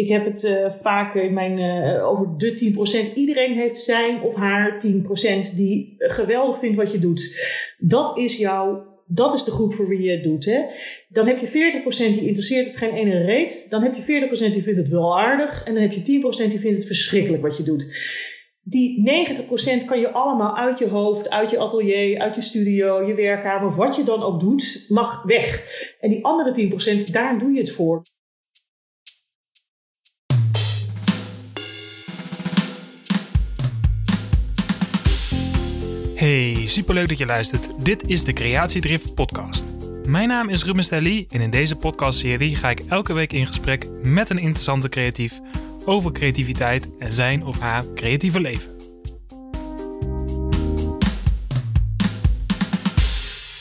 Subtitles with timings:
[0.00, 2.74] ik heb het uh, vaak in mijn, uh, over de
[3.10, 3.14] 10%.
[3.14, 4.82] Iedereen heeft zijn of haar
[5.52, 7.40] 10% die geweldig vindt wat je doet.
[7.78, 10.44] Dat is jouw, dat is de groep voor wie je het doet.
[10.44, 10.60] Hè?
[11.08, 13.66] Dan heb je 40% die interesseert het geen ene reet.
[13.70, 15.64] Dan heb je 40% die vindt het wel aardig.
[15.64, 17.86] En dan heb je 10% die vindt het verschrikkelijk wat je doet.
[18.62, 19.10] Die
[19.82, 23.76] 90% kan je allemaal uit je hoofd, uit je atelier, uit je studio, je werkkamer,
[23.76, 25.64] wat je dan ook doet, mag weg.
[26.00, 26.70] En die andere
[27.08, 28.02] 10%, daar doe je het voor.
[36.30, 37.84] Hey, superleuk dat je luistert.
[37.84, 39.66] Dit is de Creatiedrift podcast.
[40.06, 43.86] Mijn naam is Ruben Stelly en in deze podcastserie ga ik elke week in gesprek
[44.02, 45.40] met een interessante creatief
[45.84, 48.79] over creativiteit en zijn of haar creatieve leven.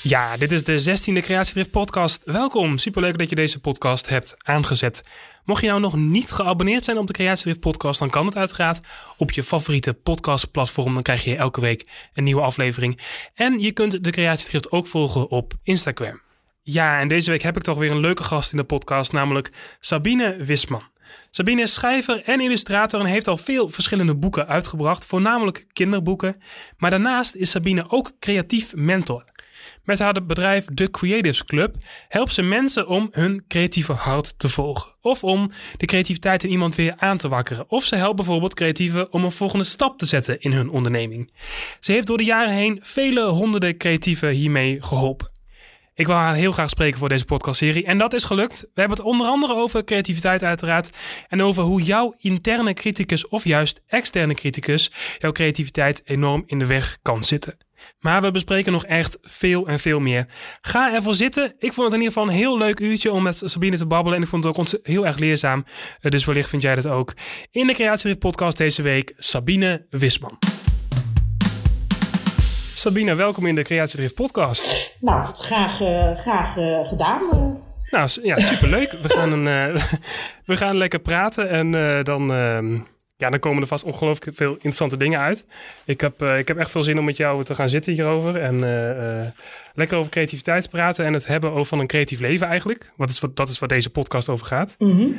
[0.09, 2.21] Ja, dit is de 16e Creatiedrift podcast.
[2.25, 5.03] Welkom, superleuk dat je deze podcast hebt aangezet.
[5.45, 8.79] Mocht je nou nog niet geabonneerd zijn op de Creatiedrift podcast, dan kan het uiteraard
[9.17, 10.93] op je favoriete podcastplatform.
[10.93, 12.99] Dan krijg je elke week een nieuwe aflevering.
[13.33, 16.21] En je kunt de Creatiedrift ook volgen op Instagram.
[16.61, 19.51] Ja, en deze week heb ik toch weer een leuke gast in de podcast, namelijk
[19.79, 20.83] Sabine Wisman.
[21.31, 26.41] Sabine is schrijver en illustrator en heeft al veel verschillende boeken uitgebracht, voornamelijk kinderboeken.
[26.77, 29.23] Maar daarnaast is Sabine ook creatief mentor.
[29.83, 31.75] Met haar bedrijf The Creatives Club
[32.07, 34.95] helpt ze mensen om hun creatieve hart te volgen.
[35.01, 37.65] Of om de creativiteit in iemand weer aan te wakkeren.
[37.69, 41.31] Of ze helpt bijvoorbeeld creatieven om een volgende stap te zetten in hun onderneming.
[41.79, 45.37] Ze heeft door de jaren heen vele honderden creatieven hiermee geholpen.
[45.99, 47.85] Ik wil haar heel graag spreken voor deze podcastserie.
[47.85, 48.61] En dat is gelukt.
[48.61, 50.89] We hebben het onder andere over creativiteit uiteraard.
[51.27, 56.65] En over hoe jouw interne criticus of juist externe criticus jouw creativiteit enorm in de
[56.65, 57.57] weg kan zitten.
[57.99, 60.25] Maar we bespreken nog echt veel en veel meer.
[60.61, 61.53] Ga ervoor zitten.
[61.57, 64.17] Ik vond het in ieder geval een heel leuk uurtje om met Sabine te babbelen.
[64.17, 65.65] En ik vond het ook heel erg leerzaam.
[65.99, 67.13] Eh, dus wellicht vind jij dat ook.
[67.51, 70.37] In de Creatiedrift podcast deze week, Sabine Wisman.
[72.75, 74.93] Sabine, welkom in de Creatiedrift podcast.
[74.99, 77.21] Nou, graag, uh, graag uh, gedaan.
[77.89, 78.91] Nou, ja, superleuk.
[78.91, 79.43] we, gaan een,
[80.45, 81.71] we gaan lekker praten en
[82.03, 82.79] dan ehm,
[83.19, 85.45] ja, dan komen er vast ongelooflijk veel interessante dingen uit.
[85.85, 88.35] Ik heb, uh, ik heb echt veel zin om met jou te gaan zitten hierover.
[88.35, 89.27] En uh, uh,
[89.73, 91.05] lekker over creativiteit te praten.
[91.05, 92.91] En het hebben over van een creatief leven eigenlijk.
[92.95, 94.75] Wat is, wat, dat is wat deze podcast over gaat.
[94.77, 95.17] Mm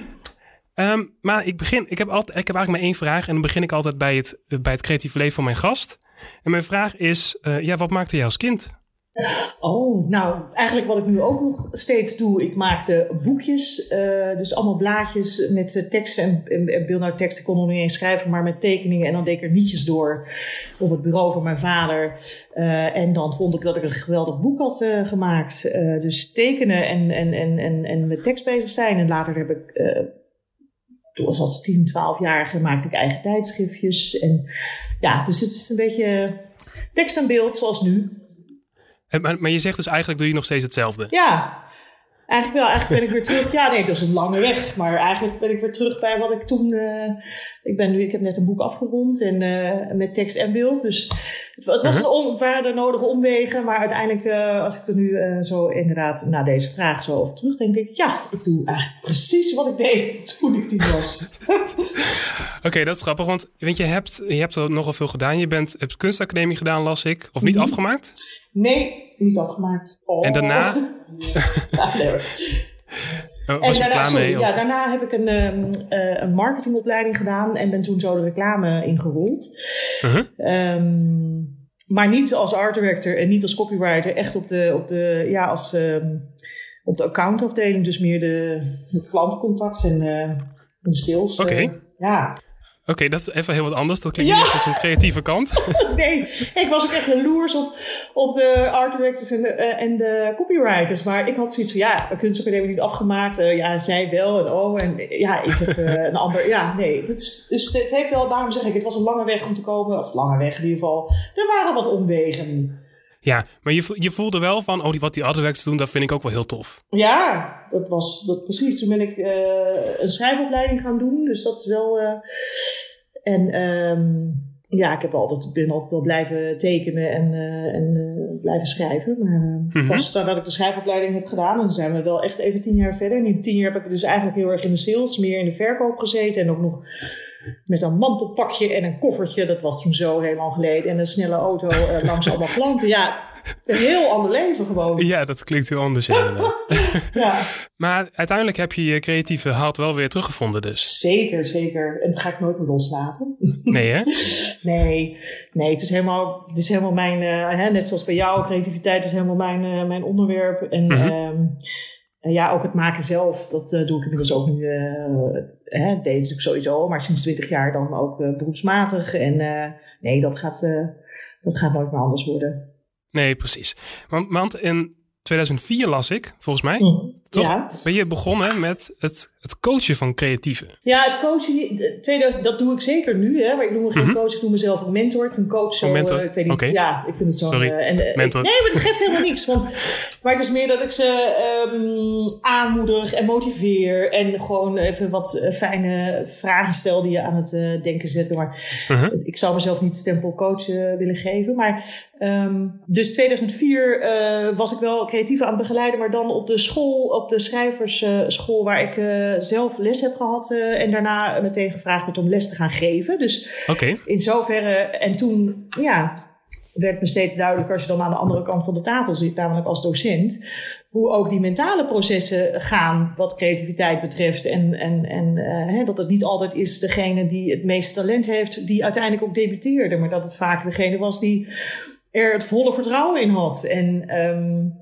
[0.74, 3.26] um, maar ik begin, ik heb, altijd, ik heb eigenlijk maar één vraag.
[3.26, 5.98] En dan begin ik altijd bij het, bij het creatieve leven van mijn gast.
[6.42, 8.79] En mijn vraag is, ja, wat maakte jij als kind?
[9.60, 12.42] Oh, nou, eigenlijk wat ik nu ook nog steeds doe.
[12.42, 17.44] Ik maakte boekjes, uh, dus allemaal blaadjes met uh, teksten en, en, en nou, teksten
[17.44, 19.06] kon nog niet eens schrijven, maar met tekeningen.
[19.06, 20.28] En dan deed ik er nietjes door
[20.78, 22.18] op het bureau van mijn vader.
[22.54, 25.62] Uh, en dan vond ik dat ik een geweldig boek had gemaakt.
[26.00, 28.98] dus tekenen en, en, en, en, en met tekst bezig zijn.
[28.98, 29.72] En later heb ik,
[31.12, 34.18] toen was als 10, 12 jaar, maakte ik eigen tijdschriftjes.
[34.18, 34.44] En
[35.00, 36.34] ja, dus het is een beetje
[36.92, 38.20] tekst en beeld zoals nu.
[39.18, 41.06] Maar, maar je zegt dus eigenlijk doe je nog steeds hetzelfde?
[41.10, 41.62] Ja,
[42.26, 42.68] eigenlijk wel.
[42.68, 43.52] Eigenlijk ben ik weer terug.
[43.52, 44.76] Ja, nee, het was een lange weg.
[44.76, 46.72] Maar eigenlijk ben ik weer terug bij wat ik toen...
[46.72, 47.10] Uh,
[47.62, 50.82] ik, ben nu, ik heb net een boek afgerond en, uh, met tekst en beeld.
[50.82, 51.10] Dus
[51.54, 52.26] het was -huh.
[52.26, 53.64] een waren nodige omwegen.
[53.64, 57.74] Maar uiteindelijk, uh, als ik er nu zo inderdaad na deze vraag zo over terugdenk...
[57.74, 61.30] denk ik, ja, ik doe eigenlijk precies wat ik deed toen ik tien was.
[62.56, 63.26] Oké, okay, dat is grappig.
[63.26, 65.38] Want, want je, hebt, je hebt er nogal veel gedaan.
[65.38, 67.30] Je bent, hebt kunstacademie gedaan, las ik.
[67.32, 67.70] Of niet mm -hmm.
[67.70, 68.14] afgemaakt?
[68.52, 70.02] Nee, niet afgemaakt.
[70.04, 70.26] Oh.
[70.26, 70.74] En daarna?
[71.70, 72.14] ja, nee,
[73.56, 74.38] Oh, en daarna, mee?
[74.38, 78.22] Ja, daarna heb ik een, um, uh, een marketingopleiding gedaan en ben toen zo de
[78.22, 79.48] reclame ingerold.
[80.04, 80.76] Uh -huh.
[80.76, 85.26] um, maar niet als art director en niet als copywriter, echt op de, op de,
[85.28, 86.22] ja, als, um,
[86.84, 90.38] op de accountafdeling, dus meer de, het klantencontact en uh,
[90.80, 91.40] de sales.
[91.40, 91.52] Oké.
[91.52, 91.64] Okay.
[91.64, 92.36] Uh, ja.
[92.90, 94.00] Oké, okay, dat is even heel wat anders.
[94.00, 94.38] Dat klinkt ja.
[94.38, 95.52] niet echt als een creatieve kant.
[95.96, 96.18] nee,
[96.54, 97.76] ik was ook echt jaloers op,
[98.14, 101.02] op de art directors en de, en de copywriters.
[101.02, 103.38] Maar ik had zoiets van, ja, de kunstacademie niet afgemaakt.
[103.38, 104.82] Uh, ja, zij wel en oh.
[104.82, 106.48] En ja, ik heb uh, een ander...
[106.48, 107.00] Ja, nee.
[107.00, 109.54] Het is, dus het heeft wel, daarom zeg ik, het was een lange weg om
[109.54, 109.98] te komen.
[109.98, 111.10] Of lange weg in ieder geval.
[111.34, 112.79] Er waren wat omwegen.
[113.20, 116.04] Ja, maar je, je voelde wel van, oh, die, wat die directors doen, dat vind
[116.04, 116.84] ik ook wel heel tof.
[116.88, 118.78] Ja, dat was dat precies.
[118.78, 119.16] Toen ben ik
[120.00, 121.24] een schrijfopleiding gaan doen.
[121.24, 121.98] Dus dat is wel...
[123.22, 128.66] En um, ja, ik heb altijd, ben altijd al blijven tekenen en, uh, en blijven
[128.66, 129.16] schrijven.
[129.18, 129.86] Maar mm -hmm.
[129.86, 132.96] pas nadat ik de schrijfopleiding heb gedaan, dan zijn we wel echt even tien jaar
[132.96, 133.18] verder.
[133.18, 135.44] En in tien jaar heb ik dus eigenlijk heel erg in de sales, meer in
[135.44, 136.42] de verkoop gezeten.
[136.42, 136.78] En ook nog
[137.66, 139.46] met een mantelpakje en een koffertje.
[139.46, 140.90] Dat was toen zo helemaal geleden.
[140.90, 142.88] En een snelle auto uh, langs allemaal klanten.
[142.88, 143.30] Ja,
[143.66, 145.06] een heel ander leven gewoon.
[145.06, 146.64] Ja, dat klinkt heel anders inderdaad.
[147.12, 147.38] ja.
[147.76, 150.98] Maar uiteindelijk heb je je creatieve hart wel weer teruggevonden dus.
[150.98, 152.00] Zeker, zeker.
[152.02, 153.36] En dat ga ik nooit meer loslaten.
[153.62, 154.02] Nee hè?
[154.62, 155.16] nee,
[155.52, 159.04] nee het, is helemaal, het is helemaal mijn, uh, hè, net zoals bij jou, creativiteit
[159.04, 160.62] is helemaal mijn, uh, mijn onderwerp.
[160.62, 161.56] En mm -hmm.
[162.22, 164.66] Uh, ja, ook het maken zelf, dat doe ik inmiddels ook nu.
[164.66, 169.14] het, hè, deed natuurlijk sowieso, maar sinds 20 jaar dan ook beroepsmatig.
[169.14, 169.36] En
[170.00, 170.60] nee, dat gaat,
[171.42, 172.74] dat gaat nooit meer anders worden.
[173.10, 173.76] Nee, precies.
[174.08, 176.78] Want, want in 2004 las ik, volgens mij.
[176.78, 177.46] Mm, toch?
[177.46, 177.70] Ja.
[177.84, 180.68] Ben je begonnen met het, het coachen van creatieven?
[180.82, 183.42] Ja, het coachen, 2000, dat doe ik zeker nu.
[183.42, 184.16] Hè, maar ik noem me geen mm -hmm.
[184.16, 185.32] coach, ik noem mezelf een mentor.
[185.36, 186.18] Een coach zo, mentor?
[186.18, 186.52] Uh, ik weet niet.
[186.52, 186.72] Okay.
[186.72, 187.50] Ja, ik vind het zo.
[187.50, 188.42] Sorry, uh, en, uh, mentor.
[188.42, 189.46] Nee, maar het geeft helemaal niks.
[189.46, 189.64] Want,
[190.22, 191.34] maar het is meer dat ik ze
[191.72, 194.08] um, aanmoedig en motiveer.
[194.08, 197.50] En gewoon even wat fijne vragen stel die je aan het
[197.82, 198.36] denken zetten.
[198.36, 199.12] Maar -huh.
[199.22, 201.54] ik zou mezelf niet stempel coach willen geven.
[201.54, 206.46] Maar Um, dus 2004 uh, was ik wel creatief aan het begeleiden, maar dan op
[206.46, 211.70] de school, op de schrijversschool, waar ik uh, zelf les heb gehad en daarna meteen
[211.70, 213.18] gevraagd werd om les te gaan geven.
[213.18, 213.98] Dus okay.
[214.04, 216.14] in zoverre, en toen ja,
[216.72, 219.34] werd me steeds duidelijker als je dan aan de andere kant van de tafel zit,
[219.34, 220.46] namelijk als docent,
[220.88, 224.44] hoe ook die mentale processen gaan wat creativiteit betreft.
[224.44, 225.36] En, en, en
[225.68, 229.34] hè, dat het niet altijd is degene die het meeste talent heeft, die uiteindelijk ook
[229.34, 231.48] debuteerde, maar dat het vaak degene was die
[232.10, 233.64] er het volle vertrouwen in had.
[233.64, 234.78] En um,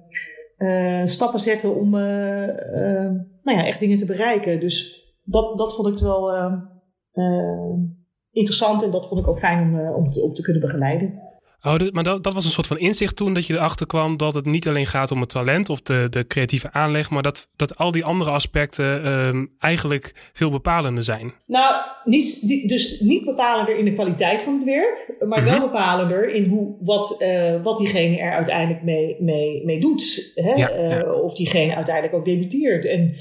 [0.59, 3.11] uh, stappen zetten om uh, uh,
[3.41, 4.61] nou ja, echt dingen te bereiken.
[4.61, 6.31] Dus dat, dat vond ik wel
[8.31, 11.28] interessant en dat vond ik ook fijn om, om, om te kunnen begeleiden.
[11.63, 14.35] Oh, maar dat, dat was een soort van inzicht toen dat je erachter kwam dat
[14.35, 17.77] het niet alleen gaat om het talent of de, de creatieve aanleg, maar dat, dat
[17.77, 21.33] al die andere aspecten um, eigenlijk veel bepalender zijn.
[21.47, 21.75] Nou,
[22.05, 26.77] niet, dus niet bepalender in de kwaliteit van het werk, maar wel bepalender in hoe,
[26.81, 30.33] wat, uh, wat diegene er uiteindelijk mee, mee, mee doet.
[30.35, 30.51] Hè?
[30.51, 31.05] Ja, ja.
[31.05, 32.87] Uh, of diegene uiteindelijk ook debuteert.
[32.87, 33.15] En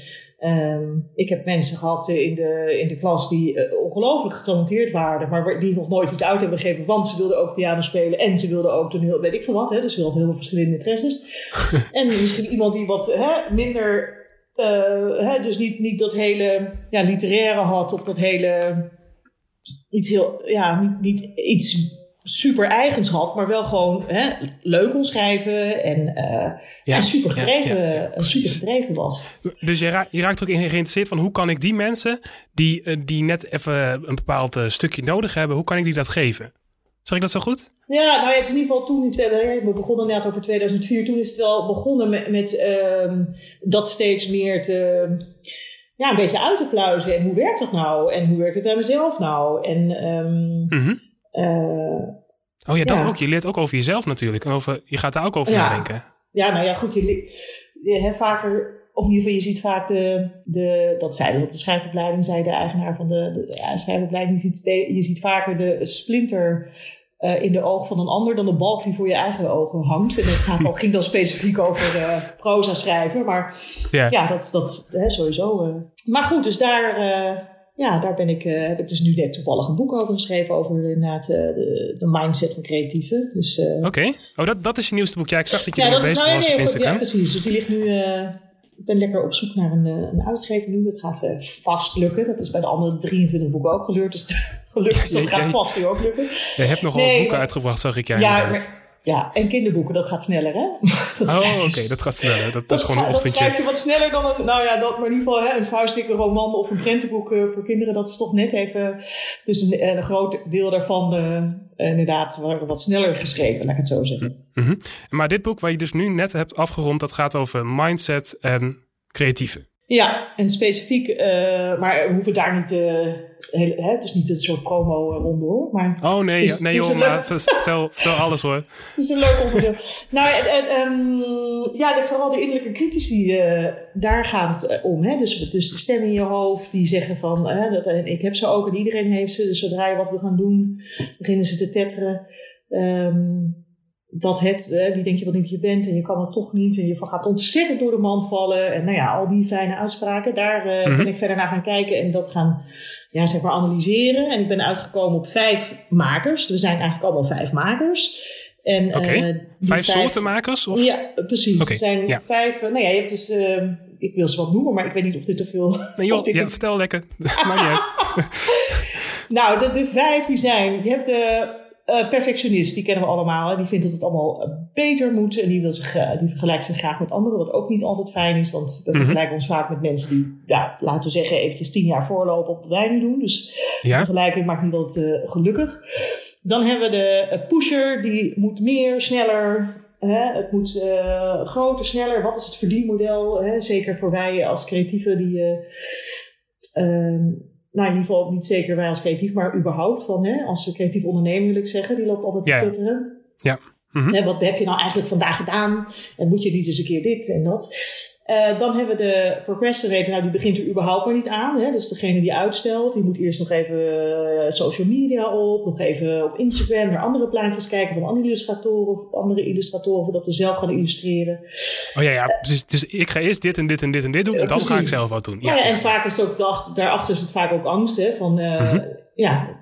[0.44, 5.28] Um, ik heb mensen gehad in de, in de klas die uh, ongelooflijk getalenteerd waren,
[5.28, 8.38] maar die nog nooit iets uit hebben gegeven, want ze wilden ook piano spelen en
[8.38, 9.70] ze wilden ook toneel, weet ik veel wat.
[9.70, 9.80] Hè?
[9.80, 11.26] Dus ze hadden heel veel verschillende interesses.
[11.92, 14.16] en misschien iemand die wat hè, minder,
[14.54, 18.84] uh, hè, dus niet, niet dat hele ja, literaire had of dat hele,
[19.90, 21.97] iets heel, ja, niet, niet iets
[22.28, 24.30] super eigens had, maar wel gewoon hè,
[24.62, 29.26] leuk kon schrijven en, uh, ja, en super gedreven, ja, ja, super gedreven was.
[29.60, 32.20] Dus je, raakt, je raakt ook in geïnteresseerd van hoe kan ik die mensen
[32.52, 35.94] die, uh, die net even een bepaald uh, stukje nodig hebben, hoe kan ik die
[35.94, 36.52] dat geven?
[37.02, 37.70] Zeg ik dat zo goed?
[37.86, 39.10] Ja, nou ja, het is in ieder geval toen,
[39.64, 42.64] we begonnen net over 2004, toen is het wel begonnen met, met
[43.04, 45.08] um, dat steeds meer te,
[45.96, 47.16] ja, een beetje uit te pluizen.
[47.16, 48.12] En hoe werkt dat nou?
[48.12, 49.66] En hoe werkt het bij mezelf nou?
[49.66, 51.07] En um, mm -hmm.
[51.32, 52.08] Uh,
[52.68, 53.06] oh ja, dat ja.
[53.06, 53.16] ook.
[53.16, 54.44] Je leert ook over jezelf natuurlijk.
[54.44, 55.68] En over, je gaat daar ook over ja.
[55.68, 56.04] nadenken.
[56.30, 56.94] Ja, nou ja, goed.
[56.94, 57.02] Je,
[57.82, 61.50] je hebt vaker, of in ieder geval, je ziet vaak de, de dat zei op
[61.50, 64.64] de schrijfopleiding, zei de eigenaar van de, de schrijfopleiding, je ziet,
[64.94, 66.72] je ziet vaker de splinter
[67.18, 69.82] uh, in de oog van een ander dan de balk die voor je eigen ogen
[69.82, 70.18] hangt.
[70.18, 73.24] En dat gaat ook, ging dan specifiek over uh, proza schrijven.
[73.24, 73.56] Maar
[73.90, 75.66] ja, ja dat, dat hè, sowieso.
[75.66, 75.74] Uh.
[76.04, 76.98] Maar goed, dus daar
[77.78, 80.54] ja, daar ben ik, uh, heb ik dus nu net toevallig een boek over geschreven.
[80.54, 83.30] Over inderdaad uh, de, de mindset van creatieven.
[83.34, 83.86] Dus, uh, Oké.
[83.86, 84.14] Okay.
[84.36, 85.28] Oh, dat, dat is je nieuwste boek.
[85.28, 86.90] Ja, ik zag dat je ja, ermee bezig nou, was nee, op Instagram.
[86.90, 87.32] Ja, precies.
[87.32, 87.76] Dus die ligt nu...
[88.78, 90.84] ik ben lekker op zoek naar een, een uitgever nu.
[90.84, 92.26] Dat gaat vast lukken.
[92.26, 94.12] Dat is bij de andere 23 boeken ook gelukt.
[94.12, 96.24] Dus gelukkig, dus dat gaat vast nu ook lukken.
[96.56, 98.08] Je hebt nogal nee, boeken uitgebracht, zag ik.
[98.08, 98.77] Ja, ja maar,
[99.08, 100.66] ja, en kinderboeken, dat gaat sneller, hè?
[101.18, 102.44] Dat oh, oké, okay, dat gaat sneller.
[102.44, 103.44] Dat, dat, dat is gewoon een ochtendje.
[103.44, 105.58] Dat schrijf je wat sneller dan een, nou ja, dat, maar in ieder geval hè,
[105.58, 107.94] een vuistdikke roman of een prentenboek uh, voor kinderen.
[107.94, 108.96] Dat is toch net even,
[109.44, 112.36] dus een, een groot deel daarvan uh, inderdaad
[112.66, 114.46] wat sneller geschreven, laat ik het zo zeggen.
[114.54, 114.78] Mm -hmm.
[115.10, 118.76] Maar dit boek waar je dus nu net hebt afgerond, dat gaat over mindset en
[119.06, 119.66] creatieve.
[119.90, 121.16] Ja, en specifiek, uh,
[121.78, 122.78] maar we hoeven daar niet, uh,
[123.50, 125.68] hè, het is niet een soort promo-ronde hoor.
[125.72, 128.54] Maar oh nee, is, nee joh, maar vertel, vertel alles hoor.
[128.88, 129.74] Het is een leuk onderdeel.
[130.10, 131.22] nou, en, um,
[131.76, 135.04] ja, de, vooral de innerlijke critici, uh, daar gaat het om.
[135.04, 135.18] Hè?
[135.18, 137.42] Dus, dus de stemmen in je hoofd die zeggen van,
[137.72, 139.42] dat, en ik heb ze ook en iedereen heeft ze.
[139.42, 140.80] Dus zodra je wat wil gaan doen,
[141.18, 142.26] beginnen ze te tetteren.
[142.68, 143.66] Um,
[144.10, 146.52] dat het, eh, wie denk je wat niet je bent en je kan het toch
[146.52, 149.76] niet en je gaat ontzettend door de man vallen en nou ja, al die fijne
[149.76, 150.96] uitspraken, daar uh, mm-hmm.
[150.96, 152.62] ben ik verder naar gaan kijken en dat gaan,
[153.10, 154.30] ja, zeg maar analyseren.
[154.30, 156.48] En ik ben uitgekomen op vijf makers.
[156.48, 158.36] We zijn eigenlijk allemaal vijf makers.
[158.62, 159.16] En, okay.
[159.16, 160.66] uh, vijf, vijf, soorten makers?
[160.66, 160.84] Of?
[160.84, 161.60] Ja, precies.
[161.60, 161.72] Okay.
[161.72, 162.20] Er zijn ja.
[162.20, 163.32] vijf, nou ja, je hebt dus,
[163.98, 165.80] ik wil ze wat noemen, maar ik weet niet of dit te veel...
[165.96, 167.04] Nee joh, ja, vertel lekker.
[167.46, 168.28] Maakt niet uit.
[169.28, 171.48] Nou, de, de vijf die zijn, je hebt de
[171.88, 173.50] uh, perfectionist, die kennen we allemaal.
[173.50, 173.56] Hè?
[173.56, 176.64] Die vindt dat het allemaal eh, beter moet en die, wil zich, uh, die vergelijkt
[176.64, 179.04] zich graag met anderen, wat ook niet altijd fijn is, want we mm -hmm.
[179.04, 182.60] vergelijken ons vaak met mensen die, ja, laten we zeggen, eventjes tien jaar voorlopen op
[182.60, 183.18] wat wij nu doen.
[183.18, 183.96] Dus ja?
[183.96, 185.80] vergelijking maakt niet altijd gelukkig.
[186.42, 190.82] Dan hebben we de pusher, die moet meer, sneller, Hè, het moet
[191.44, 192.22] groter, sneller.
[192.22, 193.42] Wat is het verdienmodel?
[193.42, 193.60] Hè?
[193.60, 195.40] Zeker voor wij als creatieven die.
[196.74, 197.32] Uh,
[197.78, 201.04] nou, in ieder geval niet zeker wij als creatief, maar überhaupt van, hè, als creatief
[201.04, 203.16] ondernemer wil ik zeggen, die loopt altijd te tutteren.
[203.36, 203.58] Ja.
[203.92, 204.24] Mm -hmm.
[204.24, 205.86] wat heb je nou eigenlijk vandaag gedaan?
[206.16, 207.76] En moet je niet eens een keer dit en dat?
[208.30, 211.60] Uh, dan hebben we de procrastinator, nou die begint er überhaupt maar niet aan.
[211.60, 211.70] Hè?
[211.70, 216.24] Dus degene die uitstelt, die moet eerst nog even uh, social media op, nog even
[216.24, 220.56] op Instagram naar andere plaatjes kijken van andere illustratoren of andere illustratoren, voordat we zelf
[220.56, 221.40] gaan illustreren.
[221.96, 222.66] Oh ja, ja precies.
[222.66, 224.74] Dus ik ga eerst dit en dit en dit en dit doen en dan precies.
[224.74, 225.38] ga ik zelf wat doen.
[225.40, 228.12] Ja, ja, en vaak is het ook, dacht, daarachter is het vaak ook angst, hè,
[228.12, 228.84] van uh, mm -hmm.
[229.14, 229.58] ja,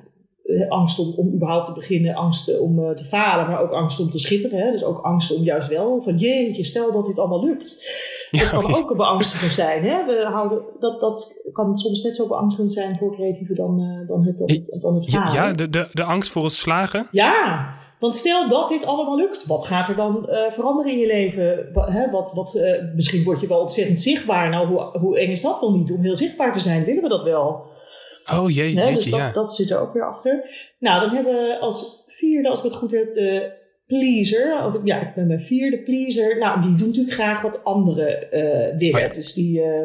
[0.68, 4.18] angst om, om überhaupt te beginnen, angst om te falen, maar ook angst om te
[4.18, 4.58] schitteren.
[4.58, 4.70] Hè?
[4.70, 7.85] Dus ook angst om juist wel van jeetje, stel dat dit allemaal lukt.
[8.30, 9.85] Dat kan ook een beangstigend zijn.
[9.85, 10.04] Hè?
[10.04, 14.25] We houden, dat, dat kan soms net zo beangstigend zijn voor creatieven dan, uh, dan
[14.25, 15.33] het, dan, dan het falen.
[15.33, 17.09] Ja, de, de, de angst voor het slagen.
[17.11, 21.06] Ja, want stel dat dit allemaal lukt, wat gaat er dan uh, veranderen in je
[21.06, 21.71] leven?
[21.75, 24.49] Hè, wat, wat, uh, misschien word je wel ontzettend zichtbaar.
[24.49, 26.85] Nou, hoe, hoe eng is dat wel niet om heel zichtbaar te zijn?
[26.85, 27.64] Willen we dat wel?
[28.33, 29.33] Oh jee, Hè, dus dat, ja.
[29.33, 30.50] dat zit er ook weer achter.
[30.78, 33.52] Nou, dan hebben we als vierde, als ik het goed heb, de
[33.87, 34.81] pleaser.
[34.85, 36.38] Ja, ik ben mijn vierde pleaser.
[36.38, 38.95] Nou, die doet natuurlijk graag wat andere uh, dingen.
[38.95, 39.14] Oh ja.
[39.14, 39.61] Dus die...
[39.61, 39.83] Uh,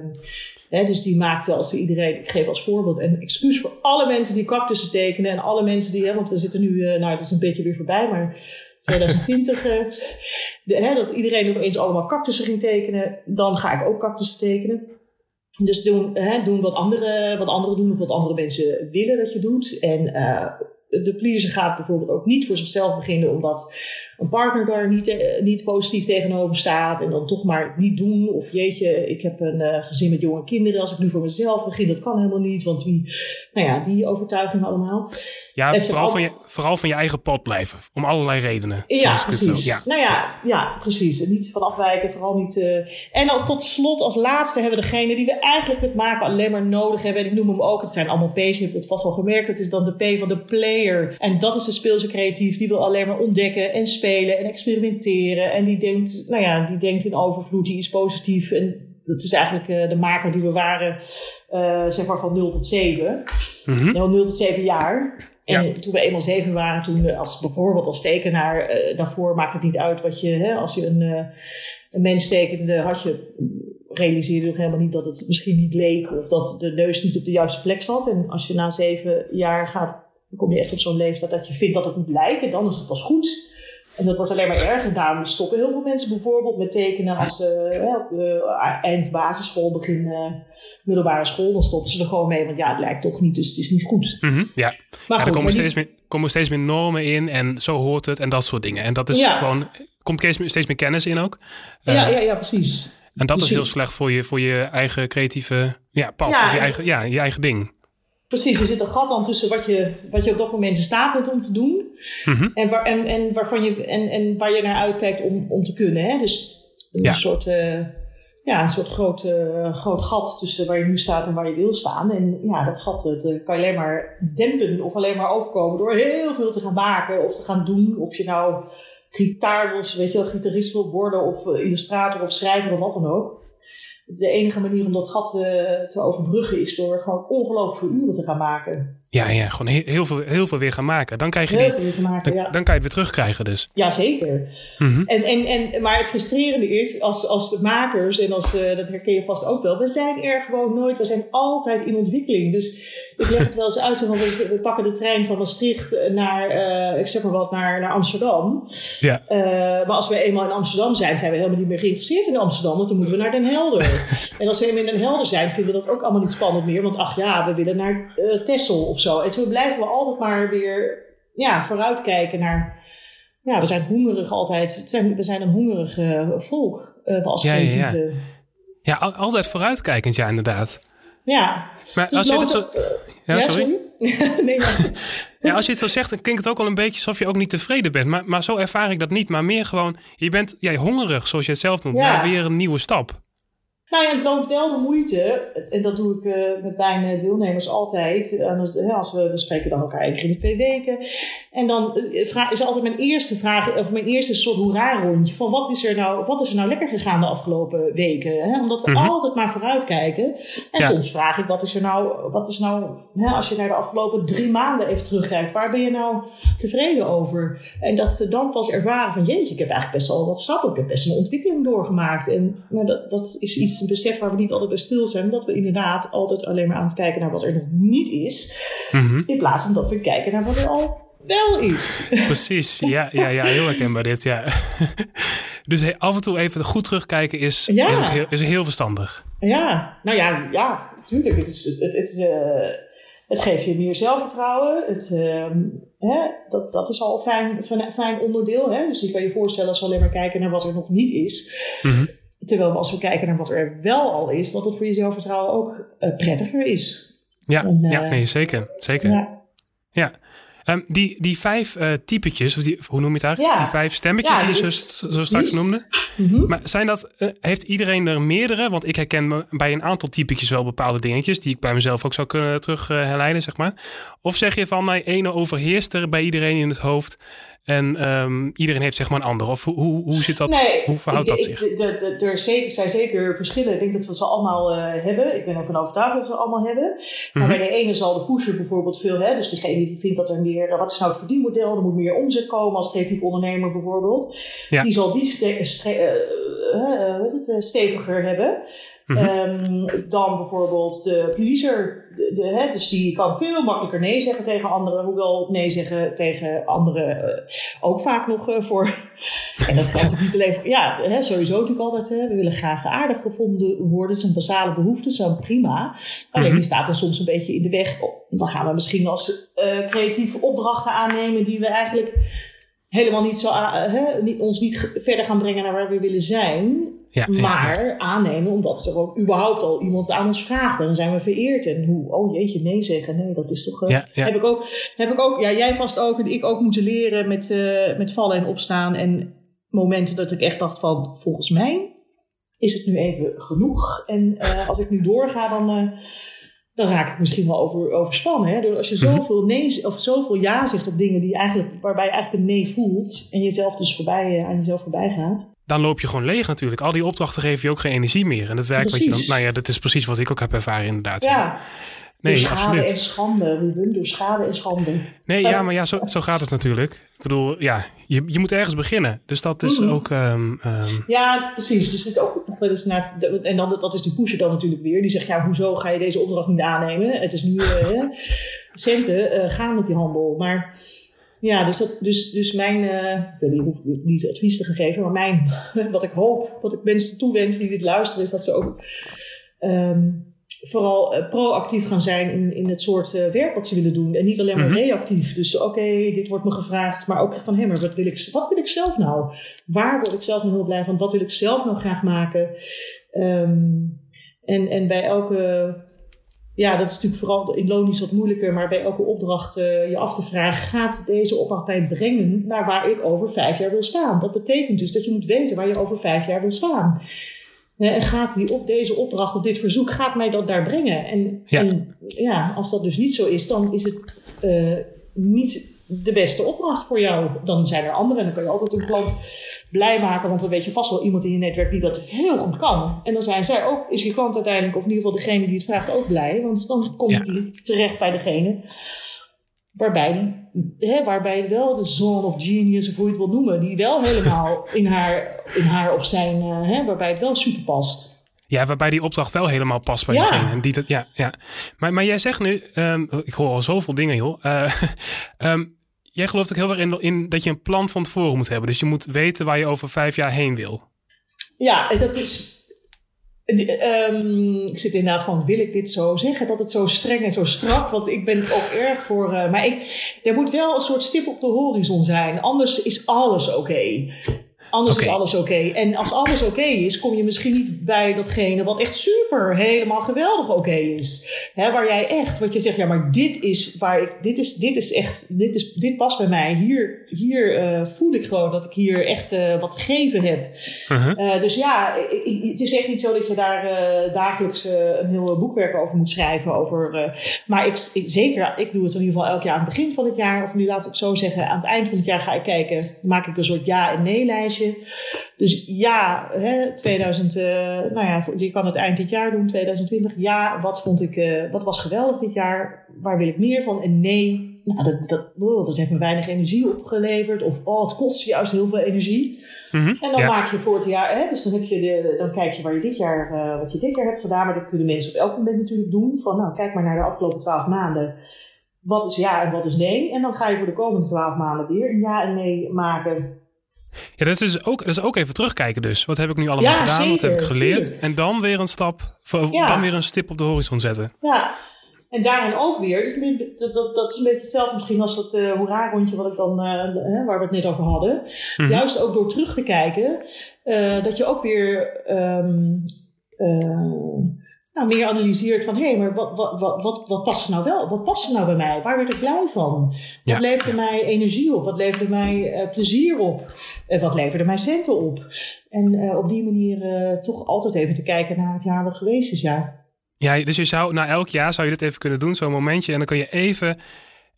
[0.71, 4.35] He, dus die maakte als iedereen, ik geef als voorbeeld een excuus voor alle mensen
[4.35, 7.21] die cactussen tekenen en alle mensen die, hè, want we zitten nu, uh, nou het
[7.21, 8.35] is een beetje weer voorbij, maar
[8.83, 9.61] 2020,
[10.63, 14.87] de, hè, dat iedereen opeens allemaal cactussen ging tekenen, dan ga ik ook cactussen tekenen.
[15.63, 19.33] Dus doen, hè, doen wat, andere, wat anderen doen of wat andere mensen willen dat
[19.33, 19.79] je doet.
[19.79, 20.13] En
[20.91, 23.75] de pleaser gaat bijvoorbeeld ook niet voor zichzelf beginnen, omdat
[24.17, 28.29] een partner daar niet, uh, niet positief tegenover staat en dan toch maar niet doen.
[28.29, 30.81] Of jeetje, ik heb een uh, gezin met jonge kinderen.
[30.81, 32.63] Als ik nu voor mezelf begin, dat kan helemaal niet.
[32.63, 33.13] Want wie,
[33.53, 35.11] nou ja, die overtuigingen allemaal.
[35.53, 36.09] Ja, vooral, al...
[36.09, 37.77] van je, vooral van je eigen pad blijven.
[37.93, 38.83] Om allerlei redenen.
[38.87, 39.65] Ja, precies.
[39.65, 39.81] Ja.
[39.85, 41.27] Nou ja, ja, precies.
[41.27, 42.55] Niet van afwijken, vooral niet.
[42.55, 42.75] Uh...
[43.11, 46.51] En dan tot slot, als laatste hebben we degene die we eigenlijk met maken alleen
[46.51, 47.23] maar nodig hebben.
[47.23, 49.47] En ik noem hem ook, het zijn allemaal P's, je hebt het vast wel gemerkt.
[49.47, 51.15] Het is dan de P van de player.
[51.19, 52.57] En dat is de speelse creatief.
[52.57, 55.51] Die wil alleen maar ontdekken en spelen en experimenteren.
[55.51, 58.51] En die denkt, nou ja, die denkt in overvloed, die is positief.
[58.51, 60.97] En dat is eigenlijk uh, de maker die we waren,
[61.51, 63.23] uh, zeg maar van 0 tot 7.
[63.65, 63.91] Mhm.
[63.91, 65.29] Nou, 0 tot 7 jaar.
[65.43, 69.63] En toen we eenmaal 7 waren, toen als, bijvoorbeeld als tekenaar, eh, daarvoor maakt het
[69.63, 71.25] niet uit wat je, hè, als je een, eh,
[71.91, 73.33] een mens tekende, had je,
[73.89, 77.17] realiseerde je nog helemaal niet dat het misschien niet leek of dat de neus niet
[77.17, 78.09] op de juiste plek zat.
[78.09, 79.91] En als je na 7 jaar gaat,
[80.29, 82.67] dan kom je echt op zo'n leeftijd dat je vindt dat het moet lijken, dan
[82.67, 83.50] is het pas goed.
[83.95, 84.93] En dat wordt alleen maar erger.
[84.93, 88.43] Daarom stoppen heel veel mensen bijvoorbeeld met tekenen als ze uh, op de
[88.81, 90.31] eind basisschool, begin uh,
[90.83, 91.53] middelbare school.
[91.53, 93.69] Dan stoppen ze er gewoon mee, want ja, het lijkt toch niet, dus het is
[93.69, 94.17] niet goed.
[94.21, 97.29] Mm -hmm, ja, maar ja goed, er komen steeds, meer, komen steeds meer normen in
[97.29, 98.83] en zo hoort het en dat soort dingen.
[98.83, 99.33] En dat is Ja.
[99.33, 99.67] gewoon,
[100.03, 101.39] komt steeds meer, kennis in ook.
[101.83, 102.99] Eh, ja, ja, ja, precies.
[103.13, 106.31] En dat Dus is heel slecht voor je, voor je eigen creatieve ja, pad.
[106.31, 107.71] Ja, of je en- eigen, ja, je eigen ding.
[108.31, 110.83] Precies, er zit een gat dan tussen wat je, wat je op dat moment in
[110.83, 111.85] staat bent om te doen.
[112.25, 112.49] Mhm.
[112.53, 115.73] En, waar, en, en, waarvan je, en, en waar je naar uitkijkt om, om te
[115.73, 116.03] kunnen.
[116.03, 116.17] Hè?
[116.17, 117.13] Dus een Ja.
[117.13, 117.79] soort, eh,
[118.43, 121.55] ja, een soort groot, eh, groot gat tussen waar je nu staat en waar je
[121.55, 122.11] wil staan.
[122.11, 125.77] En ja, dat gat eh, dat kan je alleen maar dempen of alleen maar overkomen
[125.77, 127.95] door heel veel te gaan maken of te gaan doen.
[127.97, 128.63] Of je nou
[129.09, 133.05] gitaar wil, weet je wel, gitarist wil worden of illustrator of schrijver of wat dan
[133.11, 133.39] ook.
[134.17, 135.41] De enige manier om dat gat eh,
[135.87, 139.00] te overbruggen is door gewoon ongelooflijk veel uren te gaan maken.
[139.13, 141.17] Ja, ja, gewoon heel, heel, veel, heel veel weer gaan maken.
[141.17, 142.49] Dan krijg je Heel die, veel uren te maken, dan, ja.
[142.49, 143.69] dan kan je het weer terugkrijgen dus.
[143.73, 144.47] Ja, zeker.
[144.77, 145.03] Mhm.
[145.05, 149.13] En, en, en, maar het frustrerende is, als, als makers, en als, eh, dat herken
[149.13, 152.51] je vast ook wel, we zijn er gewoon nooit, we zijn altijd in ontwikkeling.
[152.51, 152.75] Dus
[153.17, 156.99] ik leg het wel eens uit, we, we pakken de trein van Maastricht naar, eh,
[156.99, 158.67] ik zeg maar wat, naar, naar Amsterdam.
[158.99, 159.21] Ja.
[159.27, 159.37] Eh,
[159.87, 162.77] maar als we eenmaal in Amsterdam zijn, zijn we helemaal niet meer geïnteresseerd in Amsterdam,
[162.77, 164.03] want dan moeten we naar Den Helder.
[164.39, 166.65] en als we eenmaal in Den Helder zijn, vinden we dat ook allemaal niet spannend
[166.65, 169.19] meer, want ach ja, we willen naar eh Texel of zo.
[169.19, 171.03] En zo blijven we altijd maar weer
[171.33, 172.79] ja, vooruitkijken naar
[173.43, 174.71] ja, we zijn hongerig altijd.
[174.71, 178.11] Zijn, we zijn een hongerig eh, volk uh, als Ja, ja, ja.
[178.81, 180.79] Ja, al- altijd vooruitkijkend, ja, inderdaad.
[181.23, 181.69] Ja.
[181.95, 182.69] Maar Dus als je dit zo...
[183.25, 183.77] Ja, ja, sorry.
[183.99, 184.43] sorry?
[184.45, 184.89] nee, maar,
[185.41, 187.27] Ja, als je het zo zegt, dan klinkt het ook al een beetje alsof je
[187.27, 188.05] ook niet tevreden bent.
[188.05, 189.29] Maar, maar zo ervaar ik dat niet.
[189.29, 192.55] Maar meer gewoon, je bent jij hongerig, zoals je het zelf noemt, naar weer een
[192.55, 193.21] nieuwe stap.
[193.91, 197.69] Nou ja, het loont wel de moeite, en dat doe ik uh, met mijn deelnemers
[197.69, 198.31] altijd.
[198.31, 200.97] Uh, als we, we spreken dan elkaar één keer in de twee weken.
[201.51, 205.69] En dan uh, is altijd mijn eerste vraag, of mijn eerste soort hoera-rondje: van wat
[205.69, 208.31] is, er nou, wat is er nou lekker gegaan de afgelopen weken?
[208.31, 208.59] Hè?
[208.59, 209.09] Omdat we mm -hmm.
[209.09, 210.35] altijd maar vooruitkijken.
[210.71, 210.85] En ja.
[210.85, 213.73] soms vraag ik: wat is er nou, wat is nou hè, als je naar de
[213.73, 216.23] afgelopen drie maanden even terugkijkt, waar ben je nou
[216.57, 217.75] tevreden over?
[217.79, 220.69] En dat ze dan pas ervaren van: jeetje, ik heb eigenlijk best al wat stappen,
[220.69, 222.29] ik heb best een ontwikkeling doorgemaakt.
[222.29, 225.29] En nou, dat, dat is iets een besef waar we niet altijd bij stil zijn.
[225.29, 228.59] Dat we inderdaad altijd alleen maar aan het kijken naar wat er nog niet is.
[228.91, 229.23] Mhm.
[229.25, 232.09] In plaats van dat we kijken naar wat er al wel is.
[232.25, 234.43] Precies, ja, ja, ja heel herkenbaar dit, ja.
[235.65, 237.89] dus af en toe even goed terugkijken is, Ja.
[237.89, 239.25] is, heel, is heel verstandig.
[239.39, 241.35] Ja, nou ja, ja, natuurlijk.
[241.35, 242.69] Het, is, het, het, eh,
[243.27, 244.83] het geeft je meer zelfvertrouwen.
[244.87, 245.59] Het, ehm,
[245.99, 246.19] hè,
[246.49, 248.71] dat, dat is al een fijn, fijn, fijn onderdeel.
[248.71, 248.87] Hè?
[248.87, 251.11] Dus je kan je voorstellen als we alleen maar kijken naar wat er nog niet
[251.11, 251.55] is.
[251.81, 252.05] Mhm.
[252.45, 255.53] Terwijl als we kijken naar wat er wel al is, dat het voor je zelfvertrouwen
[255.53, 257.15] ook eh, prettiger is.
[257.45, 258.69] Ja, En, eh, ja nee, zeker.
[258.79, 259.09] zeker.
[259.09, 259.41] Ja.
[259.91, 260.11] Ja.
[260.63, 263.55] Ehm, die, die vijf eh, typetjes, of die, hoe noem je het eigenlijk?
[263.55, 263.63] Ja.
[263.63, 265.85] Die vijf stemmetjes die je zo, zo straks noemde.
[266.17, 266.47] Mhm.
[266.47, 268.69] Maar zijn dat, heeft iedereen er meerdere?
[268.69, 272.05] Want ik herken me bij een aantal typetjes wel bepaalde dingetjes die ik bij mezelf
[272.05, 273.73] ook zou kunnen terug herleiden, zeg maar.
[274.21, 277.17] Of zeg je van, nee, ene overheerst er bij iedereen in het hoofd
[277.63, 279.47] en ehm, iedereen heeft zeg maar een ander?
[279.49, 280.49] Of hoe, hoe, hoe zit dat?
[280.49, 281.79] Nee, hoe verhoudt ik- dat ik- zich?
[282.21, 283.73] Er zeker- zijn zeker verschillen.
[283.73, 285.35] Ik denk dat we ze allemaal eh, hebben.
[285.35, 286.93] Ik ben ervan overtuigd dat we ze allemaal hebben.
[287.33, 287.57] Maar Mhm.
[287.57, 289.35] bij de ene zal de pusher bijvoorbeeld veel hebben.
[289.37, 290.69] Dus degene die vindt dat er meer...
[290.69, 291.75] eh, Wat is nou het verdienmodel?
[291.75, 294.35] Er moet meer omzet komen als creatief ondernemer bijvoorbeeld.
[294.69, 294.83] Ja.
[294.83, 295.63] Die zal die eh,
[297.59, 298.57] steviger hebben.
[299.11, 299.25] Mhm.
[299.25, 302.05] Ehm, dan bijvoorbeeld de pleaser.
[302.15, 305.05] De, de, hè, dus die kan veel makkelijker nee zeggen tegen anderen.
[305.05, 307.43] Hoewel nee zeggen tegen anderen eh,
[307.81, 308.85] ook vaak nog eh, voor.
[309.67, 310.67] En dat is natuurlijk niet alleen voor.
[310.67, 312.09] Ja, hè, sowieso natuurlijk altijd.
[312.09, 314.09] Hè, we willen graag aardig gevonden worden.
[314.09, 315.95] Dat zijn basale behoeften, zijn prima.
[316.31, 316.55] Alleen Mhm.
[316.55, 317.99] die staat er soms een beetje in de weg.
[318.29, 322.13] Dan gaan we misschien als eh creatieve opdrachten aannemen die we eigenlijk
[322.91, 326.89] helemaal niet zo hè, niet, ons niet verder gaan brengen naar waar we willen zijn.
[327.09, 327.41] Ja, ja, ja.
[327.41, 330.79] Maar aannemen omdat er gewoon überhaupt al iemand aan ons vraagt.
[330.79, 331.65] En dan zijn we vereerd.
[331.65, 333.17] En hoe, oh jeetje, nee zeggen.
[333.17, 333.81] Nee, dat is toch...
[333.83, 334.25] eh, Ja, ja.
[334.25, 337.27] Heb ik ook, heb ik ook, ja, jij vast ook en ik ook moeten leren
[337.27, 338.95] met, eh, met vallen en opstaan.
[338.95, 339.33] En
[339.69, 341.95] momenten dat ik echt dacht van, volgens mij
[342.57, 344.03] is het nu even genoeg.
[344.05, 345.91] En eh, als ik nu doorga, dan, eh,
[346.73, 348.49] dan raak ik misschien wel over, overspannen.
[348.53, 348.61] Hè?
[348.61, 349.15] Door als je Mhm.
[349.15, 352.69] zoveel, nee, of zoveel ja zegt op dingen die eigenlijk, waarbij je eigenlijk een nee
[352.73, 353.27] voelt.
[353.31, 355.51] En jezelf dus voorbij, eh, aan jezelf voorbij gaat.
[355.65, 356.81] Dan loop je gewoon leeg natuurlijk.
[356.81, 358.49] Al die opdrachten geven je ook geen energie meer.
[358.49, 359.21] En dat werkt wat je dan.
[359.27, 361.23] Nou ja, dat is precies wat ik ook heb ervaren, inderdaad.
[361.23, 361.57] Ja,
[362.19, 362.89] nee, door schade absoluut.
[362.89, 363.57] en schande.
[363.57, 364.91] Ruben, door schade en schande.
[365.25, 366.93] Nee, ja, maar ja, zo, zo gaat het natuurlijk.
[366.93, 369.21] Ik bedoel, ja, je, je moet ergens beginnen.
[369.25, 369.89] Dus dat is Mhm.
[369.89, 370.09] ook.
[370.09, 371.91] ehm, ehm, Ja, precies.
[371.91, 372.40] Dus dit ook
[373.41, 375.01] en dan, dat is die pusher dan natuurlijk weer.
[375.01, 377.11] Die zegt, ja, hoezo ga je deze opdracht niet aannemen?
[377.11, 378.07] Het is nu hè,
[378.73, 380.35] centen, eh, gaan met die handel.
[380.37, 380.79] Maar
[381.39, 385.11] ja, dus, dat, dus, dus mijn, eh, ik weet niet, hoef advies te geven, maar
[385.11, 385.51] mijn,
[385.91, 388.83] wat ik hoop, wat ik mensen toewens die dit luisteren, is dat ze ook
[389.59, 390.09] ehm,
[390.69, 394.13] vooral eh, proactief gaan zijn in, in het soort eh, werk wat ze willen doen.
[394.15, 394.75] En niet alleen maar Mhm.
[394.77, 395.35] reactief.
[395.35, 398.49] Dus oké, dit wordt me gevraagd, maar ook van hé, maar wat wil, ik, wat
[398.49, 399.33] wil ik zelf nou?
[399.65, 400.97] Waar word ik zelf nou heel blij van?
[400.97, 402.49] Wat wil ik zelf nou graag maken?
[403.11, 403.59] Ehm,
[404.45, 405.75] en, en bij elke,
[406.55, 409.89] ja, dat is natuurlijk vooral in loon iets wat moeilijker, maar bij elke opdracht eh,
[409.89, 413.71] je af te vragen: gaat deze opdracht mij brengen naar waar ik over vijf jaar
[413.71, 414.19] wil staan?
[414.19, 417.01] Dat betekent dus dat je moet weten waar je over vijf jaar wil staan.
[417.89, 421.05] En gaat die op deze opdracht of dit verzoek, gaat mij dat daar brengen?
[421.05, 421.59] En Ja.
[421.59, 423.99] en, ja, als dat dus niet zo is, dan is het
[424.41, 424.77] eh,
[425.13, 427.29] niet de beste opdracht voor jou.
[427.43, 429.13] Dan zijn er anderen en dan kan je altijd een klant
[429.71, 432.37] blij maken, want dan weet je vast wel iemand in je netwerk die dat heel
[432.37, 432.99] goed kan.
[433.03, 435.55] En dan zijn zij ook, is je klant uiteindelijk, of in ieder geval degene die
[435.55, 436.41] het vraagt, ook blij.
[436.41, 437.21] Want dan kom Ja.
[437.25, 438.59] je terecht bij degene
[439.71, 440.35] waarbij,
[440.79, 444.03] hè, waarbij wel de zone of genius, of hoe je het wil noemen, die wel
[444.03, 448.19] helemaal in haar, in haar of zijn, eh, hè, waarbij het wel super past.
[448.47, 450.21] ja, waarbij die opdracht wel helemaal past bij Ja.
[450.21, 450.49] diegene.
[450.49, 451.33] En die dat, ja, ja.
[451.77, 454.45] Maar, maar jij zegt nu, ehm, ik hoor al zoveel dingen, joh.
[454.45, 454.73] Eh,
[455.37, 455.65] ehm,
[456.01, 458.69] jij gelooft ook heel erg in, in dat je een plan van tevoren moet hebben.
[458.69, 460.81] Dus je moet weten waar je over vijf jaar heen wil.
[461.57, 462.59] Ja, dat is.
[463.45, 466.47] Ehm, ik zit inderdaad van, wil ik dit zo zeggen?
[466.47, 469.33] Dat het zo streng en zo strak, want ik ben ook erg voor...
[469.33, 469.83] eh, maar ik,
[470.23, 474.11] er moet wel een soort stip op de horizon zijn, anders is alles oké.
[474.71, 475.53] Anders is alles oké.
[475.73, 480.01] En als alles oké is, kom je misschien niet bij datgene wat echt super, helemaal
[480.01, 481.29] geweldig oké is.
[481.55, 484.53] Hè, waar jij echt, wat je zegt, ja, maar dit is waar ik, dit is,
[484.55, 486.53] dit is echt, dit, is, dit past bij mij.
[486.55, 490.47] Hier, hier eh, voel ik gewoon dat ik hier echt eh, wat te geven heb.
[490.87, 491.09] Mhm.
[491.09, 491.97] Eh, dus ja,
[492.49, 493.63] het is echt niet zo dat je daar
[494.13, 494.63] dagelijks
[495.01, 496.53] een heel boekwerk over moet schrijven.
[496.55, 497.13] Over,
[497.45, 499.93] maar ik, ik- zeker, ik doe het in ieder geval elk jaar aan het begin
[499.93, 500.43] van het jaar.
[500.43, 502.85] Of nu laat ik zo zeggen, aan het eind van het jaar ga ik kijken.
[503.01, 504.60] Maak ik een soort ja- en nee-lijstje.
[505.37, 507.43] Dus ja, hè, 2000, eh,
[507.93, 510.13] nou ja, je kan het eind dit jaar doen, 2020.
[510.17, 512.85] Ja, wat vond ik, eh, wat was geweldig dit jaar?
[513.01, 513.81] Waar wil ik meer van?
[513.83, 517.43] En nee, nou, dat, dat, oh, dat heeft me weinig energie opgeleverd.
[517.43, 519.37] Of oh, het kost juist heel veel energie.
[519.71, 519.87] Mhm.
[519.87, 520.27] En dan Ja.
[520.27, 522.73] maak je voor het jaar, hè, dus dan, heb je de, dan kijk je waar
[522.73, 524.45] je dit jaar, eh, wat je dit jaar hebt gedaan.
[524.45, 526.19] Maar dat kunnen mensen op elk moment natuurlijk doen.
[526.19, 528.15] Van nou, kijk maar naar de afgelopen twaalf maanden.
[528.79, 530.11] Wat is ja en wat is nee?
[530.13, 533.40] En dan ga je voor de komende twaalf maanden weer een ja en nee maken.
[534.15, 536.05] Ja, dat is dus ook, dat is ook even terugkijken dus.
[536.05, 537.09] Wat heb ik nu allemaal Ja, gedaan?
[537.09, 537.77] wat heb ik geleerd?
[537.83, 538.01] tuurlijk.
[538.01, 539.01] En dan weer een stap,
[539.51, 539.67] Ja.
[539.67, 541.13] dan weer een stip op de horizon zetten.
[541.21, 541.53] Ja,
[542.09, 543.03] en daarin ook weer,
[543.55, 546.59] dat, dat, dat is een beetje hetzelfde misschien als dat eh hoera-rondje wat ik dan,
[546.61, 546.71] eh,
[547.13, 548.21] hè, waar we het net over hadden.
[548.57, 548.69] Mhm.
[548.69, 550.23] Juist ook door terug te kijken,
[550.63, 552.73] eh, dat je ook weer ehm,
[553.37, 553.89] eh,
[554.87, 557.89] nou, meer analyseert van hé, hey, maar wat, wat, wat, wat, wat past nou wel?
[557.89, 558.81] Wat past er nou bij mij?
[558.81, 559.87] Waar werd ik blij van?
[559.87, 560.39] Wat Ja.
[560.39, 561.63] leverde mij energie op?
[561.63, 563.53] Wat leverde mij eh, plezier op?
[563.87, 565.25] Eh, wat leverde mij centen op?
[565.69, 566.79] En eh, op die manier
[567.21, 569.79] toch altijd even te kijken naar het jaar wat geweest is, ja.
[570.17, 572.91] Ja, dus je zou, na elk jaar zou je dit even kunnen doen, zo'n momentje.
[572.91, 573.77] En dan kun je even,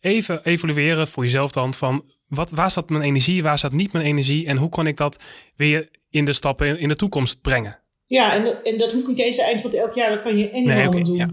[0.00, 4.04] even evalueren voor jezelf dan van wat, waar staat mijn energie, waar staat niet mijn
[4.04, 5.22] energie en hoe kan ik dat
[5.56, 7.78] weer in de stappen in de toekomst brengen.
[8.14, 10.36] Ja, en, dat- en dat hoeft niet eens het eind van elk jaar, dat kan
[10.38, 11.16] je anyhow Nee, doen.
[11.16, 11.28] ja.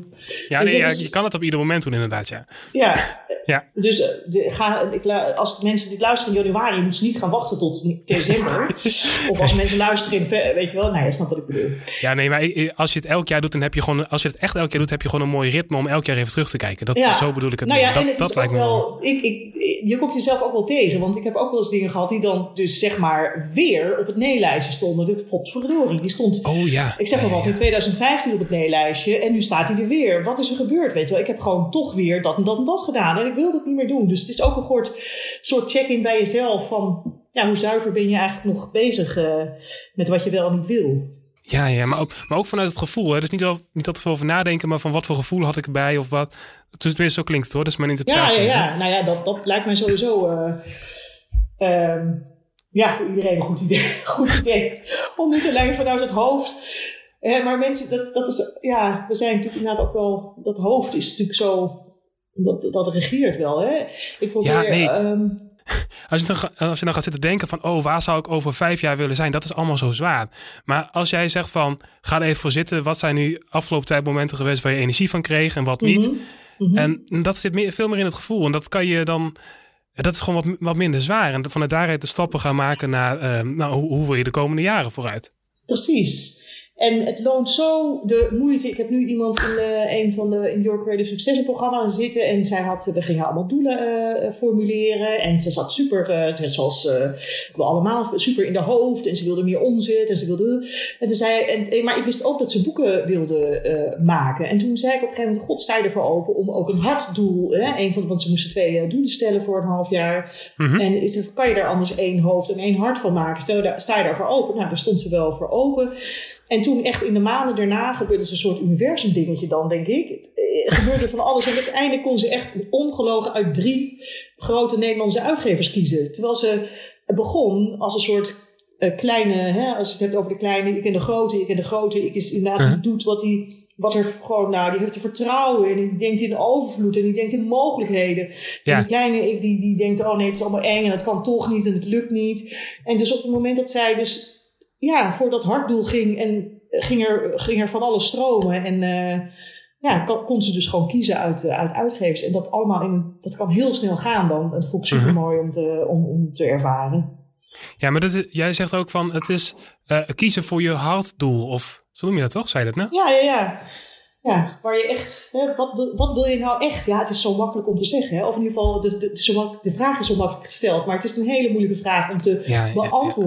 [0.47, 2.45] Ja, Weet nee, je, ja, dus- je kan het op ieder moment doen inderdaad, ja.
[2.71, 2.95] Ja.
[3.45, 3.65] Ja.
[3.73, 7.29] Dus eh, de, ga, ik, als mensen dit luisteren in januari, moeten ze niet gaan
[7.29, 8.75] wachten tot december.
[9.31, 11.69] of als mensen luisteren in, weet je wel, nou, je snapt wat ik bedoel.
[12.01, 14.27] Ja, nee, maar als je het elk jaar doet, dan heb je gewoon, als je
[14.27, 16.31] het echt elk jaar doet, heb je gewoon een mooi ritme om elk jaar even
[16.31, 16.85] terug te kijken.
[16.85, 17.11] Dat, Ja.
[17.17, 18.97] Zo bedoel ik het Nou ja, dat en het dat is ook me wel.
[19.03, 19.53] ik, ik,
[19.87, 22.19] je komt jezelf ook wel tegen, want ik heb ook wel eens dingen gehad die
[22.21, 25.05] dan dus zeg maar weer op het nee-lijstje stonden.
[25.05, 26.95] Dus potverdorie, die stond Oh ja.
[26.97, 27.49] Ik zeg Ja, maar wat, ja.
[27.49, 30.23] in 2015 op het nee-lijstje en nu staat hij er weer.
[30.23, 31.19] Wat is er gebeurd, weet je wel?
[31.19, 33.65] Ik heb gewoon toch weer dat en dat en dat gedaan en ik wil dat
[33.65, 34.07] niet meer doen.
[34.07, 34.91] Dus het is ook een soort,
[35.41, 39.41] soort check-in bij jezelf van, ja, hoe zuiver ben je eigenlijk nog bezig eh,
[39.93, 41.19] met wat je wel en niet wil.
[41.41, 43.12] Ja, ja maar, ook, maar ook vanuit het gevoel.
[43.13, 43.19] Hè?
[43.19, 45.65] Dus niet, al, niet dat veel over nadenken, maar van wat voor gevoel had ik
[45.65, 46.36] erbij of wat.
[46.77, 47.63] Dus tenminste, zo klinkt het hoor.
[47.63, 48.41] Dat is mijn Ja, interpretatie.
[48.41, 48.69] ja, hè?
[48.71, 48.77] ja.
[48.77, 50.53] Nou ja, dat, dat lijkt mij sowieso, eh,
[51.57, 52.07] ehm,
[52.71, 54.81] ja, voor iedereen een goed idee, goed idee.
[55.15, 56.55] Om niet alleen vanuit het hoofd
[57.19, 60.93] Eh, maar mensen, dat, dat is, ja, we zijn natuurlijk inderdaad ook wel, dat hoofd
[60.93, 61.81] is natuurlijk zo,
[62.34, 63.86] dat, dat regeert wel, hè.
[64.19, 64.89] Ik probeer, Ja, nee.
[64.89, 65.27] ehm,
[66.10, 68.53] Als je, dan, als je dan gaat zitten denken van, oh, waar zou ik over
[68.53, 69.31] vijf jaar willen zijn?
[69.31, 70.29] Dat is allemaal zo zwaar.
[70.65, 72.84] Maar als jij zegt van, ga er even voor zitten.
[72.84, 76.07] Wat zijn nu afgelopen tijd momenten geweest waar je energie van kreeg en wat niet?
[76.07, 76.19] mhm,
[76.57, 76.77] mhm.
[76.77, 78.45] En dat zit meer, veel meer in het gevoel.
[78.45, 79.36] En dat kan je dan,
[79.93, 81.34] dat is gewoon wat, wat minder zwaar.
[81.34, 84.32] En vanuit daaruit de stappen gaan maken naar, eh, nou, hoe, hoe wil je de
[84.32, 85.34] komende jaren vooruit?
[85.65, 86.40] Precies.
[86.81, 88.67] En het loont zo de moeite.
[88.67, 92.21] Ik heb nu iemand in eh, een van de in Your Creative Success programma zitten.
[92.27, 93.77] En zij had, we gingen allemaal doelen
[94.21, 95.19] eh, formuleren.
[95.19, 97.09] En ze zat super, eh, ze- zoals eh,
[97.55, 99.07] we allemaal, super in de hoofd.
[99.07, 100.09] En ze wilde meer omzet.
[100.09, 100.67] En ze wilde.
[100.99, 104.49] En toen zei, en, maar ik wist ook dat ze boeken wilde eh, maken.
[104.49, 106.67] En toen zei ik op een gegeven moment: God, sta je ervoor open om ook
[106.67, 107.49] een hartdoel.
[107.51, 110.51] Hè, een van, want ze moesten twee eh, doelen stellen voor een half jaar.
[110.57, 110.79] Mhm.
[110.79, 113.41] En is kan je daar anders één hoofd en één hart van maken?
[113.41, 114.55] Stel, daar, sta je daarvoor open?
[114.55, 115.89] Nou, daar stond ze wel voor open.
[116.51, 119.87] En toen echt in de maanden daarna gebeurde ze een soort universum dingetje dan, denk
[119.87, 120.09] ik.
[120.09, 121.47] Eh, gebeurde van alles.
[121.47, 124.03] En uiteindelijk kon ze echt ongelogen uit drie
[124.35, 126.13] grote Nederlandse uitgevers kiezen.
[126.13, 126.67] Terwijl ze
[127.05, 128.35] begon als een soort
[128.77, 131.47] eh, kleine, hè, als je het hebt over de kleine, ik en de grote, ik
[131.47, 132.05] en de grote.
[132.05, 132.83] Ik is inderdaad, die Uh-huh.
[132.83, 135.69] doet wat hij, wat er gewoon, nou, die heeft er vertrouwen.
[135.69, 138.29] En die denkt in overvloed en die denkt in mogelijkheden.
[138.63, 138.73] Ja.
[138.73, 141.03] En die kleine, ik, die, die denkt, oh nee, het is allemaal eng en het
[141.03, 142.57] kan toch niet en het lukt niet.
[142.83, 144.39] En dus op het moment dat zij dus
[144.89, 148.63] ja, voor dat hartdoel ging en ging er, ging er van alles stromen.
[148.65, 149.19] En eh,
[149.79, 152.23] ja, kon, kon ze dus gewoon kiezen uit, eh, uit uitgevers.
[152.23, 154.49] En dat allemaal in, dat kan heel snel gaan dan.
[154.51, 157.19] Dat vond ik super mooi om, te, om, om te ervaren.
[157.77, 161.47] Ja, maar dat is- jij zegt ook van, het is eh, kiezen voor je hartdoel.
[161.47, 162.49] Of zo noem je dat toch?
[162.49, 162.95] Zei je dat nou?
[163.05, 163.59] Ja, ja, ja.
[164.23, 166.85] Ja, waar je echt, hè, wat, wil- wat wil je nou echt?
[166.85, 168.17] Ja, het is zo makkelijk om te zeggen.
[168.17, 168.25] Hè?
[168.25, 170.85] Of in ieder geval, de, de, de vraag is zo makkelijk gesteld.
[170.85, 173.23] Maar het is een hele moeilijke vraag om te Ja, ja, ja.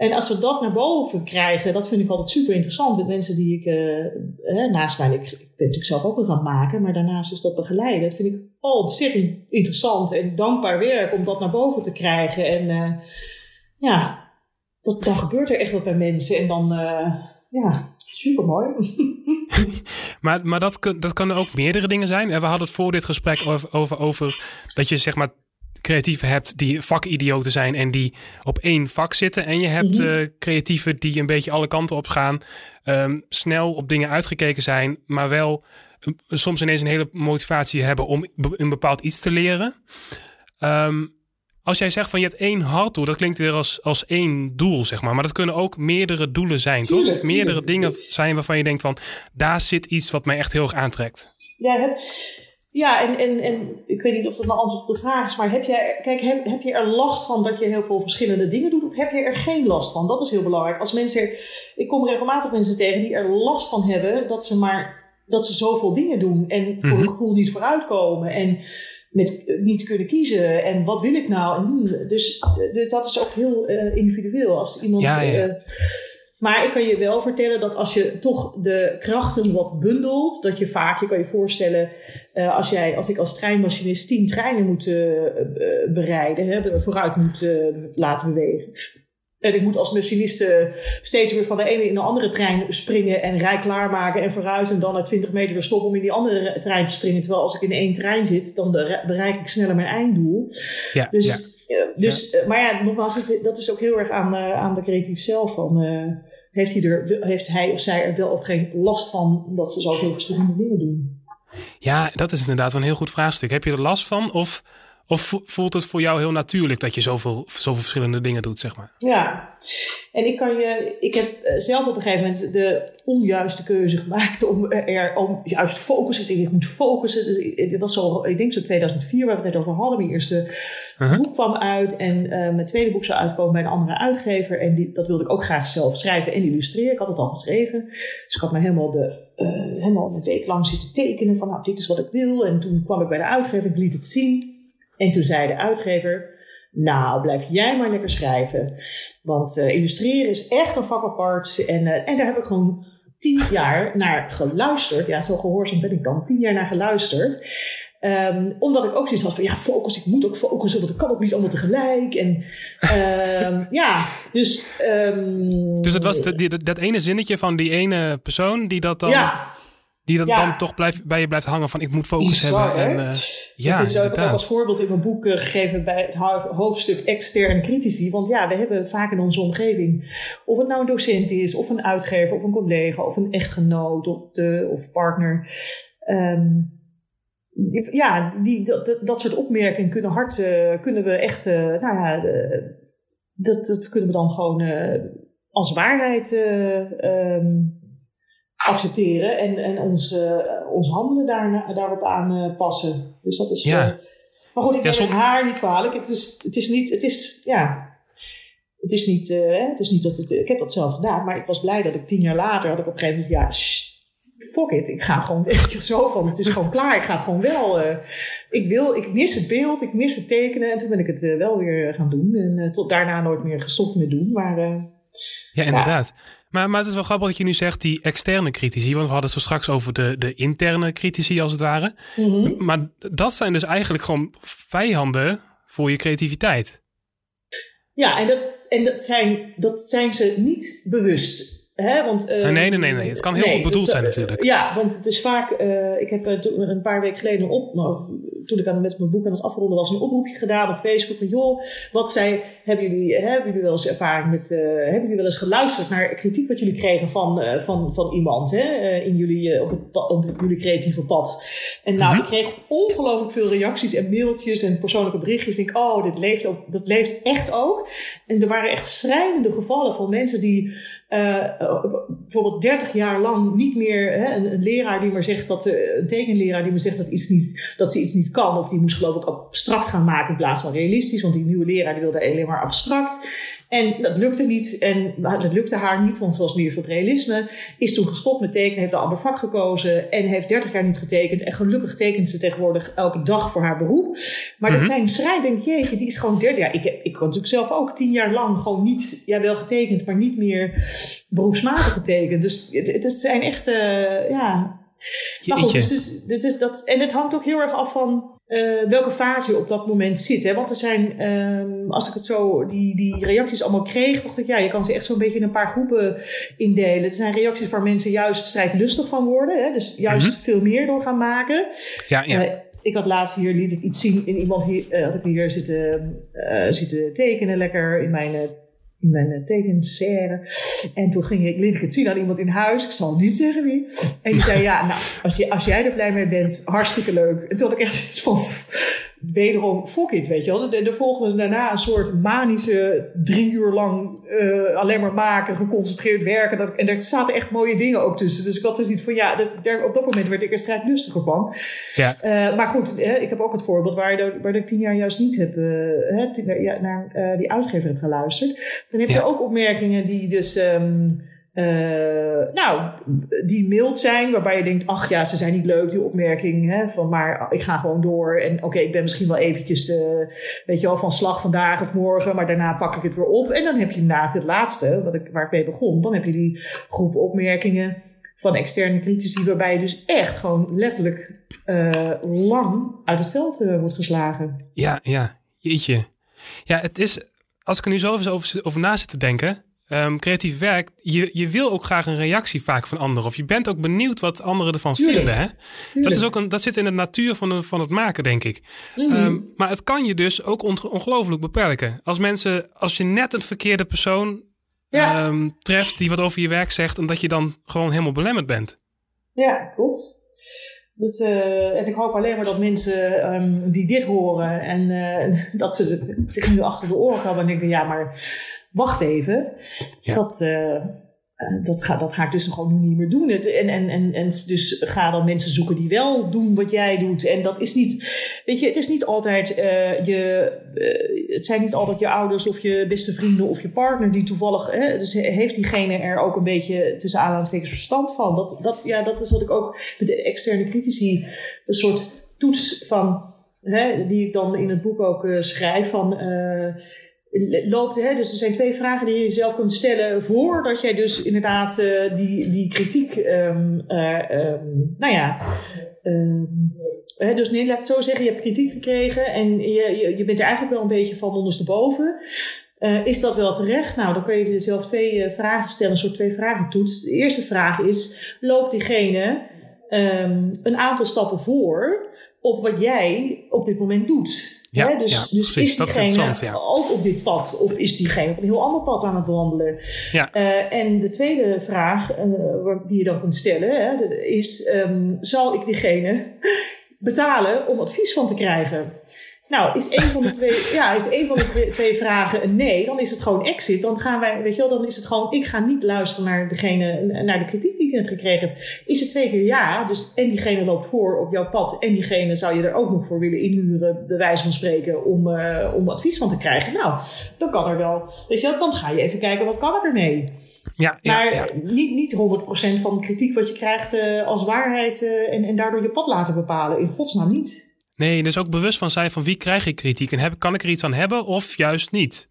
[0.00, 2.96] En als we dat naar boven krijgen, dat vind ik altijd super interessant.
[2.96, 6.42] Met mensen die ik, eh, naast mij, ik, ik ben natuurlijk zelf ook nog aan
[6.42, 8.08] maken, maar daarnaast is dat begeleiden.
[8.08, 12.46] Dat vind ik ontzettend interessant en dankbaar werk om dat naar boven te krijgen.
[12.46, 12.92] En eh,
[13.78, 14.28] ja,
[14.82, 16.36] dat, dan gebeurt er echt wat bij mensen.
[16.36, 17.14] En dan, uh,
[17.50, 18.66] ja, super mooi.
[20.20, 22.30] maar maar dat, dat kunnen ook meerdere dingen zijn.
[22.30, 25.32] En we hadden het voor dit gesprek over, over dat je zeg maar
[25.80, 29.46] creatieven hebt die vakidioten zijn en die op één vak zitten.
[29.46, 32.40] En je hebt mm creatieven die een beetje alle kanten op gaan,
[32.84, 35.64] um, snel op dingen uitgekeken zijn, maar wel
[36.00, 39.74] uh, soms ineens een hele motivatie hebben om een bepaald iets te leren.
[40.58, 41.18] Um,
[41.62, 44.84] als jij zegt van je hebt één harddoel, dat klinkt weer als, als één doel,
[44.84, 45.14] zeg maar.
[45.14, 47.08] Maar dat kunnen ook meerdere doelen zijn, toch?
[47.08, 48.96] Of meerdere dingen zijn waarvan je denkt van
[49.32, 51.34] daar zit iets wat mij echt heel erg aantrekt.
[51.56, 51.94] Ja,
[52.70, 55.36] ja en, en, en ik weet niet of dat een antwoord op de vraag is,
[55.36, 58.48] maar heb, jij, kijk, heb, heb je er last van dat je heel veel verschillende
[58.48, 60.06] dingen doet, of heb je er geen last van?
[60.06, 60.78] Dat is heel belangrijk.
[60.78, 61.30] Als mensen,
[61.76, 65.54] ik kom regelmatig mensen tegen die er last van hebben dat ze maar dat ze
[65.54, 68.30] zoveel dingen doen en voor mm gevoel niet vooruitkomen.
[68.30, 68.58] En
[69.10, 71.64] met eh, niet kunnen kiezen en wat wil ik nou?
[71.64, 72.38] En, dus
[72.72, 74.58] eh, dat is ook heel uh, individueel.
[74.58, 75.02] Als iemand.
[75.02, 75.46] Ja, ja.
[75.46, 75.52] Uh,
[76.40, 80.58] maar ik kan je wel vertellen dat als je toch de krachten wat bundelt, dat
[80.58, 81.90] je vaak, je kan je voorstellen,
[82.34, 85.22] uh, als, jij, als ik als treinmachinist tien treinen moet uh,
[85.88, 87.46] bereiden, hè, vooruit moet
[87.94, 88.72] laten bewegen.
[89.38, 90.72] En ik moet als machiniste
[91.02, 94.70] steeds weer van de ene in de andere trein springen en rij klaarmaken en vooruit.
[94.70, 97.20] En dan na 20 meter weer stoppen om in die andere trein te springen.
[97.20, 98.70] Terwijl als ik in één trein zit, dan
[99.06, 100.52] bereik ik sneller mijn einddoel.
[100.92, 101.26] Ja, dus,
[101.66, 101.92] ja.
[101.96, 102.46] dus, ja.
[102.46, 105.54] Maar ja, nogmaals, dat is ook heel erg aan, aan de creatief zelf.
[105.54, 105.82] Van,
[106.50, 109.80] heeft, hij er, heeft hij of zij er wel of geen last van omdat ze
[109.80, 111.22] zoveel verschillende dingen doen?
[111.78, 113.50] Ja, dat is inderdaad een heel goed vraagstuk.
[113.50, 114.62] Heb je er last van of
[115.10, 118.76] of voelt het voor jou heel natuurlijk dat je zoveel, zoveel verschillende dingen doet, zeg
[118.76, 118.92] maar?
[118.98, 119.54] Ja,
[120.12, 123.96] en ik kan je, ik heb eh, zelf op een gegeven moment de onjuiste keuze
[123.98, 126.34] gemaakt om er om juist focussen.
[126.34, 127.24] Ik, ik moet focussen.
[127.24, 129.98] Dus het was zo, ik denk zo 2004 waar we het net over hadden.
[129.98, 130.56] Mijn eerste
[130.98, 131.18] uh-huh.
[131.18, 134.60] boek kwam uit en uh, mijn tweede boek zou uitkomen bij een andere uitgever.
[134.60, 136.92] En die, dat wilde ik ook graag zelf schrijven en illustreren.
[136.92, 137.84] Ik had het al geschreven.
[138.26, 141.62] Dus ik had me helemaal, de, uh, helemaal een week lang zitten tekenen van nou,
[141.62, 142.46] dit is wat ik wil.
[142.46, 144.59] En toen kwam ik bij de uitgever, ik liet het zien.
[145.00, 146.38] En toen zei de uitgever,
[146.72, 148.74] nou, blijf jij maar lekker schrijven.
[149.22, 151.64] Want uh, illustreren is echt een vak apart.
[151.66, 152.86] En, uh, en daar heb ik gewoon
[153.18, 155.06] tien jaar naar geluisterd.
[155.06, 156.24] Ja, zo gehoorzaam ben ik dan.
[156.24, 157.46] Tien jaar naar geluisterd.
[158.00, 160.98] Um, omdat ik ook zoiets had van, ja, focus, ik moet ook focussen, want ik
[160.98, 162.14] kan ook niet allemaal tegelijk.
[162.14, 162.44] En
[163.46, 164.80] um, ja, dus...
[164.82, 169.00] Um, dus het was de, die, dat ene zinnetje van die ene persoon die dat
[169.00, 169.10] dan...
[169.10, 169.58] Ja
[170.10, 172.74] die dan, dan toch blijft, bij je blijft hangen van ik moet focus hebben.
[172.74, 173.14] En, uh,
[173.54, 176.14] ja, het is ook als voorbeeld in mijn boek uh, gegeven bij het
[176.54, 178.10] hoofdstuk externe critici.
[178.10, 180.04] Want ja, we hebben vaak in onze omgeving,
[180.44, 184.06] of het nou een docent is, of een uitgever, of een collega, of een echtgenoot,
[184.06, 185.48] of, de, of partner.
[186.10, 186.78] Um,
[187.90, 192.20] ja, die, dat, dat, soort opmerkingen kunnen hard, uh, kunnen we echt, nou ja,
[193.34, 194.62] dat, dat kunnen we dan gewoon
[195.50, 196.32] als waarheid
[197.02, 197.72] um,
[198.66, 200.36] accepteren en, en ons, uh,
[200.72, 203.18] ons handelen daar, daarop aanpassen.
[203.22, 203.62] Dus dat is.
[203.62, 203.86] Ja.
[203.86, 203.92] Uh,
[204.54, 205.94] maar goed, ik neem ja, het haar niet kwalijk.
[205.94, 206.90] Het is, het is niet.
[206.90, 207.88] Het is, ja.
[208.80, 210.30] Het is niet, uh, het is niet dat het.
[210.30, 212.78] Ik heb dat zelf gedaan, maar ik was blij dat ik tien jaar later had
[212.78, 213.40] ik op een gegeven moment.
[213.40, 213.88] Ja, shh,
[214.52, 214.88] fuck it.
[214.88, 215.42] Ik ga het gewoon.
[215.42, 216.28] Weet zo van.
[216.28, 216.96] Het is gewoon klaar.
[216.96, 217.80] Ik ga het gewoon wel.
[218.50, 218.94] ik wil.
[218.94, 219.82] Ik mis het beeld.
[219.82, 220.72] Ik mis het tekenen.
[220.72, 222.34] En toen ben ik het wel weer gaan doen.
[222.34, 224.32] En tot daarna nooit meer gestopt met doen.
[224.32, 224.58] Maar.
[225.52, 226.12] ja, inderdaad.
[226.16, 226.38] Ja.
[226.50, 228.94] Maar, maar het is wel grappig dat je nu zegt die externe critici.
[228.94, 231.94] Want we hadden het zo straks over de, de interne critici als het ware.
[232.16, 236.82] Mm Maar dat zijn dus eigenlijk gewoon vijanden voor je creativiteit.
[237.94, 241.59] Ja, en dat, en dat, zijn, dat zijn ze niet bewust.
[241.82, 242.04] Hè?
[242.04, 243.08] Want, uh, nee, nee, nee, nee.
[243.08, 244.42] Het kan heel goed bedoeld zijn natuurlijk.
[244.42, 245.60] Ja, want het is vaak...
[245.60, 247.74] Uh, ik heb een paar weken geleden op...
[248.46, 251.18] Toen ik aan, met mijn boek aan het afronden was, een oproepje gedaan op Facebook.
[251.18, 251.60] Van, joh,
[251.92, 254.48] wat zei, hebben jullie, hebben jullie wel eens ervaring met,
[254.84, 258.96] hebben jullie wel eens geluisterd naar kritiek wat jullie kregen van, van, van iemand hè,
[258.98, 261.46] in jullie, op, het, op jullie creatieve pad?
[261.84, 262.20] En nou, mm-hmm.
[262.20, 265.58] ik kreeg ongelooflijk veel reacties en mailtjes en persoonlijke berichtjes.
[265.58, 267.88] Ik denk, oh, dit leeft ook, dat leeft echt ook.
[268.26, 270.72] En er waren echt schrijnende gevallen van mensen die
[272.08, 276.62] bijvoorbeeld 30 jaar lang niet meer, hè, een, leraar die maar zegt dat, een tekenleraar
[276.62, 278.58] die maar zegt dat, iets niet, dat ze iets niet kan.
[278.58, 281.22] Of die moest geloof ik abstract gaan maken in plaats van realistisch.
[281.22, 283.28] Want die nieuwe leraar die wilde alleen maar abstract.
[283.70, 284.78] En dat lukte niet.
[284.78, 287.50] En dat lukte haar niet, want ze was meer voor het realisme.
[287.78, 290.10] Is toen gestopt met tekenen, heeft een ander vak gekozen.
[290.10, 291.42] En heeft 30 jaar niet getekend.
[291.42, 294.16] En gelukkig tekent ze tegenwoordig elke dag voor haar beroep.
[294.58, 294.88] Maar dat mhm.
[294.88, 296.58] zijn schrijven, denk ik, jeetje, die is gewoon derde.
[296.58, 300.06] Ja, ik, ik had natuurlijk zelf ook tien jaar lang gewoon niet, ja wel getekend,
[300.06, 300.84] maar niet meer
[301.28, 302.42] beroepsmatig getekend.
[302.42, 304.80] Dus het, het zijn echt, uh, ja,
[305.46, 308.88] Maar goed, dus dit is dat, en het hangt ook heel erg af van uh,
[308.88, 310.42] welke fase je op dat moment zit.
[310.42, 310.54] Hè?
[310.54, 314.46] Want er zijn, um, als ik het zo, die, die reacties allemaal kreeg, dacht ik,
[314.46, 316.16] ja, je kan ze echt zo'n beetje in een paar groepen
[316.56, 317.04] indelen.
[317.04, 319.72] Er zijn reacties waar mensen juist strijdlustig van worden, hè?
[319.72, 320.42] dus juist mm -hmm.
[320.42, 321.66] veel meer door gaan maken.
[322.08, 322.44] Ja, ja.
[322.44, 325.22] Uh, ik had laatst hier liet ik iets zien in iemand hier, uh, had ik
[325.22, 326.16] hier zitten,
[326.68, 328.48] zitten tekenen lekker in mijn
[329.00, 330.48] in mijn tekenserre.
[330.94, 332.84] En toen ging ik, liet ik het zien aan iemand in huis.
[332.84, 333.86] Ik zal niet zeggen wie.
[334.22, 337.42] En die zei, ja, nou, als, je, als jij er blij mee bent, hartstikke leuk.
[337.42, 338.38] En toen had ik echt iets van,
[339.20, 340.70] wederom, fuck it, weet je wel.
[340.70, 346.22] De, de volgende daarna een soort manische, drie uur lang uh, alleen maar maken, geconcentreerd
[346.22, 346.58] werken.
[346.58, 348.44] Dat, en er zaten echt mooie dingen ook tussen.
[348.44, 350.58] Dus ik had dus niet van, ja, dat, daar, op dat moment werd ik er
[350.58, 351.54] strijdlustiger van.
[351.94, 352.16] Ja.
[352.24, 355.36] Uh, maar goed, hè, ik heb ook het voorbeeld waar, ik tien jaar juist niet
[355.36, 355.66] heb, uh,
[356.08, 358.84] hè, tien, ja, naar die uitgever heb geluisterd.
[358.90, 359.22] Dan heb je ja.
[359.22, 360.56] ook opmerkingen die dus...
[360.56, 361.28] Um, uh,
[362.52, 362.90] nou,
[363.46, 366.88] die mild zijn, waarbij je denkt, ach ja, ze zijn niet leuk, die opmerking, hè,
[366.88, 369.96] van maar ik ga gewoon door en oké, ik ben misschien wel eventjes, uh,
[370.66, 373.50] weet je wel, van slag vandaag of morgen, maar daarna pak ik het weer op.
[373.50, 376.24] En dan heb je inderdaad het laatste, wat ik, waar ik mee begon, dan heb
[376.24, 378.02] je die groep opmerkingen
[378.36, 381.32] van externe critici, waarbij je dus echt gewoon letterlijk
[381.66, 384.70] uh, lang uit het veld wordt geslagen.
[384.74, 386.04] Ja, ja, jeetje.
[386.64, 387.20] Ja, het is,
[387.62, 391.30] als ik er nu zo over, over na zit te denken, um, creatief werk, je,
[391.32, 393.24] je wil ook graag een reactie vaak van anderen.
[393.24, 395.16] Of je bent ook benieuwd wat anderen ervan Tuurlijk.
[395.16, 395.36] vinden.
[395.36, 395.46] Hè?
[396.02, 398.44] Dat, is ook een, dat zit in de natuur van, de, van het maken, denk
[398.44, 398.62] ik.
[398.96, 399.24] Mm -hmm.
[399.24, 402.00] um, maar het kan je dus ook on, ongelooflijk beperken.
[402.04, 404.42] Als mensen, als je net het verkeerde persoon
[404.88, 405.26] ja.
[405.26, 408.46] um, treft die wat over je werk zegt, en dat je dan gewoon helemaal belemmerd
[408.46, 408.80] bent.
[409.32, 410.19] Ja, klopt.
[411.00, 415.42] Dat, uh, en ik hoop alleen maar dat mensen um, die dit horen en uh,
[415.60, 418.20] dat ze zich nu achter de oren gaan en denken, ja, maar
[418.70, 419.52] wacht even,
[420.00, 420.14] ja.
[420.14, 420.84] dat, uh,
[421.62, 423.30] dat, ga, dat ga ik dus gewoon nu niet meer doen.
[423.30, 427.26] En, en, en, en dus ga dan mensen zoeken die wel doen wat jij doet.
[427.26, 427.92] En dat is niet,
[428.46, 432.48] weet je, het is niet altijd uh, je, uh, het zijn niet altijd je ouders
[432.48, 436.36] of je beste vrienden of je partner die toevallig, hè, dus heeft diegene er ook
[436.36, 438.36] een beetje tussen aanhalingstekens verstand van.
[438.36, 441.26] Dat, dat, ja, dat is wat ik ook met de externe critici,
[441.66, 446.18] een soort toets van, hè, die ik dan in het boek ook schrijf van
[447.68, 447.96] loopt.
[447.96, 448.14] Hè?
[448.14, 452.14] Dus er zijn twee vragen die je jezelf kunt stellen voordat jij dus inderdaad uh,
[452.14, 455.38] die, die kritiek, um, uh, um, nou ja.
[456.02, 456.72] Um,
[457.16, 460.24] hè, dus nee, laat ik het zo zeggen, je hebt kritiek gekregen en je, je,
[460.24, 462.20] bent er eigenlijk wel een beetje van ondersteboven.
[462.78, 463.96] Uh, is dat wel terecht?
[463.96, 467.00] Nou, dan kun je jezelf twee vragen stellen, een soort twee vragen toets.
[467.00, 469.48] De eerste vraag is: loopt diegene
[470.62, 472.08] een aantal stappen voor
[472.40, 474.59] op wat jij op dit moment doet?
[474.70, 474.98] Ja, Hè?
[474.98, 476.52] Dus, ja, dus is diegene ja.
[476.54, 479.78] ook op dit pad of is diegene op een heel ander pad aan het wandelen?
[480.12, 480.34] Ja.
[480.34, 485.54] Uh, en de tweede vraag uh, die je dan kunt stellen hè, is: um, zal
[485.54, 486.26] ik diegene
[486.98, 488.92] betalen om advies van te krijgen?
[489.50, 492.86] Nou, is een van de twee, ja, is een van de twee vragen een nee,
[492.86, 493.82] dan is het gewoon exit.
[493.82, 496.48] Dan gaan wij, weet je wel, dan is het gewoon, ik ga niet luisteren naar
[496.48, 498.56] degene, naar de kritiek die ik net gekregen heb.
[498.86, 502.34] Is het twee keer ja, dus en diegene loopt voor op jouw pad en diegene
[502.34, 505.88] zou je er ook nog voor willen inhuren, bij wijze van spreken, om, uh, om
[505.88, 506.72] advies van te krijgen.
[506.72, 507.00] Nou,
[507.38, 509.82] dan kan er wel, weet je wel, dan ga je even kijken, wat kan ik
[509.82, 510.32] ermee?
[510.76, 511.46] Ja, ja, maar ja.
[511.62, 512.16] niet, niet
[512.78, 515.90] 100% van de kritiek wat je krijgt uh, als waarheid uh, en, en daardoor je
[515.90, 516.78] pad laten bepalen.
[516.78, 517.69] In godsnaam niet.
[518.00, 520.62] Nee, dus ook bewust van zijn van wie krijg ik kritiek en heb, kan ik
[520.62, 522.30] er iets aan hebben of juist niet?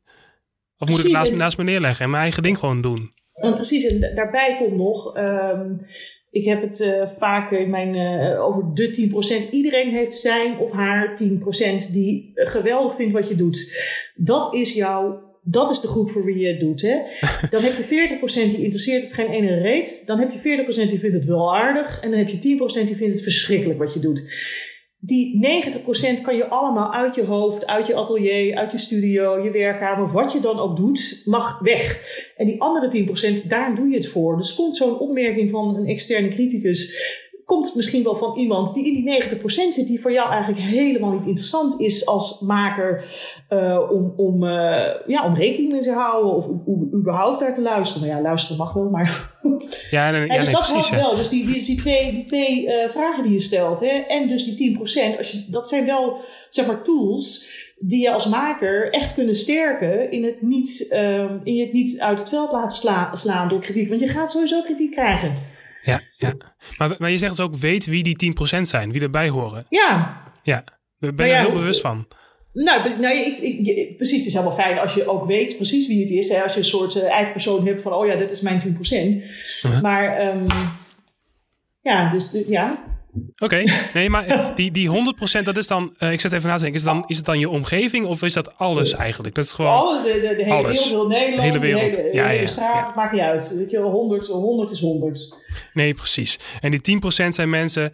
[0.78, 3.12] Of moet ik het naast, en, naast me neerleggen en mijn eigen ding gewoon doen?
[3.34, 5.86] En precies, en daarbij komt nog, um,
[6.30, 9.50] ik heb het uh, vaak in mijn, uh, over de 10%.
[9.52, 11.20] Iedereen heeft zijn of haar
[11.90, 13.82] 10% die geweldig vindt wat je doet.
[14.16, 16.82] Dat is jouw dat is de groep voor wie je het doet.
[16.82, 16.98] Hè?
[17.52, 20.04] Dan heb je 40% die interesseert het geen ene reet.
[20.06, 22.00] Dan heb je 40% die vindt het wel aardig.
[22.02, 24.24] En dan heb je 10% die vindt het verschrikkelijk wat je doet
[25.02, 25.40] die
[26.20, 30.12] 90% kan je allemaal uit je hoofd, uit je atelier, uit je studio, je werkkamer,
[30.12, 32.02] wat je dan ook doet, mag weg.
[32.38, 33.08] En die andere
[33.44, 34.38] 10%, daar doe je het voor.
[34.38, 36.98] Dus komt zo'n opmerking van een externe criticus,
[37.50, 39.38] komt misschien wel van iemand die in die 90%
[39.70, 43.04] zit, die voor jou eigenlijk helemaal niet interessant is als maker
[43.50, 47.62] uh, om, om, uh, ja, om rekening mee te houden of om überhaupt daar te
[47.62, 48.08] luisteren.
[48.08, 49.08] Nou ja, luisteren mag wel, maar.
[49.90, 51.16] Ja, nee, ja, dus nee, dat precies, wel.
[51.16, 54.56] Dus die, die, die twee, die twee uh, vragen die je stelt, hè, en dus
[54.56, 54.82] die 10%,
[55.18, 56.18] als je, dat zijn wel
[56.50, 61.60] zeg maar tools die je als maker echt kunnen sterken in het niet, um, in
[61.60, 63.90] het niet uit het veld laten sla, slaan door kritiek.
[63.90, 65.34] Want je gaat sowieso kritiek krijgen.
[66.20, 66.36] Ja.
[66.78, 69.66] Maar, maar je zegt dus ook, weet wie die 10% zijn, wie erbij horen.
[69.70, 70.22] Ja.
[70.44, 70.64] Ja,
[71.00, 72.08] daar ben je ja, heel bewust van.
[72.54, 76.02] Nou, nou ik, ik, precies, het is helemaal fijn als je ook weet precies wie
[76.02, 76.30] het is.
[76.30, 76.44] Hè?
[76.44, 78.68] Als je een soort uh, eigen persoon hebt van, oh ja, dit is mijn 10%.
[78.68, 79.22] Uh
[79.62, 79.82] -huh.
[79.82, 80.48] Maar um,
[81.82, 82.84] Ja, dus ja.
[83.38, 83.62] Oké,
[83.94, 84.90] nee, maar die, die
[85.40, 87.26] 100%, dat is dan, uh, ik zet even na te denken, is, dan, is het
[87.26, 89.36] dan je omgeving of is dat alles eigenlijk?
[89.36, 90.64] Dat is gewoon alles, de, de, de hele alles.
[90.64, 91.96] wereld, heel Nederland, hele wereld.
[91.96, 92.94] de hele, ja, hele ja, straat, ja.
[92.96, 93.56] maakt niet uit.
[93.58, 95.44] Weet je, 100, 100 is 100.
[95.74, 96.40] Nee, precies.
[96.62, 97.92] En die 10% zijn mensen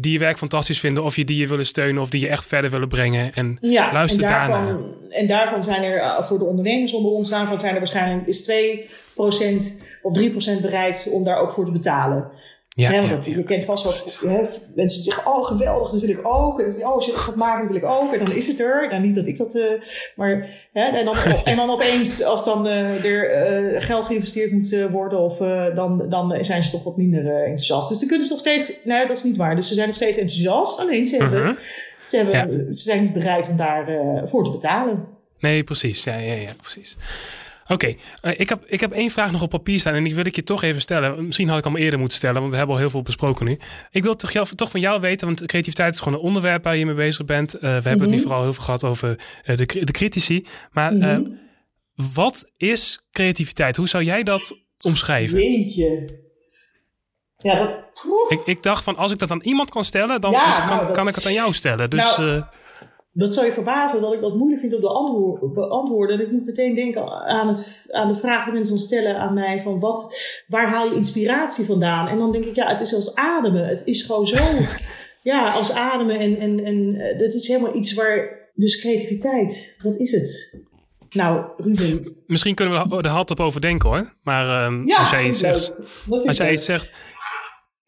[0.00, 2.46] die je werk fantastisch vinden, of je die je willen steunen, of die je echt
[2.46, 3.32] verder willen brengen.
[3.32, 4.80] En Ja, luister en daarvan, daarna.
[5.10, 8.42] En daarvan zijn er, uh, voor de ondernemers onder ons, daarvan zijn er waarschijnlijk is
[8.42, 12.30] 2% of 3% bereid om daar ook voor te betalen.
[12.76, 13.36] Ja, want ja.
[13.36, 16.58] Je kent vast wel hè, mensen zeggen, oh geweldig, dat wil ik ook.
[16.58, 18.12] En dan zeggen, oh als je het gaat maken, dat wil ik ook.
[18.12, 18.88] En dan is het er.
[18.90, 19.64] Nou, niet dat ik dat, uh,
[20.16, 24.76] maar hè, en, dan, en dan opeens, als dan uh, er uh, geld geïnvesteerd moet
[24.90, 25.38] worden, of,
[25.74, 27.88] dan, dan zijn ze toch wat minder enthousiast.
[27.88, 29.56] Dus dan kunnen ze nog steeds, nou dat is niet waar.
[29.56, 31.54] Dus ze zijn nog steeds enthousiast, alleen ze, hebben, Mhm.
[32.04, 32.74] ze, hebben, Ja.
[32.74, 35.04] ze zijn niet bereid om daarvoor voor te betalen.
[35.38, 36.04] Nee, precies.
[36.04, 36.96] Ja, ja, ja, precies.
[37.70, 38.34] Oké, okay.
[38.36, 40.42] ik, heb, ik heb één vraag nog op papier staan en die wil ik je
[40.42, 41.26] toch even stellen.
[41.26, 43.58] Misschien had ik hem eerder moeten stellen, want we hebben al heel veel besproken nu.
[43.90, 46.76] Ik wil toch, jou, toch van jou weten, want creativiteit is gewoon een onderwerp waar
[46.76, 47.54] je mee bezig bent.
[47.54, 48.02] Uh, we hebben mm -hmm.
[48.02, 49.08] het nu vooral heel veel gehad over
[49.44, 50.46] uh, de, de critici.
[50.72, 51.26] Maar mm -hmm.
[51.26, 53.76] uh, wat is creativiteit?
[53.76, 55.38] Hoe zou jij dat omschrijven?
[55.38, 56.18] Jeetje.
[57.36, 57.70] Ja, dat...
[58.28, 60.66] Ik, ik, dacht van, als ik dat aan iemand kan stellen, dan ja, is, kan,
[60.66, 60.96] nou, dat...
[60.96, 61.90] kan, ik het aan jou stellen.
[61.90, 62.16] Dus...
[62.16, 62.42] Nou,
[63.12, 65.52] dat zou je verbazen dat ik dat moeilijk vind om te antwoorden.
[65.52, 66.18] beantwoorden.
[66.18, 69.34] En ik moet meteen denken aan, het, aan de vraag die mensen dan stellen aan
[69.34, 72.08] mij: van wat, waar haal je inspiratie vandaan?
[72.08, 73.68] En dan denk ik, ja, het is als ademen.
[73.68, 74.36] Het is gewoon zo,
[75.22, 76.18] ja, als ademen.
[76.18, 80.58] En, en, en dat is helemaal iets waar, dus creativiteit, wat is het?
[81.10, 82.16] Nou, Ruben.
[82.26, 84.14] Misschien kunnen we er hard op over denken hoor.
[84.22, 85.72] Maar um, ja, als jij iets zegt.
[86.26, 86.90] Als jij iets zegt.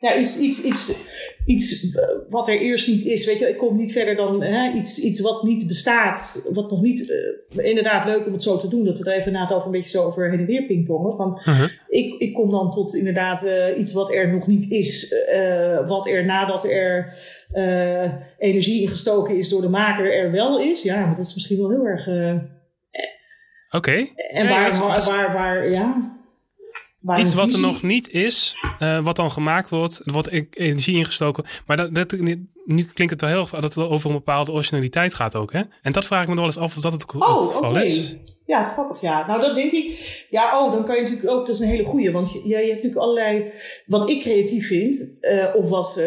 [0.03, 1.05] Ja, iets, iets, iets,
[1.46, 1.98] iets
[2.28, 3.26] wat er eerst niet is.
[3.26, 6.50] Weet je, ik kom niet verder dan hè, iets, iets wat niet bestaat.
[6.53, 7.09] Wat nog niet.
[7.55, 8.84] Uh, inderdaad, leuk om het zo te doen.
[8.84, 11.16] Dat we er even na het over een beetje zo over heen en weer pingpongen.
[11.16, 11.68] Van, uh -huh.
[11.88, 15.14] ik, ik kom dan tot inderdaad uh, iets wat er nog niet is.
[15.86, 17.14] Wat er nadat er
[18.38, 20.82] energie in gestoken is door de maker er wel is.
[20.82, 22.09] Ja, maar dat is misschien wel heel erg.
[22.09, 22.48] Oké.
[23.70, 24.12] Okay.
[24.30, 26.20] En waar, ja, waar, waar, waar, ja.
[27.18, 31.44] Iets wat er nog niet is, uh, wat dan gemaakt wordt, er wordt energie ingestoken.
[31.66, 32.16] Maar dat, dat,
[32.64, 35.53] nu klinkt het wel heel dat het over een bepaalde originaliteit gaat ook.
[35.53, 35.62] Hè?
[35.82, 37.82] En dat vraag ik me wel eens af of dat het, oh, het geval okay.
[37.82, 38.16] is.
[38.46, 39.26] Ja, grappig ja.
[39.26, 40.26] Nou, dat denk ik.
[40.30, 42.12] Ja, oh, dan kan je natuurlijk ook, dat is een hele goeie.
[42.12, 43.53] Want je, je hebt natuurlijk allerlei,
[43.86, 46.05] wat ik creatief vind, uh, of wat, uh,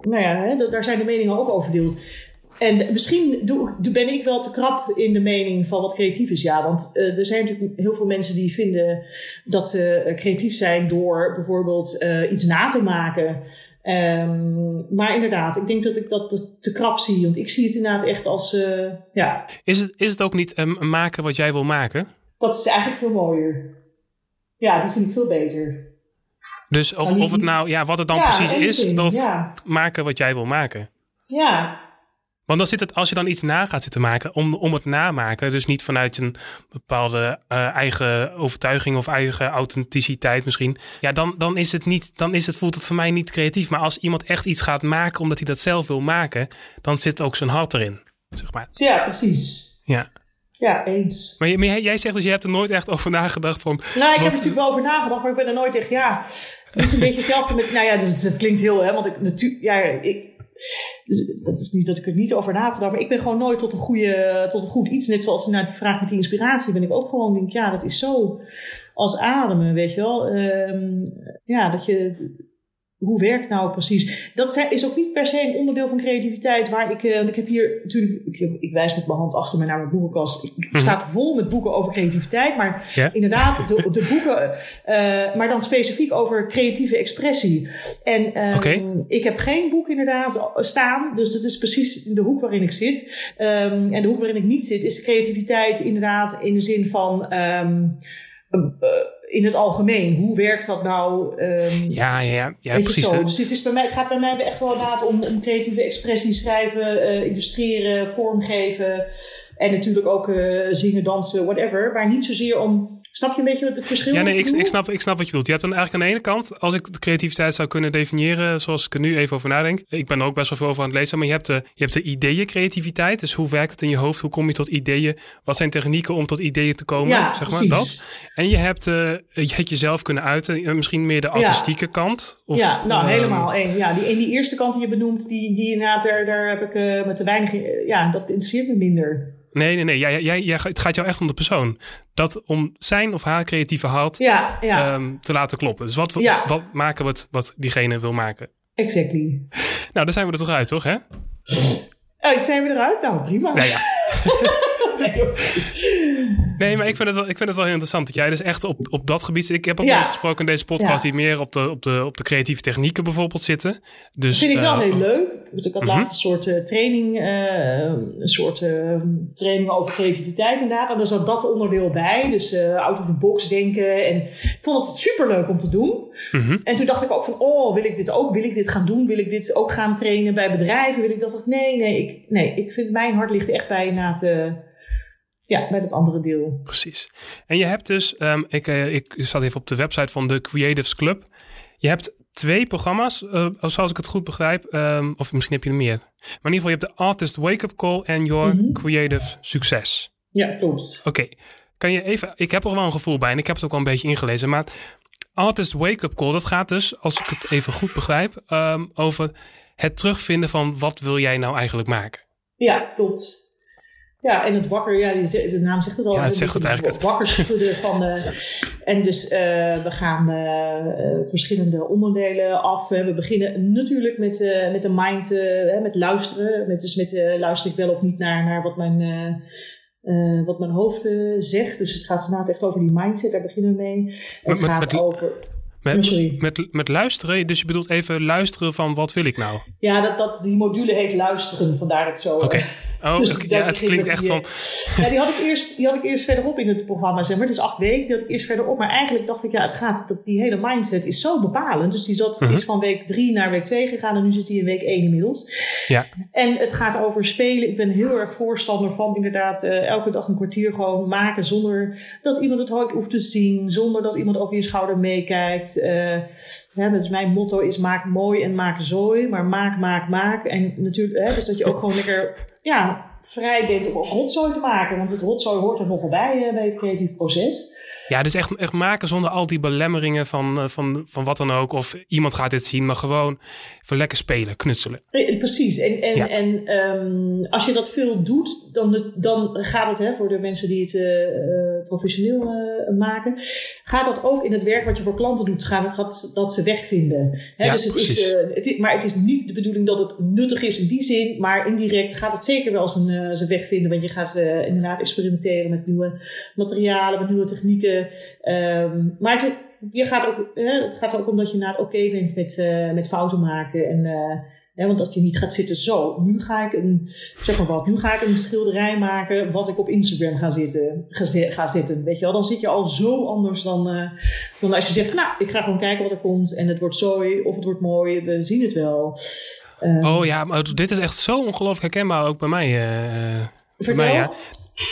[0.00, 1.96] nou ja, hè, daar zijn de meningen ook over verdeeld.
[2.58, 6.42] En misschien doe, ben ik wel te krap in de mening van wat creatief is.
[6.42, 9.02] Ja, want uh, er zijn natuurlijk heel veel mensen die vinden
[9.44, 13.42] dat ze uh, creatief zijn door bijvoorbeeld uh, iets na te maken.
[13.82, 17.22] Um, maar inderdaad, ik denk dat ik dat te krap zie.
[17.22, 18.56] Want ik zie het inderdaad echt als,
[19.12, 19.44] ja.
[19.64, 22.08] Is het, is het ook niet um, maken wat jij wil maken?
[22.38, 23.76] Dat is eigenlijk veel mooier.
[24.56, 25.86] Ja, die vind ik veel beter.
[26.68, 29.54] Dus of, of het nou, ja, wat het dan ja, precies anything, is, dat ja.
[29.64, 30.90] maken wat jij wil maken.
[31.22, 31.80] Ja,
[32.48, 34.84] want dan zit het, als je dan iets na gaat zitten maken, om, om het
[34.84, 36.34] namaken, dus niet vanuit een
[36.70, 42.34] bepaalde uh, eigen overtuiging of eigen authenticiteit misschien, ja, dan, dan is het niet, dan
[42.34, 43.70] is het, voelt het voor mij niet creatief.
[43.70, 46.48] Maar als iemand echt iets gaat maken omdat hij dat zelf wil maken,
[46.80, 48.66] dan zit ook zijn hart erin, zeg maar.
[48.70, 49.72] Ja, precies.
[49.84, 50.10] Ja.
[50.50, 51.34] Ja, eens.
[51.38, 53.80] Maar, maar jij zegt dus, je hebt er nooit echt over nagedacht van...
[53.94, 54.24] Nou, ik wat...
[54.24, 56.24] heb er natuurlijk wel over nagedacht, maar ik ben er nooit echt, ja...
[56.70, 59.20] Het is een beetje hetzelfde met, nou ja, dus het klinkt heel, hè, want ik
[59.20, 60.27] natuurlijk, ja, ik,
[61.04, 63.58] dus dat is niet dat ik er niet over nagedacht, maar ik ben gewoon nooit
[63.58, 65.06] tot een, goede, tot een goed iets.
[65.06, 67.84] Net zoals naar die vraag met die inspiratie, ben ik ook gewoon denk, ja, dat
[67.84, 68.40] is zo
[68.94, 70.36] als ademen, weet je wel.
[70.36, 71.12] Um,
[71.44, 72.30] ja, dat je,
[72.98, 74.30] hoe werkt nou precies?
[74.34, 77.46] Dat is ook niet per se een onderdeel van creativiteit waar ik, uh, ik heb
[77.46, 80.44] hier natuurlijk, ik, ik, wijs met mijn hand achter me naar mijn boekenkast.
[80.44, 83.12] Ik, het staat vol met boeken over creativiteit, maar ja?
[83.12, 84.50] inderdaad, de, de boeken,
[84.86, 87.68] uh, maar dan specifiek over creatieve expressie.
[88.02, 88.26] En
[88.56, 89.04] okay.
[89.08, 93.32] ik heb geen boek inderdaad staan, dus dat is precies de hoek waarin ik zit.
[93.38, 97.32] Um, en de hoek waarin ik niet zit is creativiteit inderdaad in de zin van.
[97.34, 97.98] Um,
[98.50, 98.60] uh,
[99.28, 100.16] in het algemeen.
[100.16, 101.40] Hoe werkt dat nou?
[101.42, 103.08] Um, ja, ja, ja, precies.
[103.08, 103.22] Zo.
[103.22, 105.82] Dus het, is bij mij, het gaat bij mij echt wel inderdaad om, om creatieve
[105.82, 109.06] expressie, schrijven, uh, illustreren, vormgeven.
[109.56, 111.90] En natuurlijk ook uh, zingen, dansen, whatever.
[111.92, 112.97] Maar niet zozeer om.
[113.18, 114.18] Snap je een beetje wat het verschil is?
[114.18, 115.46] Ja, nee, ik, ik, snap, ik snap wat je bedoelt.
[115.46, 118.60] Je hebt dan eigenlijk aan de ene kant, als ik de creativiteit zou kunnen definiëren,
[118.60, 119.82] zoals ik er nu even over nadenk.
[119.88, 121.62] Ik ben er ook best wel veel over aan het lezen, maar je hebt de,
[121.74, 123.20] je hebt de ideeëncreativiteit.
[123.20, 124.20] Dus hoe werkt het in je hoofd?
[124.20, 125.18] Hoe kom je tot ideeën?
[125.44, 127.08] Wat zijn technieken om tot ideeën te komen?
[127.08, 127.96] Ja, zeg maar precies.
[127.96, 128.04] dat.
[128.34, 128.94] En je hebt uh,
[129.30, 131.90] je het jezelf kunnen uiten, misschien meer de artistieke ja.
[131.90, 132.42] kant.
[132.46, 133.52] Of, ja, nou uh, helemaal.
[133.52, 133.76] één.
[133.76, 136.62] Ja, die, en die eerste kant die je benoemt, die, die inderdaad, daar, daar heb
[136.62, 137.52] ik uh, met te weinig.
[137.86, 139.36] Ja, dat interesseert me minder.
[139.58, 139.98] Nee, nee, nee.
[139.98, 141.78] Jij, jij, jij, het gaat jou echt om de persoon.
[142.14, 145.86] Dat om zijn of haar creatieve hart Ja, ja, ehm, te laten kloppen.
[145.86, 146.42] Dus wat, Ja.
[146.46, 148.48] wat maken wat, wat diegene wil maken.
[148.74, 149.42] exactly.
[149.92, 150.82] Nou, daar zijn we er toch uit, toch?
[150.82, 150.96] Hè?
[152.38, 153.02] Zijn we eruit?
[153.02, 153.52] Nou, prima.
[153.52, 153.78] Nou ja.
[156.58, 158.42] Nee, maar ik vind, het wel, ik vind het wel heel interessant dat jij dus
[158.42, 159.50] echt op, op dat gebied...
[159.50, 159.92] Ik heb ook Ja.
[159.94, 161.10] mensen gesproken in deze podcast Ja.
[161.10, 163.80] die meer op de, op, de, op de creatieve technieken bijvoorbeeld zitten.
[164.18, 165.26] Dus, vind ik wel eh, heel leuk.
[165.52, 165.90] Want Ik had Mhm.
[165.96, 167.78] laatst een soort eh, training, eh,
[168.18, 168.56] een soort
[169.34, 170.90] training over creativiteit inderdaad.
[170.90, 172.30] En daar zat dat onderdeel bij.
[172.30, 174.04] Dus out of the box denken.
[174.06, 176.04] En ik vond het super leuk om te doen.
[176.32, 176.56] mhm.
[176.64, 178.34] En toen dacht ik ook van, oh, wil ik dit ook?
[178.34, 179.06] Wil ik dit gaan doen?
[179.06, 181.00] Wil ik dit ook gaan trainen bij bedrijven?
[181.02, 181.42] Wil ik dat?
[181.46, 184.16] Nee, nee, ik, nee, ik vind mijn hart ligt echt bij na
[185.44, 186.60] ja, bij dat andere deel.
[186.64, 187.10] Precies.
[187.46, 190.40] En je hebt dus, ehm, ik, eh, ik zat even op de website van de
[190.40, 191.26] Creatives Club.
[191.76, 194.64] Je hebt twee programma's, eh, zoals ik het goed begrijp.
[194.64, 195.96] ehm, of misschien heb je er meer.
[195.98, 198.72] Maar in ieder geval, je hebt de Artist Wake Up Call en Your Mhm.
[198.72, 200.10] Creative Success.
[200.30, 201.00] Ja, klopt.
[201.04, 201.28] Oké,
[201.78, 203.72] kan je even, ik heb er wel een gevoel bij en ik heb het ook
[203.72, 204.48] al een beetje ingelezen.
[204.48, 204.64] Maar
[205.32, 209.30] Artist Wake Up Call, dat gaat dus, als ik het even goed begrijp, ehm, over
[209.74, 212.20] het terugvinden van wat wil jij nou eigenlijk maken.
[212.54, 213.47] Ja, klopt.
[214.20, 216.14] Ja, en het wakker, ja, de naam zegt het al.
[216.14, 217.00] Ja, het zegt het eigenlijk.
[217.00, 218.32] Wakker schudden van de...
[218.84, 222.90] En dus eh, we gaan eh, eh, verschillende onderdelen af.
[222.90, 226.68] Eh, we beginnen natuurlijk met, eh, met de mind, eh, met luisteren.
[226.68, 229.00] Met, dus met eh, luister ik wel of niet naar, naar wat mijn...
[229.00, 229.34] eh,
[230.02, 231.78] eh, wat mijn hoofd eh, zegt.
[231.78, 234.14] Dus het gaat inderdaad echt over die mindset, daar beginnen we mee.
[234.42, 235.32] Het met- gaat met- over.
[235.82, 236.34] Met, Oh, sorry.
[236.38, 239.58] met, met luisteren, dus je bedoelt even luisteren van wat wil ik nou?
[239.78, 242.36] Ja, dat, dat, die module heet luisteren, vandaar dat ik zo.
[242.36, 242.56] Oké.
[242.56, 242.64] eh,
[243.04, 244.44] Oh, Dus ja, het klinkt echt die, van.
[244.96, 247.46] Ja, die had, ik eerst, die had ik eerst verderop in het programma, zeg maar.
[247.46, 248.78] Het is acht weken, die had ik eerst verderop.
[248.78, 251.92] Maar eigenlijk dacht ik, ja, het gaat, dat, die hele mindset is zo bepalend.
[251.92, 252.52] Dus die zat, Mhm.
[252.52, 255.02] is van week drie naar week twee gegaan en nu zit die in week één
[255.02, 255.44] inmiddels.
[255.86, 256.06] Ja.
[256.32, 257.68] En het gaat over spelen.
[257.68, 261.98] Ik ben heel erg voorstander van inderdaad eh, elke dag een kwartier gewoon maken zonder
[262.22, 263.70] dat iemand het ooit hoeft te zien.
[263.70, 265.80] Zonder dat iemand over je schouder meekijkt.
[265.80, 266.16] Eh,
[266.72, 269.28] ja, dus mijn motto is maak mooi en maak zooi.
[269.28, 270.44] Maar maak, maak, maak.
[270.44, 274.52] En natuurlijk, hè, dus dat je ook gewoon lekker ja, vrij bent om ook rotzooi
[274.52, 274.96] te maken.
[274.96, 277.76] Want het rotzooi hoort er nogal bij eh, bij het creatief proces.
[278.08, 281.50] Ja, dus echt, echt maken zonder al die belemmeringen van, eh, van, van wat dan
[281.50, 281.72] ook.
[281.72, 283.38] Of iemand gaat dit zien, maar gewoon
[283.82, 285.00] even lekker spelen, knutselen.
[285.10, 285.78] Eh, Precies.
[285.78, 286.28] En, en, Ja.
[286.28, 290.68] en ehm, als je dat veel doet, dan, dan gaat het, hè, voor de mensen
[290.68, 290.92] die het
[291.86, 293.34] professioneel eh, maken,
[293.84, 296.62] gaat dat ook in het werk wat je voor klanten doet, gaat gaat dat ze
[296.62, 297.38] wegvinden.
[297.56, 298.32] Hè, Ja, dus het precies.
[298.32, 301.02] eh, het is, maar het is niet de bedoeling dat het nuttig is in die
[301.02, 303.90] zin, maar indirect gaat het zeker wel zijn, eh, zijn weg vinden.
[303.90, 306.12] Want je gaat eh, inderdaad experimenteren met nieuwe
[306.54, 308.08] materialen, met nieuwe technieken.
[308.40, 309.56] Ehm, maar het,
[309.92, 313.08] je gaat ook, het gaat ook om dat je naar oké bent met, eh, met
[313.08, 313.88] fouten maken.
[313.88, 314.06] En,
[314.86, 316.20] want dat je niet gaat zitten zo.
[316.20, 319.78] Nu ga ik een, zeg maar wat, nu ga ik een schilderij maken wat ik
[319.78, 321.06] op Instagram ga, zitten,
[321.50, 322.04] ga, zetten.
[322.04, 324.10] Weet je wel, dan zit je al zo anders dan, eh,
[324.60, 326.54] dan als je zegt, nou, ik ga gewoon kijken wat er komt.
[326.54, 329.18] En het wordt zooi of het wordt mooi, we zien het wel.
[329.78, 332.88] Eh, Oh ja, maar dit is echt zo ongelooflijk herkenbaar ook bij mij.
[333.76, 334.30] bij mij ja.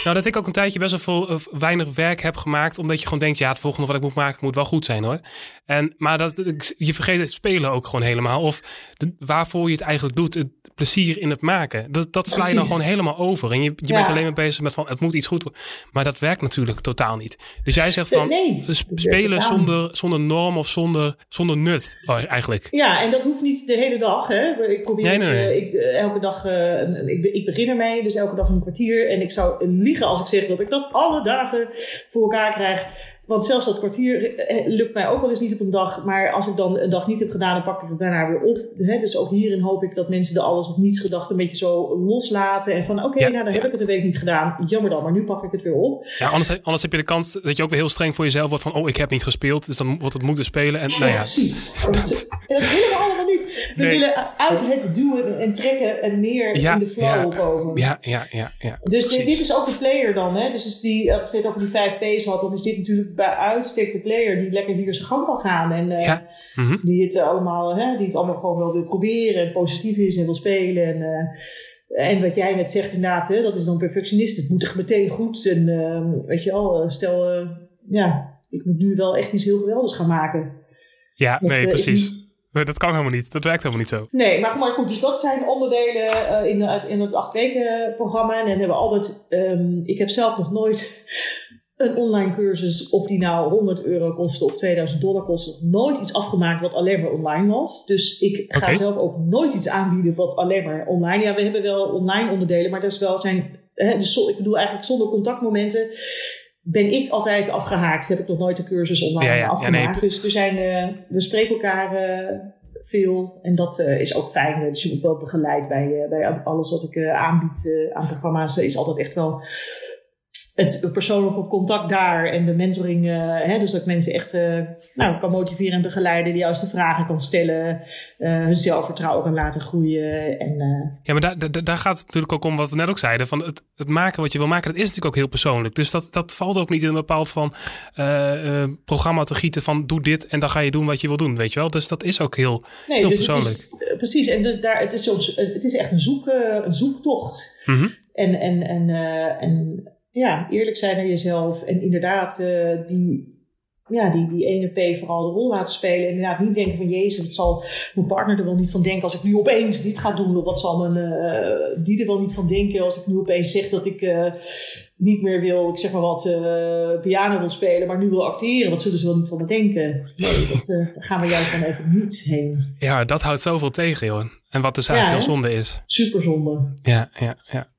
[0.04, 2.78] Nou, dat ik ook een tijdje best wel veel, weinig werk heb gemaakt.
[2.78, 5.04] Omdat je gewoon denkt, ja, het volgende wat ik moet maken moet wel goed zijn
[5.04, 5.20] hoor.
[5.66, 6.42] En, maar dat,
[6.76, 8.42] je vergeet het spelen ook gewoon helemaal.
[8.42, 8.60] Of
[8.96, 10.34] de- waarvoor je het eigenlijk doet.
[10.34, 11.92] Het plezier in het maken.
[11.92, 13.52] Dat, dat sla je dan gewoon helemaal over.
[13.52, 13.94] En je, je Ja.
[13.94, 15.60] bent alleen maar bezig met van, het moet iets goed worden.
[15.92, 17.38] Maar dat werkt natuurlijk totaal niet.
[17.64, 22.20] Dus jij zegt van, nee, werkt spelen zonder, zonder norm of zonder, zonder nut oh,
[22.28, 22.68] eigenlijk.
[22.70, 24.28] Ja, en dat hoeft niet de hele dag.
[24.28, 24.68] Hè.
[24.68, 28.14] Ik probeer Nee, nee, eh, ik, eh, elke dag, eh, ik, ik begin ermee, dus
[28.14, 29.10] elke dag een kwartier.
[29.10, 31.68] En ik zou liegen als ik zeg dat ik dat alle dagen
[32.10, 32.86] voor elkaar krijg.
[33.26, 36.04] Want zelfs dat kwartier eh, lukt mij ook wel eens niet op een dag.
[36.04, 38.40] Maar als ik dan een dag niet heb gedaan, dan pak ik het daarna weer
[38.40, 38.58] op.
[38.78, 38.98] Hè.
[39.00, 41.98] Dus ook hierin hoop ik dat mensen de alles of niets gedachte een beetje zo
[41.98, 42.74] loslaten.
[42.74, 43.58] En van oké, Ja, nou dan ja.
[43.58, 44.56] heb ik het een week niet gedaan.
[44.66, 46.06] Jammer dan, maar nu pak ik het weer op.
[46.18, 48.48] Ja, anders, anders heb je de kans dat je ook weer heel streng voor jezelf
[48.48, 50.80] wordt van, oh, ik heb niet gespeeld, dus dan wordt het moeten spelen.
[50.80, 51.74] En nou ja, precies.
[52.46, 53.72] En dat willen we allemaal niet.
[53.76, 53.98] We Nee.
[53.98, 57.76] willen uit het duwen en trekken en meer in de flow komen.
[57.76, 58.52] ja, ja, ja.
[58.58, 60.36] ja Dus dit, is ook de player dan.
[60.36, 60.50] Hè?
[60.50, 63.15] Dus als, die, als je het over die vijf P's had, dan is dit natuurlijk
[63.16, 65.72] bij uitstek de player die lekker hier zijn gang kan gaan.
[65.72, 66.26] En eh, Ja.
[66.54, 66.76] Mhm.
[66.82, 70.24] die, het allemaal, hè, die het allemaal gewoon wel wil proberen en positief is en
[70.24, 70.84] wil spelen.
[70.84, 74.36] En, eh, en wat jij net zegt inderdaad, hè, dat is dan perfectionist.
[74.36, 75.46] Het moet echt meteen goed.
[75.46, 77.48] En eh, weet je eh, stel, eh,
[77.88, 80.52] ja, ik moet nu wel echt iets heel geweldigs gaan maken.
[81.14, 82.24] Ja, Dat, nee, eh, precies.
[82.52, 83.32] Dat kan helemaal niet.
[83.32, 84.08] Dat werkt helemaal niet zo.
[84.10, 87.94] Nee, maar, maar goed, dus dat zijn onderdelen eh, in, de, in het acht weken
[87.96, 88.32] programma.
[88.32, 91.04] En dan hebben we altijd, ehm, ik heb zelf nog nooit
[91.76, 96.14] een online cursus, of die nou 100 euro kostte of 2000 dollar kostte, nooit iets
[96.14, 97.86] afgemaakt wat alleen maar online was.
[97.86, 101.24] Dus ik ga zelf ook nooit iets aanbieden wat alleen maar online.
[101.24, 103.58] Ja, we hebben wel online onderdelen, maar dat is wel zijn.
[103.74, 105.88] Hè, dus ik bedoel eigenlijk zonder contactmomenten
[106.68, 108.08] ben ik altijd afgehaakt.
[108.08, 110.00] Heb ik nog nooit een cursus online ja, ja, afgemaakt.
[110.00, 110.00] nee.
[110.00, 112.38] Dus er zijn, uh, we spreken elkaar uh,
[112.84, 114.60] veel en dat uh, is ook fijn.
[114.60, 118.58] Dus je moet wel begeleid bij, bij alles wat ik aanbied aan programma's.
[118.58, 119.42] Is altijd echt wel
[120.56, 123.04] het persoonlijke contact daar en de mentoring.
[123.04, 124.58] Uh, hè, dus dat ik mensen echt uh,
[124.94, 127.80] nou, kan motiveren en begeleiden, de juiste vragen kan stellen,
[128.18, 130.38] uh, hun zelfvertrouwen kan laten groeien.
[130.38, 130.56] En,
[131.02, 133.26] ja, maar daar, daar, daar, gaat het natuurlijk ook om wat we net ook zeiden.
[133.26, 135.74] Van het, het maken wat je wil maken, dat is natuurlijk ook heel persoonlijk.
[135.74, 137.54] Dus dat, dat valt ook niet in een bepaald van
[138.84, 141.36] programma te gieten van doe dit en dan ga je doen wat je wil doen,
[141.36, 141.70] weet je wel.
[141.70, 143.56] Dus dat is ook heel, nee, heel dus persoonlijk.
[143.56, 146.26] Het is, precies, en dus daar, het, is soms, het is echt een, zoek,
[146.64, 147.62] een zoektocht.
[147.64, 147.94] Mm -hmm.
[148.12, 148.90] En, en, en,
[149.40, 149.84] en
[150.18, 151.62] ja, eerlijk zijn naar jezelf.
[151.62, 153.34] En inderdaad, uh, die,
[153.88, 156.06] ja, die, die ene P vooral de rol laten spelen.
[156.06, 157.64] En inderdaad niet denken van Jezus, wat zal
[157.94, 160.36] mijn partner er wel niet van denken als ik nu opeens dit ga doen?
[160.36, 163.50] Of wat zal mijn, uh, die er wel niet van denken als ik nu opeens
[163.50, 164.32] zeg dat ik uh,
[164.96, 166.22] niet meer wil, ik zeg maar wat,
[167.02, 168.70] piano wil spelen, maar nu wil acteren?
[168.70, 170.12] Wat zullen ze wel niet van me denken?
[170.16, 172.74] Nee, dat daar gaan we juist dan even niet heen.
[172.78, 174.24] Ja, dat houdt zoveel tegen, joh.
[174.50, 175.82] En wat dus eigenlijk ja, heel zonde is.
[175.86, 176.72] Super zonde.
[176.82, 177.74] Ja, ja, ja.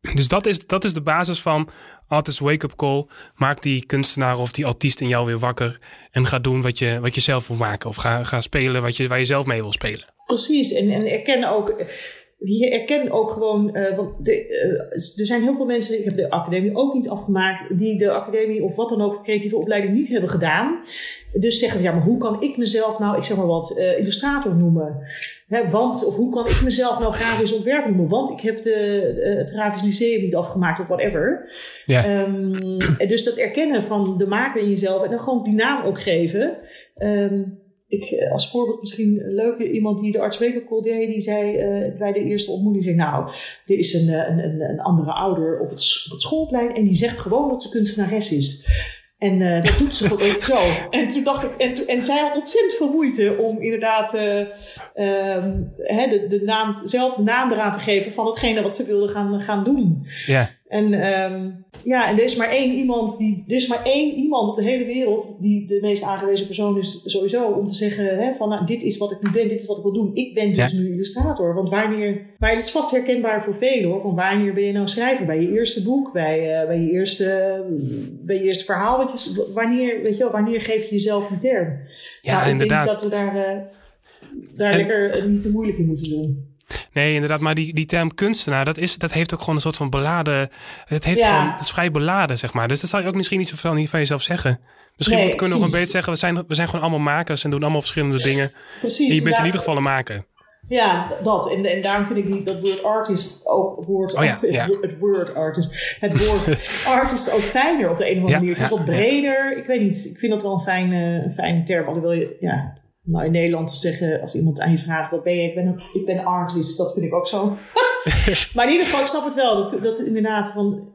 [0.00, 1.68] Dus dat is, dat is de basis van
[2.08, 3.06] Artist Wake Up Call.
[3.34, 5.78] Maak die kunstenaar of die artiest in jou weer wakker.
[6.10, 7.88] En ga doen wat je, wat je zelf wil maken.
[7.88, 10.04] Of ga, ga spelen wat je, waar je zelf mee wil spelen.
[10.26, 10.72] Precies.
[10.72, 11.84] En, en erken ook.
[12.38, 16.16] Je erkent ook gewoon, uh, want de, uh, er zijn heel veel mensen, ik heb
[16.16, 20.08] de academie ook niet afgemaakt, die de academie of wat dan ook creatieve opleiding niet
[20.08, 20.84] hebben gedaan.
[21.32, 24.54] Dus zeggen, ja, maar hoe kan ik mezelf nou, ik zeg maar wat, uh, illustrator
[24.54, 25.06] noemen?
[25.70, 28.08] Want, of hoe kan ik mezelf nou grafisch ontwerper noemen?
[28.08, 31.50] Want ik heb de, het grafisch lyceum niet afgemaakt of whatever.
[31.86, 32.24] Ja.
[32.24, 36.00] Um, dus dat erkennen van de maker in jezelf en dan gewoon die naam ook
[36.00, 36.58] geven.
[36.98, 37.58] Um,
[37.90, 41.54] ik, eh, als voorbeeld misschien een leuke iemand die de arts Call deed, die zei
[41.54, 43.26] uh, bij de eerste ontmoeting, zei, nou,
[43.66, 46.94] er is een, een, een, een andere ouder op het, op het schoolplein en die
[46.94, 48.68] zegt gewoon dat ze kunstenares is.
[49.20, 50.56] En uh, dat doet ze gewoon ook zo.
[50.90, 54.38] En toen dacht ik, en, en zij had ontzettend veel moeite om inderdaad uh,
[55.36, 59.40] um, de, de naam, zelf naam eraan te geven van hetgene wat ze wilde gaan,
[59.40, 60.06] gaan doen.
[60.26, 60.48] Ja.
[60.70, 60.84] En,
[61.32, 64.56] um, ja, en er is maar één iemand die, er is maar één iemand op
[64.56, 68.48] de hele wereld die de meest aangewezen persoon is sowieso om te zeggen hè, van
[68.48, 70.14] nou, dit is wat ik nu ben, dit is wat ik wil doen.
[70.14, 71.54] Ik ben dus nu illustrator.
[71.54, 74.88] Want wanneer, maar het is vast herkenbaar voor velen hoor, van wanneer ben je nou
[74.88, 75.26] schrijver?
[75.26, 77.64] Bij je eerste boek, bij, uh, bij, je, eerste,
[78.24, 81.38] bij je eerste verhaal, wat je, wanneer, weet je wel, wanneer geef je jezelf die
[81.38, 81.78] term?
[82.22, 82.86] Ja, nou, ik inderdaad.
[82.86, 83.66] denk dat we daar, uh,
[84.56, 86.49] daar en, lekker niet te moeilijk in moeten doen.
[86.92, 87.40] Nee, inderdaad.
[87.40, 90.50] Maar die, die term kunstenaar, dat, is, dat heeft ook gewoon een soort van beladen.
[90.84, 92.68] Het, heeft gewoon, het is vrij beladen, zeg maar.
[92.68, 94.60] Dus dat zou je ook misschien niet zoveel niet van jezelf zeggen.
[94.96, 97.44] Misschien nee, kunnen we nog een beetje zeggen: we zijn, we zijn gewoon allemaal makers
[97.44, 98.52] en doen allemaal verschillende dingen.
[98.80, 99.08] Precies.
[99.08, 100.24] En je bent in ieder geval een maker.
[100.68, 101.50] Ja, dat.
[101.52, 104.68] En, en daarom vind ik die, dat woord artist ook woord, oh ja, ja.
[104.80, 105.96] het woord artist.
[106.00, 106.58] Het woord
[107.00, 108.54] artist ook fijner op de een of andere manier.
[108.54, 109.58] Het is wat breder.
[109.58, 110.10] Ik weet niet.
[110.12, 112.00] Ik vind dat wel een fijne, een fijne term.
[112.00, 112.74] wil je, ja,
[113.10, 115.82] nou, in Nederland te zeggen, als iemand aan je vraagt, dat ben je, ik ben,
[115.92, 117.56] ik ben artist, dat vind ik ook zo.
[118.54, 120.88] maar in ieder geval, ik snap het wel, dat, dat inderdaad van,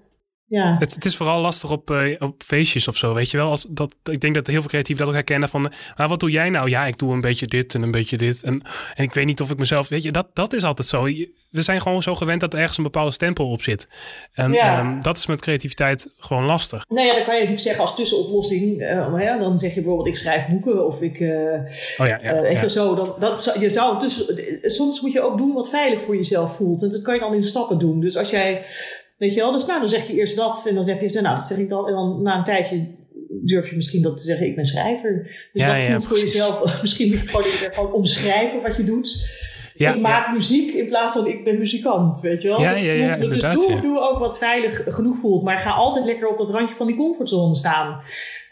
[0.47, 0.75] ja.
[0.79, 3.49] Het, het, is vooral lastig op, uh, op feestjes of zo, weet je wel.
[3.49, 5.71] Als dat, ik denk dat heel veel creatieven dat ook herkennen van...
[5.97, 6.69] Maar wat doe jij nou?
[6.69, 8.43] Ja, ik doe een beetje dit en een beetje dit.
[8.43, 8.61] En,
[8.95, 9.87] en ik weet niet of ik mezelf...
[9.87, 11.03] Weet je, dat, dat is altijd zo.
[11.49, 13.87] We zijn gewoon zo gewend dat er ergens een bepaalde stempel op zit.
[14.33, 14.79] En ja.
[14.79, 16.85] um, dat is met creativiteit gewoon lastig.
[16.87, 18.81] Nou ja, dan kan je natuurlijk zeggen als tussenoplossing...
[18.81, 21.19] Uh, ja, dan zeg je bijvoorbeeld ik schrijf boeken of ik...
[21.19, 21.29] Uh,
[21.97, 22.67] oh ja, ja, ja.
[22.67, 26.55] Zo, dan, dat, je zou tussen, soms moet je ook doen wat veilig voor jezelf
[26.55, 26.81] voelt.
[26.81, 27.99] En dat kan je dan in stappen doen.
[27.99, 28.63] Dus als jij
[29.17, 29.51] Weet je wel?
[29.51, 31.69] Dus nou, dan zeg je eerst dat en dan heb je, nou, dat zeg ik
[31.69, 31.87] dan.
[31.87, 32.87] En dan na een tijdje
[33.43, 35.23] durf je misschien dat te zeggen, ik ben schrijver.
[35.23, 39.43] Dus ja, wat ja, voor jezelf, misschien moet je gewoon, gewoon omschrijven wat je doet.
[39.77, 42.61] Ja, ik maak muziek in plaats van ik ben muzikant, weet je wel?
[42.61, 46.27] Ja, ja, ja, dus doe, doe ook wat veilig genoeg voelt, maar ga altijd lekker
[46.27, 48.01] op dat randje van die comfortzone staan.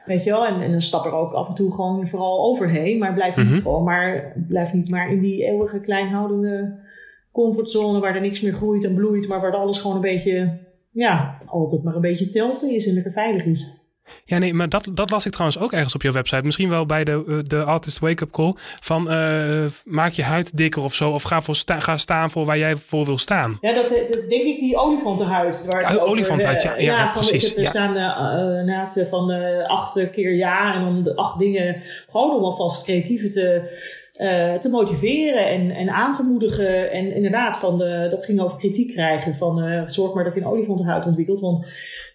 [0.05, 0.45] Weet je wel?
[0.45, 3.45] En, en dan stap er ook af en toe gewoon vooral overheen, maar blijf niet
[3.45, 3.61] mm -hmm.
[3.61, 6.80] gewoon, maar blijf niet maar in die eeuwige kleinhoudende
[7.34, 10.59] comfortzone waar er niks meer groeit en bloeit, maar waar alles gewoon een beetje,
[10.91, 13.81] ja, altijd maar een beetje hetzelfde is en lekker veilig is.
[14.25, 16.41] Ja, nee, maar dat, dat las ik trouwens ook ergens op jouw website.
[16.41, 18.53] Misschien wel bij de, eh, de Artist Wake Up Call.
[18.79, 21.11] Van uh, maak je huid dikker of zo.
[21.11, 23.57] Of ga, voor sta, ga staan voor waar jij voor wil staan.
[23.61, 25.65] Ja, dat, dat is denk ik die olifantenhuis.
[25.65, 27.49] Waar ja, olifantenhuis, ja, ja, ja, van, precies.
[27.49, 30.75] Ik heb er staan uh, naast van de acht keer ja.
[30.75, 31.81] En dan de acht dingen.
[32.09, 33.61] Gewoon om alvast creatieve te
[34.22, 36.91] uh, te motiveren en, en aan te moedigen.
[36.91, 39.36] En inderdaad, van de, dat ging over kritiek krijgen.
[39.36, 41.39] Van uh, zorg maar dat je een olifantenhuid ontwikkelt.
[41.39, 41.68] Want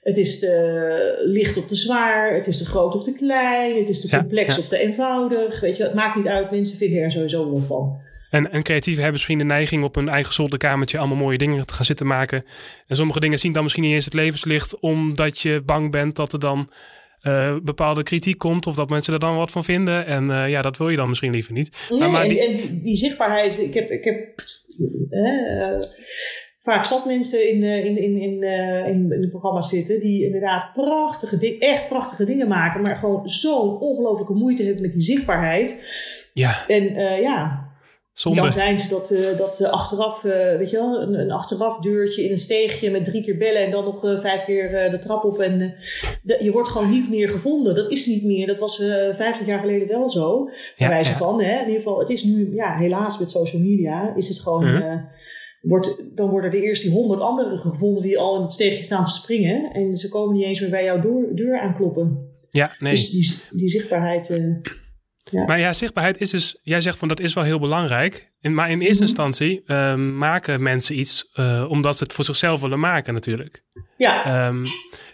[0.02, 2.34] het is te licht of te zwaar.
[2.34, 3.78] Het is te groot of te klein.
[3.78, 5.60] Het is te complex of te eenvoudig.
[5.60, 6.50] Weet je, het maakt niet uit.
[6.50, 7.96] Mensen vinden er sowieso wel van.
[8.30, 11.72] En, en creatieven hebben misschien de neiging op hun eigen zolderkamertje allemaal mooie dingen te
[11.72, 12.44] gaan zitten maken.
[12.86, 16.32] En sommige dingen zien dan misschien niet eens het levenslicht, omdat je bang bent dat
[16.32, 16.70] er dan
[17.22, 20.06] uh, bepaalde kritiek komt of dat mensen er dan wat van vinden.
[20.06, 21.86] En uh, ja, dat wil je dan misschien liever niet.
[21.90, 22.46] Nee, maar, die...
[22.46, 24.42] En, die, zichtbaarheid, ik heb, ik heb
[25.10, 25.78] uh,
[26.60, 28.42] vaak zat mensen in, in, in, in,
[28.88, 33.78] in, in de programma's zitten die inderdaad prachtige, echt prachtige dingen maken, maar gewoon zo'n
[33.78, 35.96] ongelofelijke moeite hebben met die zichtbaarheid.
[36.32, 36.66] Ja.
[36.66, 36.84] En
[37.20, 37.67] ja,
[38.22, 41.78] dan zijn ze dat, uh, dat uh, achteraf, uh, weet je wel, een, een, achteraf
[41.78, 45.24] deurtje in een steegje met drie keer bellen en dan nog vijf keer de trap
[45.24, 45.38] op.
[45.38, 45.74] En
[46.22, 47.74] de, je wordt gewoon niet meer gevonden.
[47.74, 48.46] Dat is niet meer.
[48.46, 48.76] Dat was
[49.12, 50.50] vijftig jaar geleden wel zo.
[50.76, 51.52] Bij wijze van, hè.
[51.52, 54.64] In ieder geval, het is nu, ja, helaas met social media, is het gewoon.
[54.64, 55.02] -huh.
[55.60, 59.04] Wordt, dan worden er eerst die honderd anderen gevonden die al in het steegje staan
[59.04, 59.72] te springen.
[59.72, 62.18] En ze komen niet eens meer bij jouw deur, deur aankloppen.
[62.48, 62.92] Ja, nee.
[62.92, 64.28] Dus die, die zichtbaarheid.
[65.30, 65.44] Ja.
[65.44, 68.30] Maar ja, zichtbaarheid is dus, jij zegt van dat is wel heel belangrijk.
[68.40, 69.02] Maar in eerste mhm.
[69.02, 73.64] instantie uh, maken mensen iets uh, omdat ze het voor zichzelf willen maken natuurlijk.
[73.96, 74.46] Ja.
[74.46, 74.66] Um,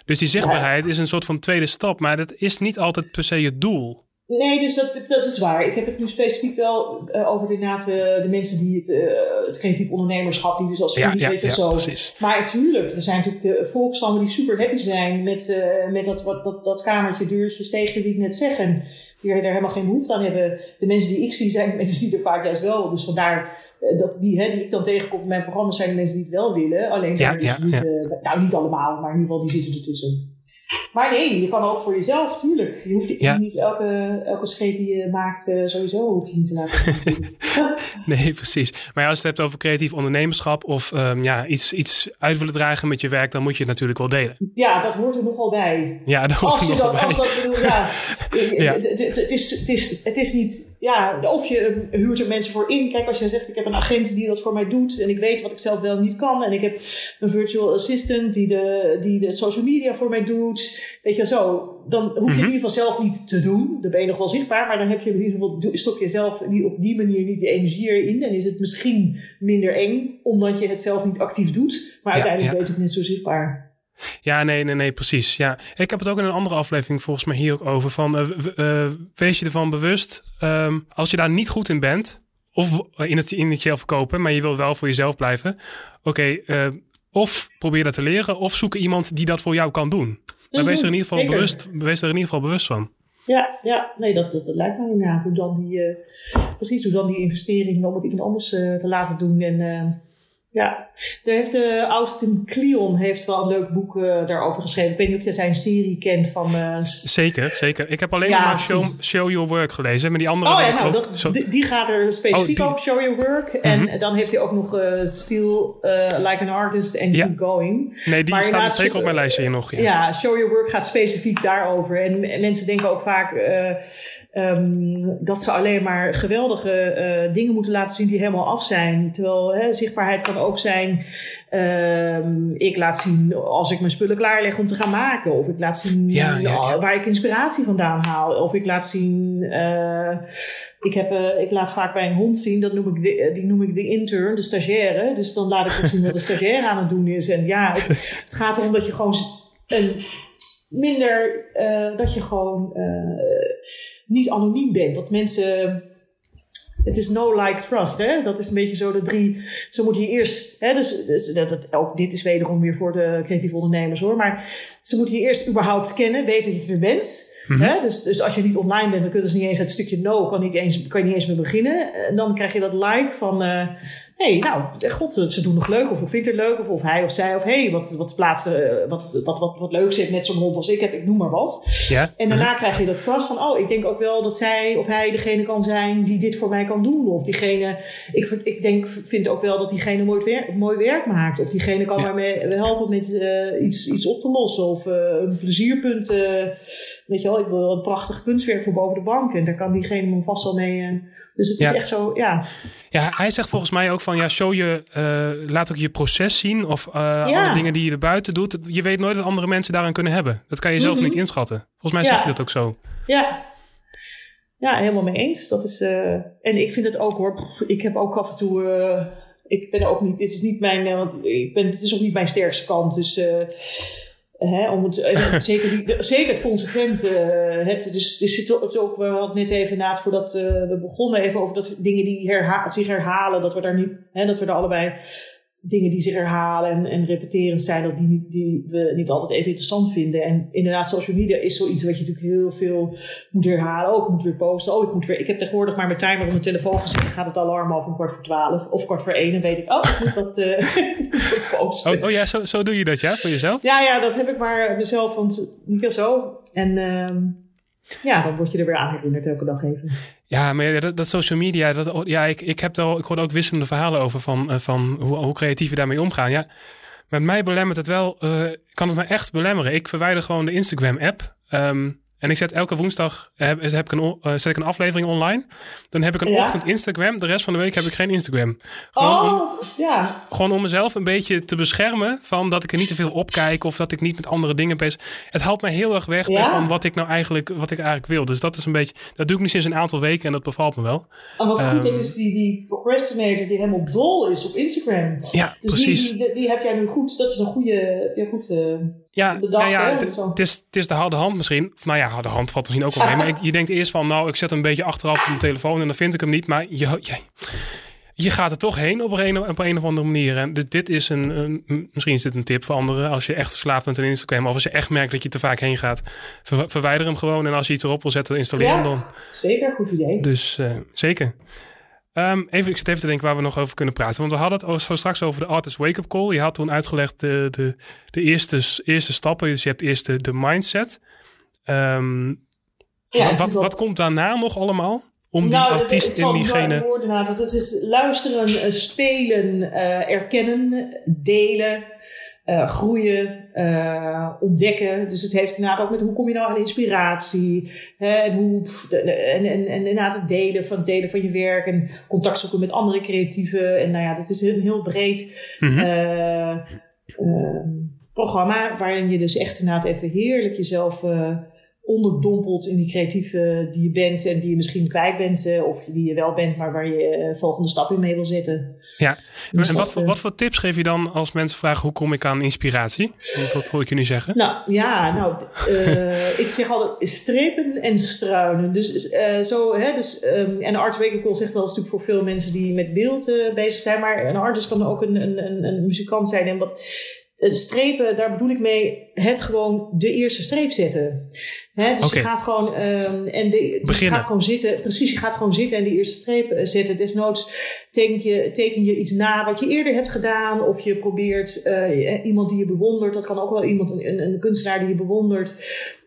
[0.04, 0.90] dus die zichtbaarheid ja.
[0.90, 4.04] is een soort van tweede stap, maar dat is niet altijd per se het doel.
[4.26, 5.66] Nee, dus dat, dat is waar.
[5.66, 9.46] Ik heb het nu specifiek wel uh, over inderdaad uh, de mensen die het, uh,
[9.46, 11.70] het creatief ondernemerschap, die dus als ja, ja, weet ja, zo.
[11.70, 12.14] Precies.
[12.18, 16.64] Maar natuurlijk, er zijn natuurlijk de die super happy zijn met, met dat, wat, dat,
[16.64, 18.58] dat kamertje, deurtje, steegje die ik net zeg.
[18.58, 18.82] En
[19.20, 20.60] die er helemaal geen behoefte aan hebben.
[20.78, 22.90] De mensen die ik zie zijn mensen die er vaak juist wel.
[22.90, 23.58] Dus vandaar
[23.98, 26.34] dat die, hè, die ik dan tegenkom in mijn programma's zijn de mensen die het
[26.34, 26.90] wel willen.
[26.90, 30.32] Alleen ja, niet, nou niet allemaal, maar in ieder geval die zitten ertussen.
[30.94, 32.80] Maar nee, je kan ook voor jezelf, tuurlijk.
[32.84, 33.38] Je hoeft ja.
[33.38, 37.36] niet elke, elke scheet die je maakt, uh, sowieso hoef je niet te laten zien.
[38.16, 38.72] nee, precies.
[38.94, 42.54] Maar als je het hebt over creatief ondernemerschap of um, ja, iets, iets uit willen
[42.54, 44.36] dragen met je werk, dan moet je het natuurlijk wel delen.
[44.54, 46.00] Ja, dat hoort er nogal bij.
[46.04, 47.04] Ja, dat hoort als er je nogal dat, bij.
[47.04, 47.90] Als dat bedoel, ja.
[48.64, 48.72] ja.
[48.72, 52.70] Het, het, is, het, is, het is niet, ja, of je huurt er mensen voor
[52.70, 52.92] in.
[52.92, 55.18] Kijk, als je zegt, ik heb een agent die dat voor mij doet en ik
[55.18, 56.44] weet wat ik zelf wel niet kan.
[56.44, 56.80] En ik heb
[57.20, 60.83] een virtual assistant die de, die de social media voor mij doet.
[61.02, 62.30] Weet je, zo, dan hoef je Mhm.
[62.30, 63.78] in ieder geval zelf niet te doen.
[63.80, 66.08] Dan ben je nog wel zichtbaar, maar dan heb je in ieder geval, stop je
[66.08, 68.22] zelf niet op die manier niet de energie erin.
[68.22, 71.98] En is het misschien minder eng, omdat je het zelf niet actief doet.
[72.02, 72.58] Maar Ja, uiteindelijk ja.
[72.58, 73.72] ben je het net zo zichtbaar.
[74.20, 75.36] Ja, nee, nee, nee, precies.
[75.36, 75.58] Ja.
[75.76, 77.90] Ik heb het ook in een andere aflevering volgens mij hier ook over.
[77.90, 82.22] Van, eh, eh, wees je ervan bewust, ehm, als je daar niet goed in bent,
[82.52, 85.56] of in het initieel verkopen, maar je wil wel voor jezelf blijven.
[86.02, 86.68] Oké, eh,
[87.10, 90.18] of probeer dat te leren, of zoek iemand die dat voor jou kan doen.
[90.54, 91.46] Maar wees er in ieder geval Mhm, Zeker.
[91.46, 92.90] bewust, wees er in ieder geval bewust van.
[93.26, 95.24] Ja, ja nee, dat, dat, dat lijkt me inderdaad.
[95.24, 95.96] Hoe dan die, eh,
[96.56, 99.40] precies, hoe dan die investering om het iemand anders eh, te laten doen.
[99.40, 99.82] En eh,
[100.54, 100.88] ja,
[101.24, 104.90] daar heeft eh, Austin Kleon heeft wel een leuk boek eh, daarover geschreven.
[104.92, 106.54] Ik weet niet of je zijn serie kent van...
[106.54, 107.90] eh, Zeker, zeker.
[107.90, 108.58] Ik heb alleen Ja, maar
[109.02, 110.10] show, Your Work gelezen.
[110.10, 112.66] Maar die andere Oh ja, nou, ook dat, zo- die, die gaat er specifiek Oh,
[112.66, 113.52] over, Show Your Work.
[113.52, 113.98] En Mhm.
[113.98, 115.56] dan heeft hij ook nog eh Still
[116.18, 117.26] Like an Artist and Ja.
[117.26, 118.02] Keep Going.
[118.04, 119.70] Nee, die maar staat zeker op mijn lijstje hier nog.
[119.70, 119.80] Ja.
[119.80, 122.02] Ja, Show Your Work gaat specifiek daarover.
[122.04, 123.70] En, en mensen denken ook vaak eh,
[124.32, 129.12] ehm, dat ze alleen maar geweldige eh, dingen moeten laten zien die helemaal af zijn.
[129.12, 131.04] Terwijl hè, zichtbaarheid kan ook zijn.
[131.50, 135.32] ehm, ik laat zien als ik mijn spullen klaarleg om te gaan maken.
[135.32, 136.78] Of ik laat zien Ja, ja, ja.
[136.78, 138.42] waar ik inspiratie vandaan haal.
[138.42, 139.42] Of ik laat zien.
[139.42, 140.18] eh,
[140.80, 143.34] ik, heb, eh, ik laat vaak bij een hond zien, dat noem ik de, eh,
[143.34, 145.14] die noem ik de intern, de stagiaire.
[145.14, 147.28] Dus dan laat ik ook zien wat de stagiaire aan het doen is.
[147.28, 147.86] En ja, het,
[148.24, 149.14] het gaat erom dat je gewoon
[149.66, 150.04] een
[150.68, 151.44] minder,
[151.96, 152.72] dat je gewoon
[154.06, 154.94] niet anoniem bent.
[154.94, 155.82] Dat mensen,
[156.84, 158.22] het is no like trust, hè?
[158.22, 160.74] Dat is een beetje zo de drie, zo moet je eerst, hè?
[160.74, 164.44] Dus, dus dat, dat, ook dit is wederom weer voor de creatieve ondernemers hoor, maar
[164.82, 167.32] ze moeten je eerst überhaupt kennen, weten dat je er bent.
[167.46, 167.60] Mhm.
[167.60, 167.80] Hè?
[167.80, 170.26] Dus, dus als je niet online bent, dan kunnen ze niet eens het stukje no,
[170.26, 171.94] kan, niet eens, kan je niet eens meer beginnen.
[172.08, 173.68] En dan krijg je dat like van, eh
[174.16, 177.02] hey, nou, god, ze doen nog leuk, of ik vind het leuk, of, of hij
[177.02, 180.26] of zij, of hey, wat, wat plaatsen, eh, wat, wat, wat, wat leuks heeft net
[180.26, 181.66] zo'n hond als ik heb, ik noem maar wat.
[181.88, 182.10] Ja?
[182.16, 184.86] En daarna krijg je dat trust van, oh, ik denk ook wel dat zij of
[184.86, 187.06] hij degene kan zijn die dit voor mij kan doen.
[187.08, 187.78] Of diegene,
[188.12, 191.40] ik, ik denk, vind ook wel dat diegene mooi werk, mooi werk maakt.
[191.40, 192.12] Of diegene kan Ja.
[192.12, 194.64] mij mee helpen met eh, iets, iets op te lossen.
[194.64, 196.06] Of eh, een plezierpunt,
[197.06, 199.34] weet je wel, ik wil een prachtig kunstwerk voor boven de bank.
[199.34, 201.02] En daar kan diegene me vast wel mee.
[201.34, 201.74] Eh, dus het is Ja.
[201.74, 202.44] echt zo, ja.
[202.90, 206.38] Ja, hij zegt volgens mij ook van ja, show je, eh, laat ook je proces
[206.38, 207.44] zien of eh, Ja.
[207.44, 208.58] alle dingen die je erbuiten doet.
[208.66, 210.42] Je weet nooit wat andere mensen daaraan kunnen hebben.
[210.48, 211.04] Dat kan je zelf Mhm.
[211.04, 211.66] niet inschatten.
[211.70, 212.74] Volgens mij zegt hij dat ook zo.
[213.06, 213.52] Ja.
[214.58, 215.48] Ja, helemaal mee eens.
[215.48, 216.12] Dat is, uh,
[216.42, 217.64] en ik vind het ook hoor.
[217.66, 218.62] Ik heb ook af en toe.
[218.62, 219.06] Uh,
[219.46, 220.16] ik ben ook niet.
[220.18, 220.86] Dit is niet mijn.
[220.86, 222.94] Uh, want ik ben, het is ook niet mijn sterkste kant.
[222.94, 223.20] Dus.
[224.38, 224.94] Hè, om het,
[225.38, 227.08] zeker, zeker het consequente.
[227.64, 231.54] Het, dus het is ook, we hadden net even na voordat we begonnen even over
[231.54, 234.92] dat dingen die herha zich herhalen, dat we daar niet, hè, dat we er allebei
[235.66, 239.46] dingen die zich herhalen en, en repeterend zijn, dat die, die we niet altijd even
[239.46, 240.22] interessant vinden.
[240.22, 242.96] En inderdaad, social media is zoiets wat je natuurlijk heel veel
[243.30, 243.94] moet herhalen.
[243.94, 244.74] Ook moet weer posten.
[244.74, 247.00] Oh, ik, moet weer, ik heb tegenwoordig maar mijn timer op mijn telefoon gezet.
[247.00, 249.34] Gaat het alarm af om kwart voor twaalf of kwart voor één.
[249.34, 250.58] En weet ik, oh, ik moet wat uh,
[251.58, 251.92] posten.
[251.92, 253.62] Oh, oh, ja, zo, zo doe je dat, ja, voor jezelf?
[253.62, 256.38] Ja, ja, dat heb ik maar mezelf, want niet veel zo.
[256.52, 257.06] En uh,
[258.02, 259.90] ja, dan word je er weer aan herinnerd elke dag even.
[260.26, 263.66] Ja, maar dat, social media, dat, ja, ik, ik, heb er, ik hoorde ook wisselende
[263.66, 266.30] verhalen over van, uh, van hoe, hoe creatief we daarmee omgaan.
[266.30, 266.46] Ja,
[267.08, 268.30] met mij belemmert het wel, uh,
[268.74, 269.74] kan het me echt belemmeren.
[269.74, 271.34] Ik verwijder gewoon de Instagram-app.
[271.50, 275.06] Um, en ik zet elke woensdag heb, heb ik een, uh, zet ik een aflevering
[275.08, 275.46] online.
[275.88, 277.18] Dan heb ik een ochtend Instagram.
[277.18, 278.56] De rest van de week heb ik geen Instagram.
[278.90, 280.26] Gewoon, oh, om, ja.
[280.30, 283.30] gewoon om mezelf een beetje te beschermen van dat ik er niet te veel op
[283.30, 285.00] kijk of dat ik niet met andere dingen bezig.
[285.30, 288.24] Het haalt mij heel erg weg van wat ik nou eigenlijk, wat ik eigenlijk wil.
[288.24, 290.42] Dus dat is een beetje, dat doe ik nu sinds een aantal weken en dat
[290.42, 291.06] bevalt me wel.
[291.38, 295.16] Oh, wat goed, dat is die, die procrastinator die helemaal dol is op Instagram.
[295.30, 296.08] Ja, dus precies.
[296.08, 297.18] Die, die, die, heb jij nu goed.
[297.18, 298.50] Dat is een goede, ja, goed.
[298.50, 298.74] Uh,
[299.14, 301.72] ja, bedacht, ja, het, is, is de harde hand misschien.
[301.76, 303.16] Of nou ja, harde hand valt misschien ook wel mee.
[303.24, 305.38] Maar ik, je denkt eerst van, nou, ik zet hem een beetje achteraf op mijn
[305.38, 306.46] telefoon en dan vind ik hem niet.
[306.46, 307.18] Maar je, je,
[308.14, 310.36] je gaat er toch heen op een, op een of andere manier.
[310.36, 313.10] En dit, dit is een, een, misschien is dit een tip voor anderen.
[313.10, 315.38] Als je echt verslaafd bent aan Instagram, of als je echt merkt dat je te
[315.38, 316.02] vaak heen gaat,
[316.42, 317.46] ver, verwijder hem gewoon.
[317.46, 318.74] En als je iets erop wil zetten, installeer Ja.
[318.74, 319.04] hem dan.
[319.32, 320.20] Zeker, goed idee.
[320.22, 321.34] Dus eh, zeker.
[322.14, 324.20] Um, even, ik zit even te denken waar we nog over kunnen praten.
[324.20, 326.32] Want we hadden het zo straks over de Artist Wake-up Call.
[326.34, 327.76] Je had toen uitgelegd de, de,
[328.10, 329.48] de eerste, eerste stappen.
[329.48, 331.00] Dus je hebt eerst de, de mindset.
[331.64, 332.46] Um,
[333.08, 335.04] Ja, wat, dat- wat komt daarna nog allemaal?
[335.30, 336.80] Om die Nou, artiest in diegene...
[336.82, 337.34] woorden laten.
[337.44, 341.84] Het is luisteren, eh, spelen, eh, erkennen, delen,
[342.44, 345.08] eh, groeien, eh, ontdekken.
[345.08, 347.70] Dus het heeft inderdaad ook met hoe kom je nou aan inspiratie.
[347.98, 351.10] Hè, en, hoe, pff, de- de- en, en, en inderdaad het delen van, het delen
[351.10, 351.66] van je werk.
[351.66, 353.78] En contact zoeken met andere creatieven.
[353.80, 355.78] En nou ja, dat is een heel breed Mhm.
[355.78, 357.68] eh, ehm,
[358.12, 358.76] programma.
[358.78, 361.02] Waarin je dus echt inderdaad even heerlijk jezelf...
[361.84, 365.84] onderdompelt in die creatieve die je bent en die je misschien kwijt bent, eh, of
[365.84, 368.76] die je wel bent, maar waar je eh, volgende stap in mee wil zetten.
[368.96, 369.18] Ja.
[369.50, 371.92] Dus en wat, voor, eh, wat voor tips geef je dan als mensen vragen hoe
[371.92, 373.12] kom ik aan inspiratie?
[373.36, 374.36] Want dat hoor ik je nu zeggen.
[374.36, 375.34] Nou ja, nou,
[376.44, 378.72] ik zeg altijd strepen en struinen.
[378.72, 382.24] Dus eh, zo, hè, dus, ehm, en Art Wakencall zegt dat is natuurlijk voor veel
[382.24, 385.86] mensen die met beeld bezig zijn, maar een artist kan ook een, een, een, een
[385.86, 386.46] muzikant zijn.
[386.46, 386.80] En wat
[387.38, 391.30] strepen, daar bedoel ik mee het gewoon de eerste streep zetten.
[391.74, 394.80] Hè, dus je gaat gewoon ehm, en de, je gaat gewoon zitten.
[394.80, 396.96] Precies, je gaat gewoon zitten en de eerste streep eh, zetten.
[396.96, 397.54] Desnoods
[397.90, 400.62] teken je, teken je iets na wat je eerder hebt gedaan.
[400.62, 403.14] Of je probeert eh, iemand die je bewondert.
[403.14, 405.54] Dat kan ook wel iemand, een, een kunstenaar die je bewondert.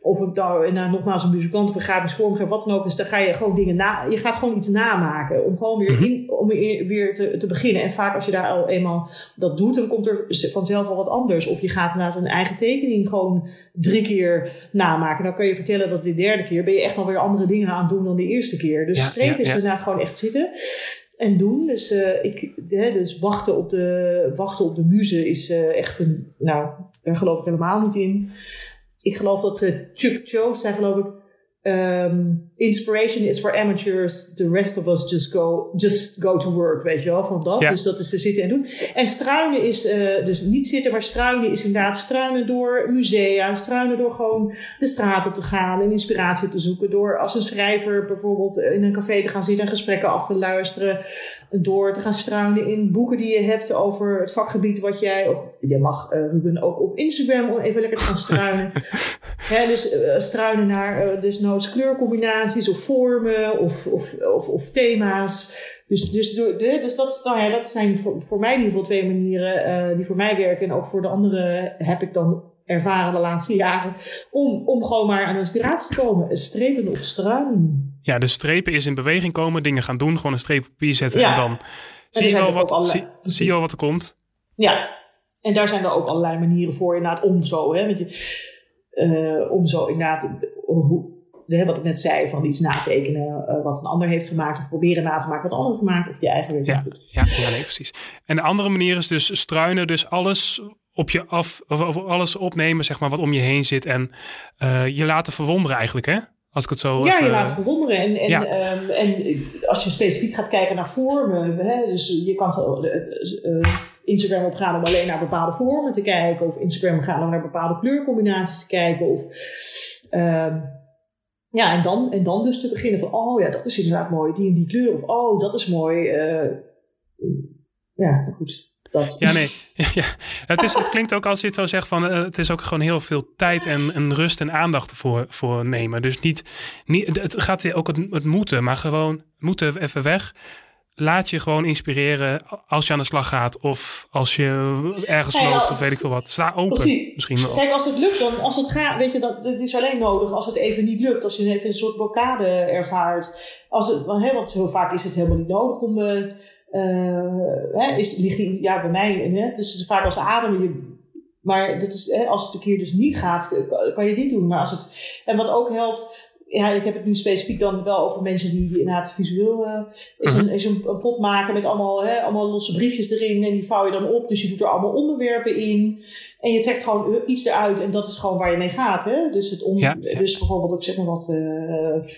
[0.01, 2.95] Of het nou, nou nogmaals een muzikant of een grafisch vormgever, wat dan ook is.
[2.95, 4.05] Dan ga je gewoon dingen na.
[4.09, 5.45] Je gaat gewoon iets namaken.
[5.45, 6.03] Om gewoon weer, Mhm.
[6.03, 7.81] in, om weer, weer te, te beginnen.
[7.81, 11.07] En vaak als je daar al eenmaal dat doet, dan komt er vanzelf al wat
[11.07, 11.47] anders.
[11.47, 15.23] Of je gaat inderdaad een eigen tekening gewoon drie keer namaken.
[15.23, 17.81] Dan kun je vertellen dat de derde keer ben je echt alweer andere dingen aan
[17.81, 18.85] het doen dan de eerste keer.
[18.85, 20.49] Dus Ja, strepen ja, is inderdaad gewoon echt zitten
[21.17, 21.67] en doen.
[21.67, 25.99] Dus, eh, ik, hè, dus wachten, op de, wachten op de muze is eh, echt
[25.99, 26.31] een.
[26.37, 26.69] Nou,
[27.03, 28.29] daar geloof ik helemaal niet in.
[29.01, 31.16] Ik geloof dat eh, Chuck zei, geloof ik.
[31.67, 34.33] Ehm, inspiration is for amateurs.
[34.33, 36.83] The rest of us just go, just go to work.
[36.83, 37.59] Weet je wel, van dat.
[37.59, 37.69] Ja.
[37.69, 38.65] Dus dat is te zitten en doen.
[38.93, 43.53] En struinen is eh, dus niet zitten, maar struinen is inderdaad struinen door musea.
[43.53, 46.89] Struinen door gewoon de straat op te gaan en inspiratie te zoeken.
[46.89, 50.35] Door als een schrijver bijvoorbeeld in een café te gaan zitten en gesprekken af te
[50.35, 50.99] luisteren.
[51.51, 55.27] Door te gaan struinen in boeken die je hebt over het vakgebied wat jij.
[55.27, 58.71] Of je mag eh, Ruben ook op Instagram om even lekker te gaan struinen.
[59.53, 65.65] Hè, dus eh, struinen naar eh desnoods kleurcombinaties of vormen of, of, of, of thema's.
[65.87, 68.85] Dus, dus, de, dus dat, nou ja, dat zijn voor, voor mij in ieder geval
[68.85, 70.65] twee manieren die voor mij werken.
[70.65, 73.95] En ook voor de anderen heb ik dan ervaren de laatste jaren.
[74.31, 76.37] Om, om gewoon maar aan inspiratie te komen.
[76.37, 77.86] Strepen op struinen.
[78.07, 80.93] Ja, de strepen is in beweging komen, dingen gaan doen, gewoon een streep op papier
[80.95, 81.29] zetten Ja.
[81.29, 81.59] en dan
[82.11, 84.15] zie je, wel ook wat, allerlei- zie, zie je wel wat er komt.
[84.55, 84.89] Ja,
[85.41, 87.73] en daar zijn er ook allerlei manieren voor inderdaad om zo.
[87.75, 88.05] Hè, want je,
[88.89, 91.05] eh, om zo inderdaad, de- hoe,
[91.45, 94.59] de, wat ik net zei, van iets natekenen eh, wat een ander heeft gemaakt.
[94.59, 96.09] Of proberen na te maken wat een ander heeft gemaakt.
[96.09, 97.07] Of je eigen werk Ja, doet.
[97.11, 97.93] ja, ja nee, precies.
[98.25, 100.61] En de andere manier is dus struinen, dus alles
[100.93, 104.11] op je af, of, of alles opnemen, zeg maar, wat om je heen zit en
[104.57, 106.17] eh, je laten verwonderen eigenlijk, hè?
[106.57, 106.97] Als ik het zo.
[106.97, 107.97] Ja, even- je laat verwonderen.
[107.97, 108.45] En, en, Ja.
[108.45, 113.79] ehm, en als je specifiek gaat kijken naar vormen, hè, dus je kan eh, eh,
[114.03, 117.79] Instagram opgaan om alleen naar bepaalde vormen te kijken, of Instagram gaan om naar bepaalde
[117.79, 119.21] kleurcombinaties te kijken, of
[120.09, 120.59] ehm,
[121.49, 124.33] ja, en dan, en dan dus te beginnen van, oh ja, dat is inderdaad mooi,
[124.33, 126.07] die en die kleur, of oh, dat is mooi.
[126.07, 126.49] eh,
[127.93, 128.71] ja, goed.
[128.91, 129.15] Dat.
[129.19, 129.47] Ja, nee.
[129.93, 130.03] ja.
[130.45, 132.61] Het, is, het klinkt ook als je het zo zegt van eh, het is ook
[132.61, 136.01] gewoon heel veel tijd en, en rust en aandacht ervoor voor nemen.
[136.01, 136.43] Dus niet,
[136.85, 140.33] niet het gaat ook het, het moeten, maar gewoon moeten even weg.
[140.99, 145.41] Laat je gewoon inspireren als je aan de slag gaat of als je ergens Ja,
[145.41, 146.29] ja, loopt of weet ik veel wat.
[146.29, 147.13] Sta open Precies.
[147.13, 147.53] misschien wel.
[147.55, 150.31] Kijk, als het lukt, dan als het gaat, weet je, dat, dat is alleen nodig
[150.31, 151.23] als het even niet lukt.
[151.23, 153.41] Als je even een soort blokkade ervaart.
[153.69, 156.01] Als het, want, heel vaak is het helemaal niet nodig om.
[156.01, 156.23] eh,
[156.71, 160.61] hè, is, ligt die, ja, bij mij, hè, dus het is vaak als ademen.
[160.61, 160.95] Je,
[161.41, 163.63] maar dat is, hè, als het een keer dus niet gaat,
[163.95, 164.47] kan, je dit doen.
[164.47, 167.97] Maar als het, en wat ook helpt, ja, ik heb het nu specifiek dan wel
[167.97, 169.81] over mensen die, die inderdaad visueel eh,
[170.19, 173.51] is, een, is een, een pot maken met allemaal, hè, allemaal losse briefjes erin en
[173.51, 174.27] die vouw je dan op.
[174.27, 176.03] Dus je doet er allemaal onderwerpen in
[176.39, 179.03] en je trekt gewoon eh, iets eruit en dat is gewoon waar je mee gaat.
[179.03, 179.29] Hè?
[179.31, 180.19] Dus, het on, Ja, ja.
[180.19, 182.13] dus bijvoorbeeld, ik zeg maar wat, eh,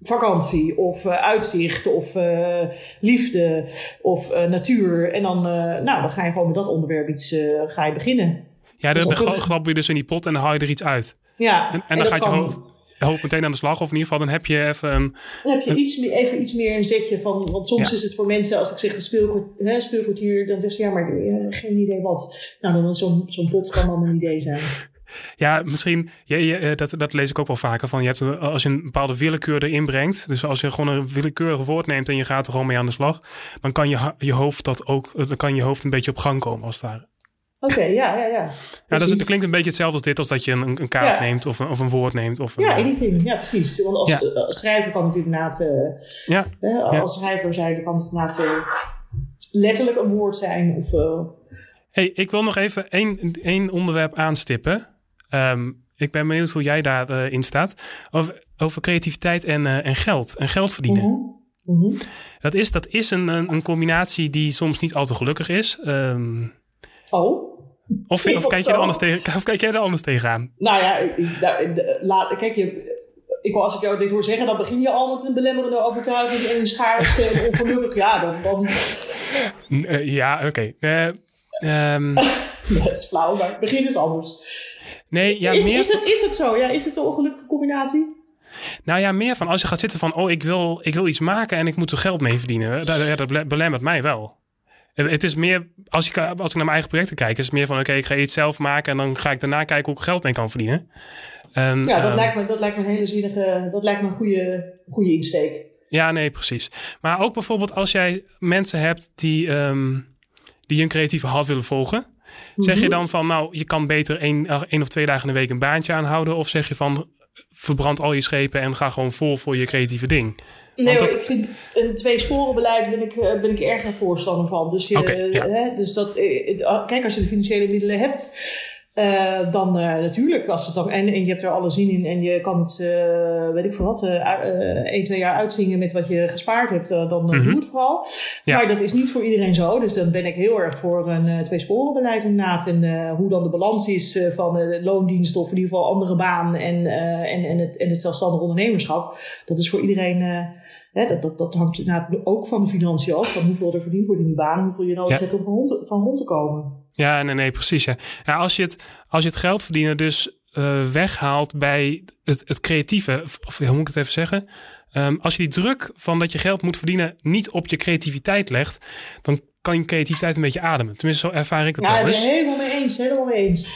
[0.00, 2.60] vakantie of eh, uitzicht of eh,
[3.00, 3.64] liefde
[4.02, 5.12] of eh, natuur.
[5.12, 7.34] En dan, nou, dan ga je gewoon met dat onderwerp iets
[7.66, 8.44] ga je beginnen.
[8.76, 10.70] Ja, dat dan een- grap je dus in die pot en dan haal je er
[10.70, 11.16] iets uit.
[11.36, 12.58] Ja, En, en dan gaat je hoofd,
[12.98, 13.80] hoofd meteen aan de slag.
[13.80, 15.16] Of in ieder geval, dan heb je even een...
[15.42, 17.50] Dan heb je iets meer, even iets meer een zetje van.
[17.50, 17.94] Want soms Ja.
[17.94, 20.90] is het voor mensen, als ik zeg een speelkwartier, hè, speelkwartier dan zeggen ze ja,
[20.90, 21.06] maar
[21.52, 22.36] geen idee wat.
[22.60, 24.60] Nou, dan is zo'n zo'n pot kan dan een idee zijn.
[25.36, 28.00] Ja, misschien, je, je, eh, dat, dat lees ik ook wel vaker van.
[28.00, 31.08] Je hebt een, als je een bepaalde willekeur erin brengt, dus als je gewoon een
[31.08, 33.20] willekeurig woord neemt en je gaat er gewoon mee aan de slag,
[33.60, 36.16] dan kan je, je hoofd dat ook, eh, dan kan je hoofd een beetje op
[36.18, 37.06] gang komen als het ware.
[37.60, 38.26] Oké, ja, ja, ja.
[38.26, 39.16] Ja, dat, is, Precies.
[39.16, 41.20] dat klinkt een beetje hetzelfde als dit, als dat je een, een kaart Ja.
[41.20, 42.40] neemt of een, of een woord neemt.
[42.40, 43.22] Of een, Ja, eh, anything.
[43.24, 43.82] Ja, precies.
[43.82, 44.20] Want als Ja.
[44.20, 45.68] eh, schrijver kan inderdaad, eh,
[46.26, 46.46] ja.
[46.60, 47.00] hè, Ja.
[47.00, 48.50] als schrijver zijn, kan het eh,
[49.50, 50.74] letterlijk een woord zijn.
[50.76, 51.20] Of, eh,
[51.90, 54.86] Hey, ik wil nog even één, één onderwerp aanstippen.
[55.28, 57.74] Ehm, ik ben benieuwd hoe jij daarin in staat.
[58.10, 60.36] Over, over creativiteit en, eh, en geld.
[60.36, 61.02] En geld verdienen.
[61.02, 61.36] mhm.
[61.86, 61.94] Mhm.
[62.38, 65.78] Dat is, dat is een, een, een combinatie die soms niet al te gelukkig is.
[65.84, 66.46] Ehm,
[67.10, 67.58] Oh,
[68.06, 70.52] of, kijk je er anders tegen, of kijk jij er anders tegenaan?
[70.58, 71.08] nou ja,
[71.40, 72.96] daar- de- laat, kijk je.
[73.42, 76.58] Ik, als ik jou dit hoor zeggen, dan begin je al met een belemmerende overtuiging
[76.60, 77.94] en schaarste en ongelukkig.
[77.94, 78.66] Ja, dan, dan
[79.84, 80.72] eh, ja, oké.
[80.80, 81.06] Eh,
[81.58, 82.14] ehm,
[82.84, 84.30] dat is flauw, maar het begin is anders.
[85.08, 86.56] Nee, ja, is, meer, is, het, is het zo?
[86.56, 88.16] Ja, is het een ongelukkige combinatie?
[88.84, 90.14] nou ja, meer van als je gaat zitten van...
[90.14, 92.86] oh, ik wil, ik wil iets maken en ik moet er geld mee verdienen.
[92.86, 94.36] Dat, dat bele- belemmert mij wel.
[94.94, 97.38] Eh, Het is meer, als ik, als ik naar mijn eigen projecten kijk...
[97.38, 98.92] is het meer van, oké, ik ga iets zelf maken...
[98.92, 100.90] en dan ga ik daarna kijken hoe ik geld mee kan verdienen.
[101.52, 104.08] En, Ja, dat, ehm, lijkt me, dat lijkt me een hele zinnige, dat lijkt me
[104.08, 105.66] een goede, goede insteek.
[105.88, 106.70] Ja, nee, precies.
[107.00, 109.94] Maar ook bijvoorbeeld als jij mensen hebt die, ehm,
[110.66, 112.06] die een creatieve hart willen volgen.
[112.56, 112.90] Zeg je Mhm.
[112.90, 115.50] dan van, nou, je kan beter één, eh, één of twee dagen in de week
[115.50, 116.36] een baantje aanhouden?
[116.36, 117.08] Of zeg je van,
[117.50, 120.34] verbrand al je schepen en ga gewoon vol voor je creatieve ding?
[120.76, 124.70] Nee, dat- ik vind een twee-sporenbeleid ben ik, eh, ben ik erg een voorstander van.
[124.70, 125.48] Dus, Oké, ja.
[125.48, 128.30] hè, dus dat, eh, eh, kijk, als je de financiële middelen hebt,
[128.98, 130.46] eh, dan eh, natuurlijk.
[130.48, 132.80] Als het dan, en, en je hebt er alle zin in en je kan het,
[132.80, 134.02] eh, weet ik veel wat,
[134.84, 137.44] één, twee jaar uitzingen met wat je gespaard hebt, dan eh, Mhm.
[137.44, 138.06] doe het vooral.
[138.44, 138.56] Ja.
[138.56, 139.78] Maar dat is niet voor iedereen zo.
[139.78, 142.66] Dus dan ben ik heel erg voor een twee-sporenbeleid inderdaad.
[142.66, 146.54] En hoe dan de balans is van de loondienst of in ieder geval andere baan
[146.54, 149.18] en, en, en, het, en het zelfstandig ondernemerschap.
[149.44, 150.22] Dat is voor iedereen...
[150.92, 151.82] Hè, dat, dat, dat hangt
[152.24, 153.32] ook van de financiën af.
[153.32, 154.58] Van hoeveel er verdiend wordt in die baan.
[154.58, 155.26] en Hoeveel je nodig Ja.
[155.26, 156.77] hebt om van rond te komen.
[156.98, 157.84] Ja, nee, nee, precies.
[157.84, 157.96] Ja.
[158.24, 158.76] Ja, als, je het,
[159.08, 163.80] als je het geld verdienen dus eh, weghaalt bij het, het creatieve, of, hoe moet
[163.80, 164.48] ik het even zeggen?
[164.92, 168.50] Ehm, als je die druk van dat je geld moet verdienen niet op je creativiteit
[168.50, 168.84] legt,
[169.22, 170.96] dan kan je creativiteit een beetje ademen.
[170.96, 172.22] Tenminste, zo ervaar ik het Ja, wel ik ben eens.
[172.24, 172.96] het helemaal mee eens.
[172.98, 173.68] Helemaal mee eens.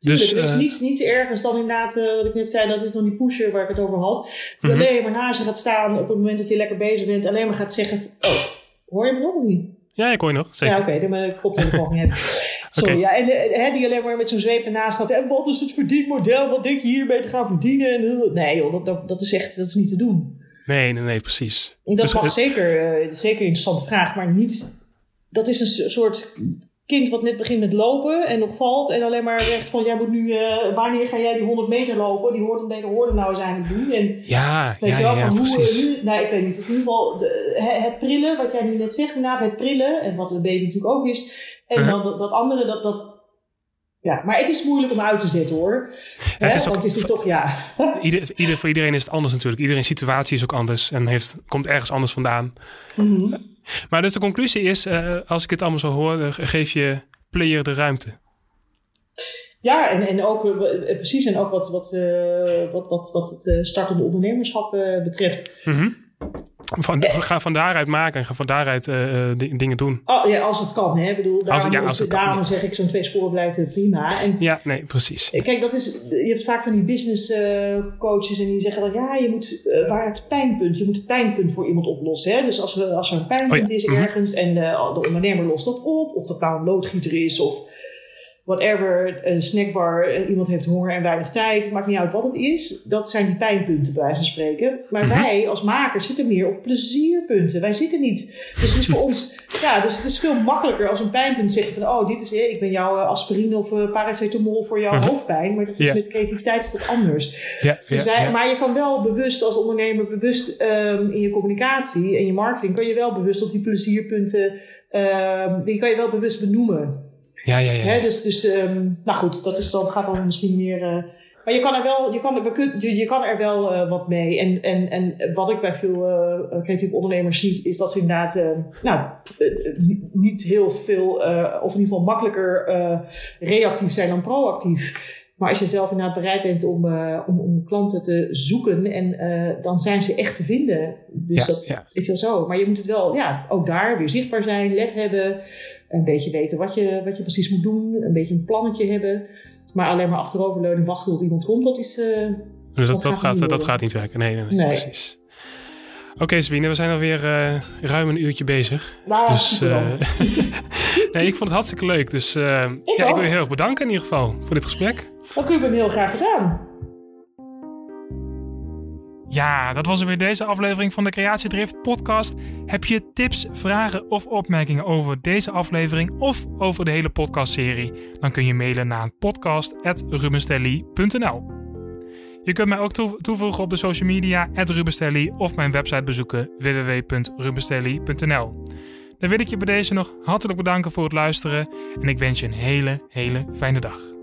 [0.00, 2.68] Dus, Dus, er is eh, niets, niets ergers dan inderdaad, eh, wat ik net zei,
[2.68, 4.30] dat is dan die pusher waar ik het over had.
[4.60, 4.80] Die Mhm.
[4.80, 7.26] alleen maar naast je gaat staan op het moment dat je lekker bezig bent.
[7.26, 8.44] Alleen maar gaat zeggen, oh,
[8.88, 9.76] hoor je me nog niet?
[9.98, 10.54] Ja, ik hoor je nog.
[10.54, 10.76] Zeker.
[10.76, 12.14] Ja, oké, dan ben ik koptelefoon niet.
[12.70, 13.16] Sorry, ja.
[13.16, 15.10] En eh, hè, die alleen maar met zo'n zweep ernaast gaat.
[15.10, 16.50] En wat is het verdienmodel?
[16.50, 17.94] Wat denk je hiermee te gaan verdienen?
[17.94, 20.40] En, eh, nee joh, dat, dat, dat is echt dat is niet te doen.
[20.66, 21.78] Nee, nee, nee, precies.
[21.84, 24.86] En Dat Dus, mag eh, zeker, eh, zeker een interessante vraag, maar niet...
[25.30, 26.38] Dat is een soort
[26.88, 28.90] kind wat net begint met lopen en nog valt.
[28.90, 30.32] En alleen maar zegt van, jij moet nu...
[30.32, 32.32] eh, wanneer ga jij die 100 meter lopen?
[32.32, 33.92] Die hoort een hoorde nou eens aan het doen.
[33.92, 35.82] En Ja, Weet ja, je wel, ja, van hoe, precies.
[35.96, 36.56] nu, nou, ik weet niet.
[36.56, 40.00] In ieder geval, de, het, het prillen, wat jij nu net zegt, inderdaad, het prillen.
[40.02, 41.46] En wat een baby natuurlijk ook is.
[41.66, 41.92] En Uh-huh.
[41.92, 43.04] dan dat, dat andere, dat, dat,
[44.00, 45.94] Ja, maar het is moeilijk om uit te zetten hoor.
[46.38, 47.58] het is ook- Want je toch, ja.
[48.02, 49.60] Ieder, ieder, voor iedereen is het anders natuurlijk.
[49.62, 52.54] Iedereen situatie is ook anders en heeft, komt ergens anders vandaan.
[52.96, 53.34] Mhm.
[53.90, 56.98] Maar dus de conclusie is, eh, als ik dit allemaal zo hoor, geef je
[57.30, 58.18] player de ruimte.
[59.60, 63.46] Ja, en, en ook eh, precies, en ook wat, wat, eh, wat, wat, wat het
[63.46, 65.50] eh, startende ondernemerschap eh, betreft.
[65.64, 65.88] Mhm.
[66.80, 70.00] Van, ga van daaruit maken en ga van daaruit eh, eh, di- dingen doen.
[70.04, 71.10] Oh, ja, als het kan, hè.
[71.10, 73.68] Ik bedoel, daarom, ja, als het kan, daarom zeg ik zo'n twee sporen blijft eh,
[73.68, 74.20] prima.
[74.22, 75.30] En Ja, nee, precies.
[75.30, 78.92] Kijk, dat is, je hebt vaak van die business eh, coaches en die zeggen dan,
[78.92, 82.32] ja, je moet, eh, waar het pijnpunt, je moet het pijnpunt voor iemand oplossen.
[82.32, 82.44] Hè?
[82.44, 84.02] Dus als, we, als er een pijnpunt Oh ja, is mhm.
[84.02, 87.66] ergens en eh, de ondernemer lost dat op, of dat nou een loodgieter is of
[88.48, 92.34] whatever, een snackbar, en iemand heeft honger en weinig tijd, maakt niet uit wat het
[92.34, 94.78] is, dat zijn die pijnpunten bij wijze van spreken.
[94.90, 95.22] Maar Mhm.
[95.22, 97.60] wij als makers zitten meer op plezierpunten.
[97.60, 98.26] Wij zitten niet.
[98.54, 101.68] Dus het is voor ons, ja, dus het is veel makkelijker als een pijnpunt zegt
[101.68, 104.94] van, oh, dit is, eh, ik ben jouw eh, aspirine of eh, paracetamol voor jouw
[104.94, 105.08] Mhm.
[105.08, 105.94] hoofdpijn, maar dat is Ja.
[105.94, 107.58] met creativiteit is dat anders.
[107.62, 108.30] Ja, Dus wij, ja.
[108.30, 112.74] Maar je kan wel bewust als ondernemer, bewust ehm, in je communicatie en je marketing,
[112.74, 114.52] kan je wel bewust op die plezierpunten,
[114.90, 117.06] ehm, die kan je wel bewust benoemen.
[117.48, 117.82] Ja, ja, ja.
[117.82, 118.00] Hè?
[118.00, 120.82] Dus, dus ehm, nou goed, dat is dan, gaat dan misschien meer.
[120.82, 121.02] eh,
[121.44, 123.90] maar je kan er wel, je kan, we kun, je, je kan er wel eh,
[123.90, 124.38] wat mee.
[124.38, 128.42] En, en, en wat ik bij veel eh, creatieve ondernemers zie, is dat ze inderdaad
[128.82, 129.00] nou,
[130.12, 131.08] niet- heel veel,
[131.62, 132.64] of in ieder geval makkelijker
[133.40, 135.16] reactief zijn dan proactief.
[135.38, 139.18] Maar als je zelf inderdaad bereid bent om, eh, om, om klanten te zoeken, en,
[139.18, 140.94] eh, dan zijn ze echt te vinden.
[141.12, 141.86] Dus Ja, dat, ja.
[141.92, 142.46] Weet je wel zo.
[142.46, 145.40] Maar je moet het wel, ja, ook daar weer zichtbaar zijn, lef hebben.
[145.88, 147.96] Een beetje weten wat je, wat je precies moet doen.
[148.02, 149.26] Een beetje een plannetje hebben.
[149.74, 151.98] Maar alleen maar achteroverleunen wachten tot iemand komt, dat is...
[151.98, 154.18] eh, dat, dat gaat dat gaat niet werken.
[154.18, 154.66] Nee, nee, nee, Nee.
[154.66, 155.18] precies.
[156.18, 158.96] Oké Sabine, we zijn alweer eh ruim een uurtje bezig.
[159.06, 159.92] nou, Dus eh,
[161.12, 162.10] nee, ik vond het hartstikke leuk.
[162.10, 162.42] Dus eh,
[162.96, 165.10] ja, ik wil je heel erg bedanken in ieder geval voor dit gesprek.
[165.34, 166.66] Kun je me heel graag gedaan.
[169.30, 172.34] Ja, dat was er weer deze aflevering van de Creatiedrift podcast.
[172.66, 177.92] Heb je tips, vragen of opmerkingen over deze aflevering of over de hele podcastserie?
[178.20, 181.46] Dan kun je mailen naar podcast.rubenstelly.nl
[182.42, 186.50] Je kunt mij ook toe- toevoegen op de social media @rubenstelly of mijn website bezoeken
[186.58, 188.66] www.rubenstelly.nl.
[189.18, 191.68] Dan wil ik je bij deze nog hartelijk bedanken voor het luisteren
[192.00, 194.17] en ik wens je een hele, hele fijne dag.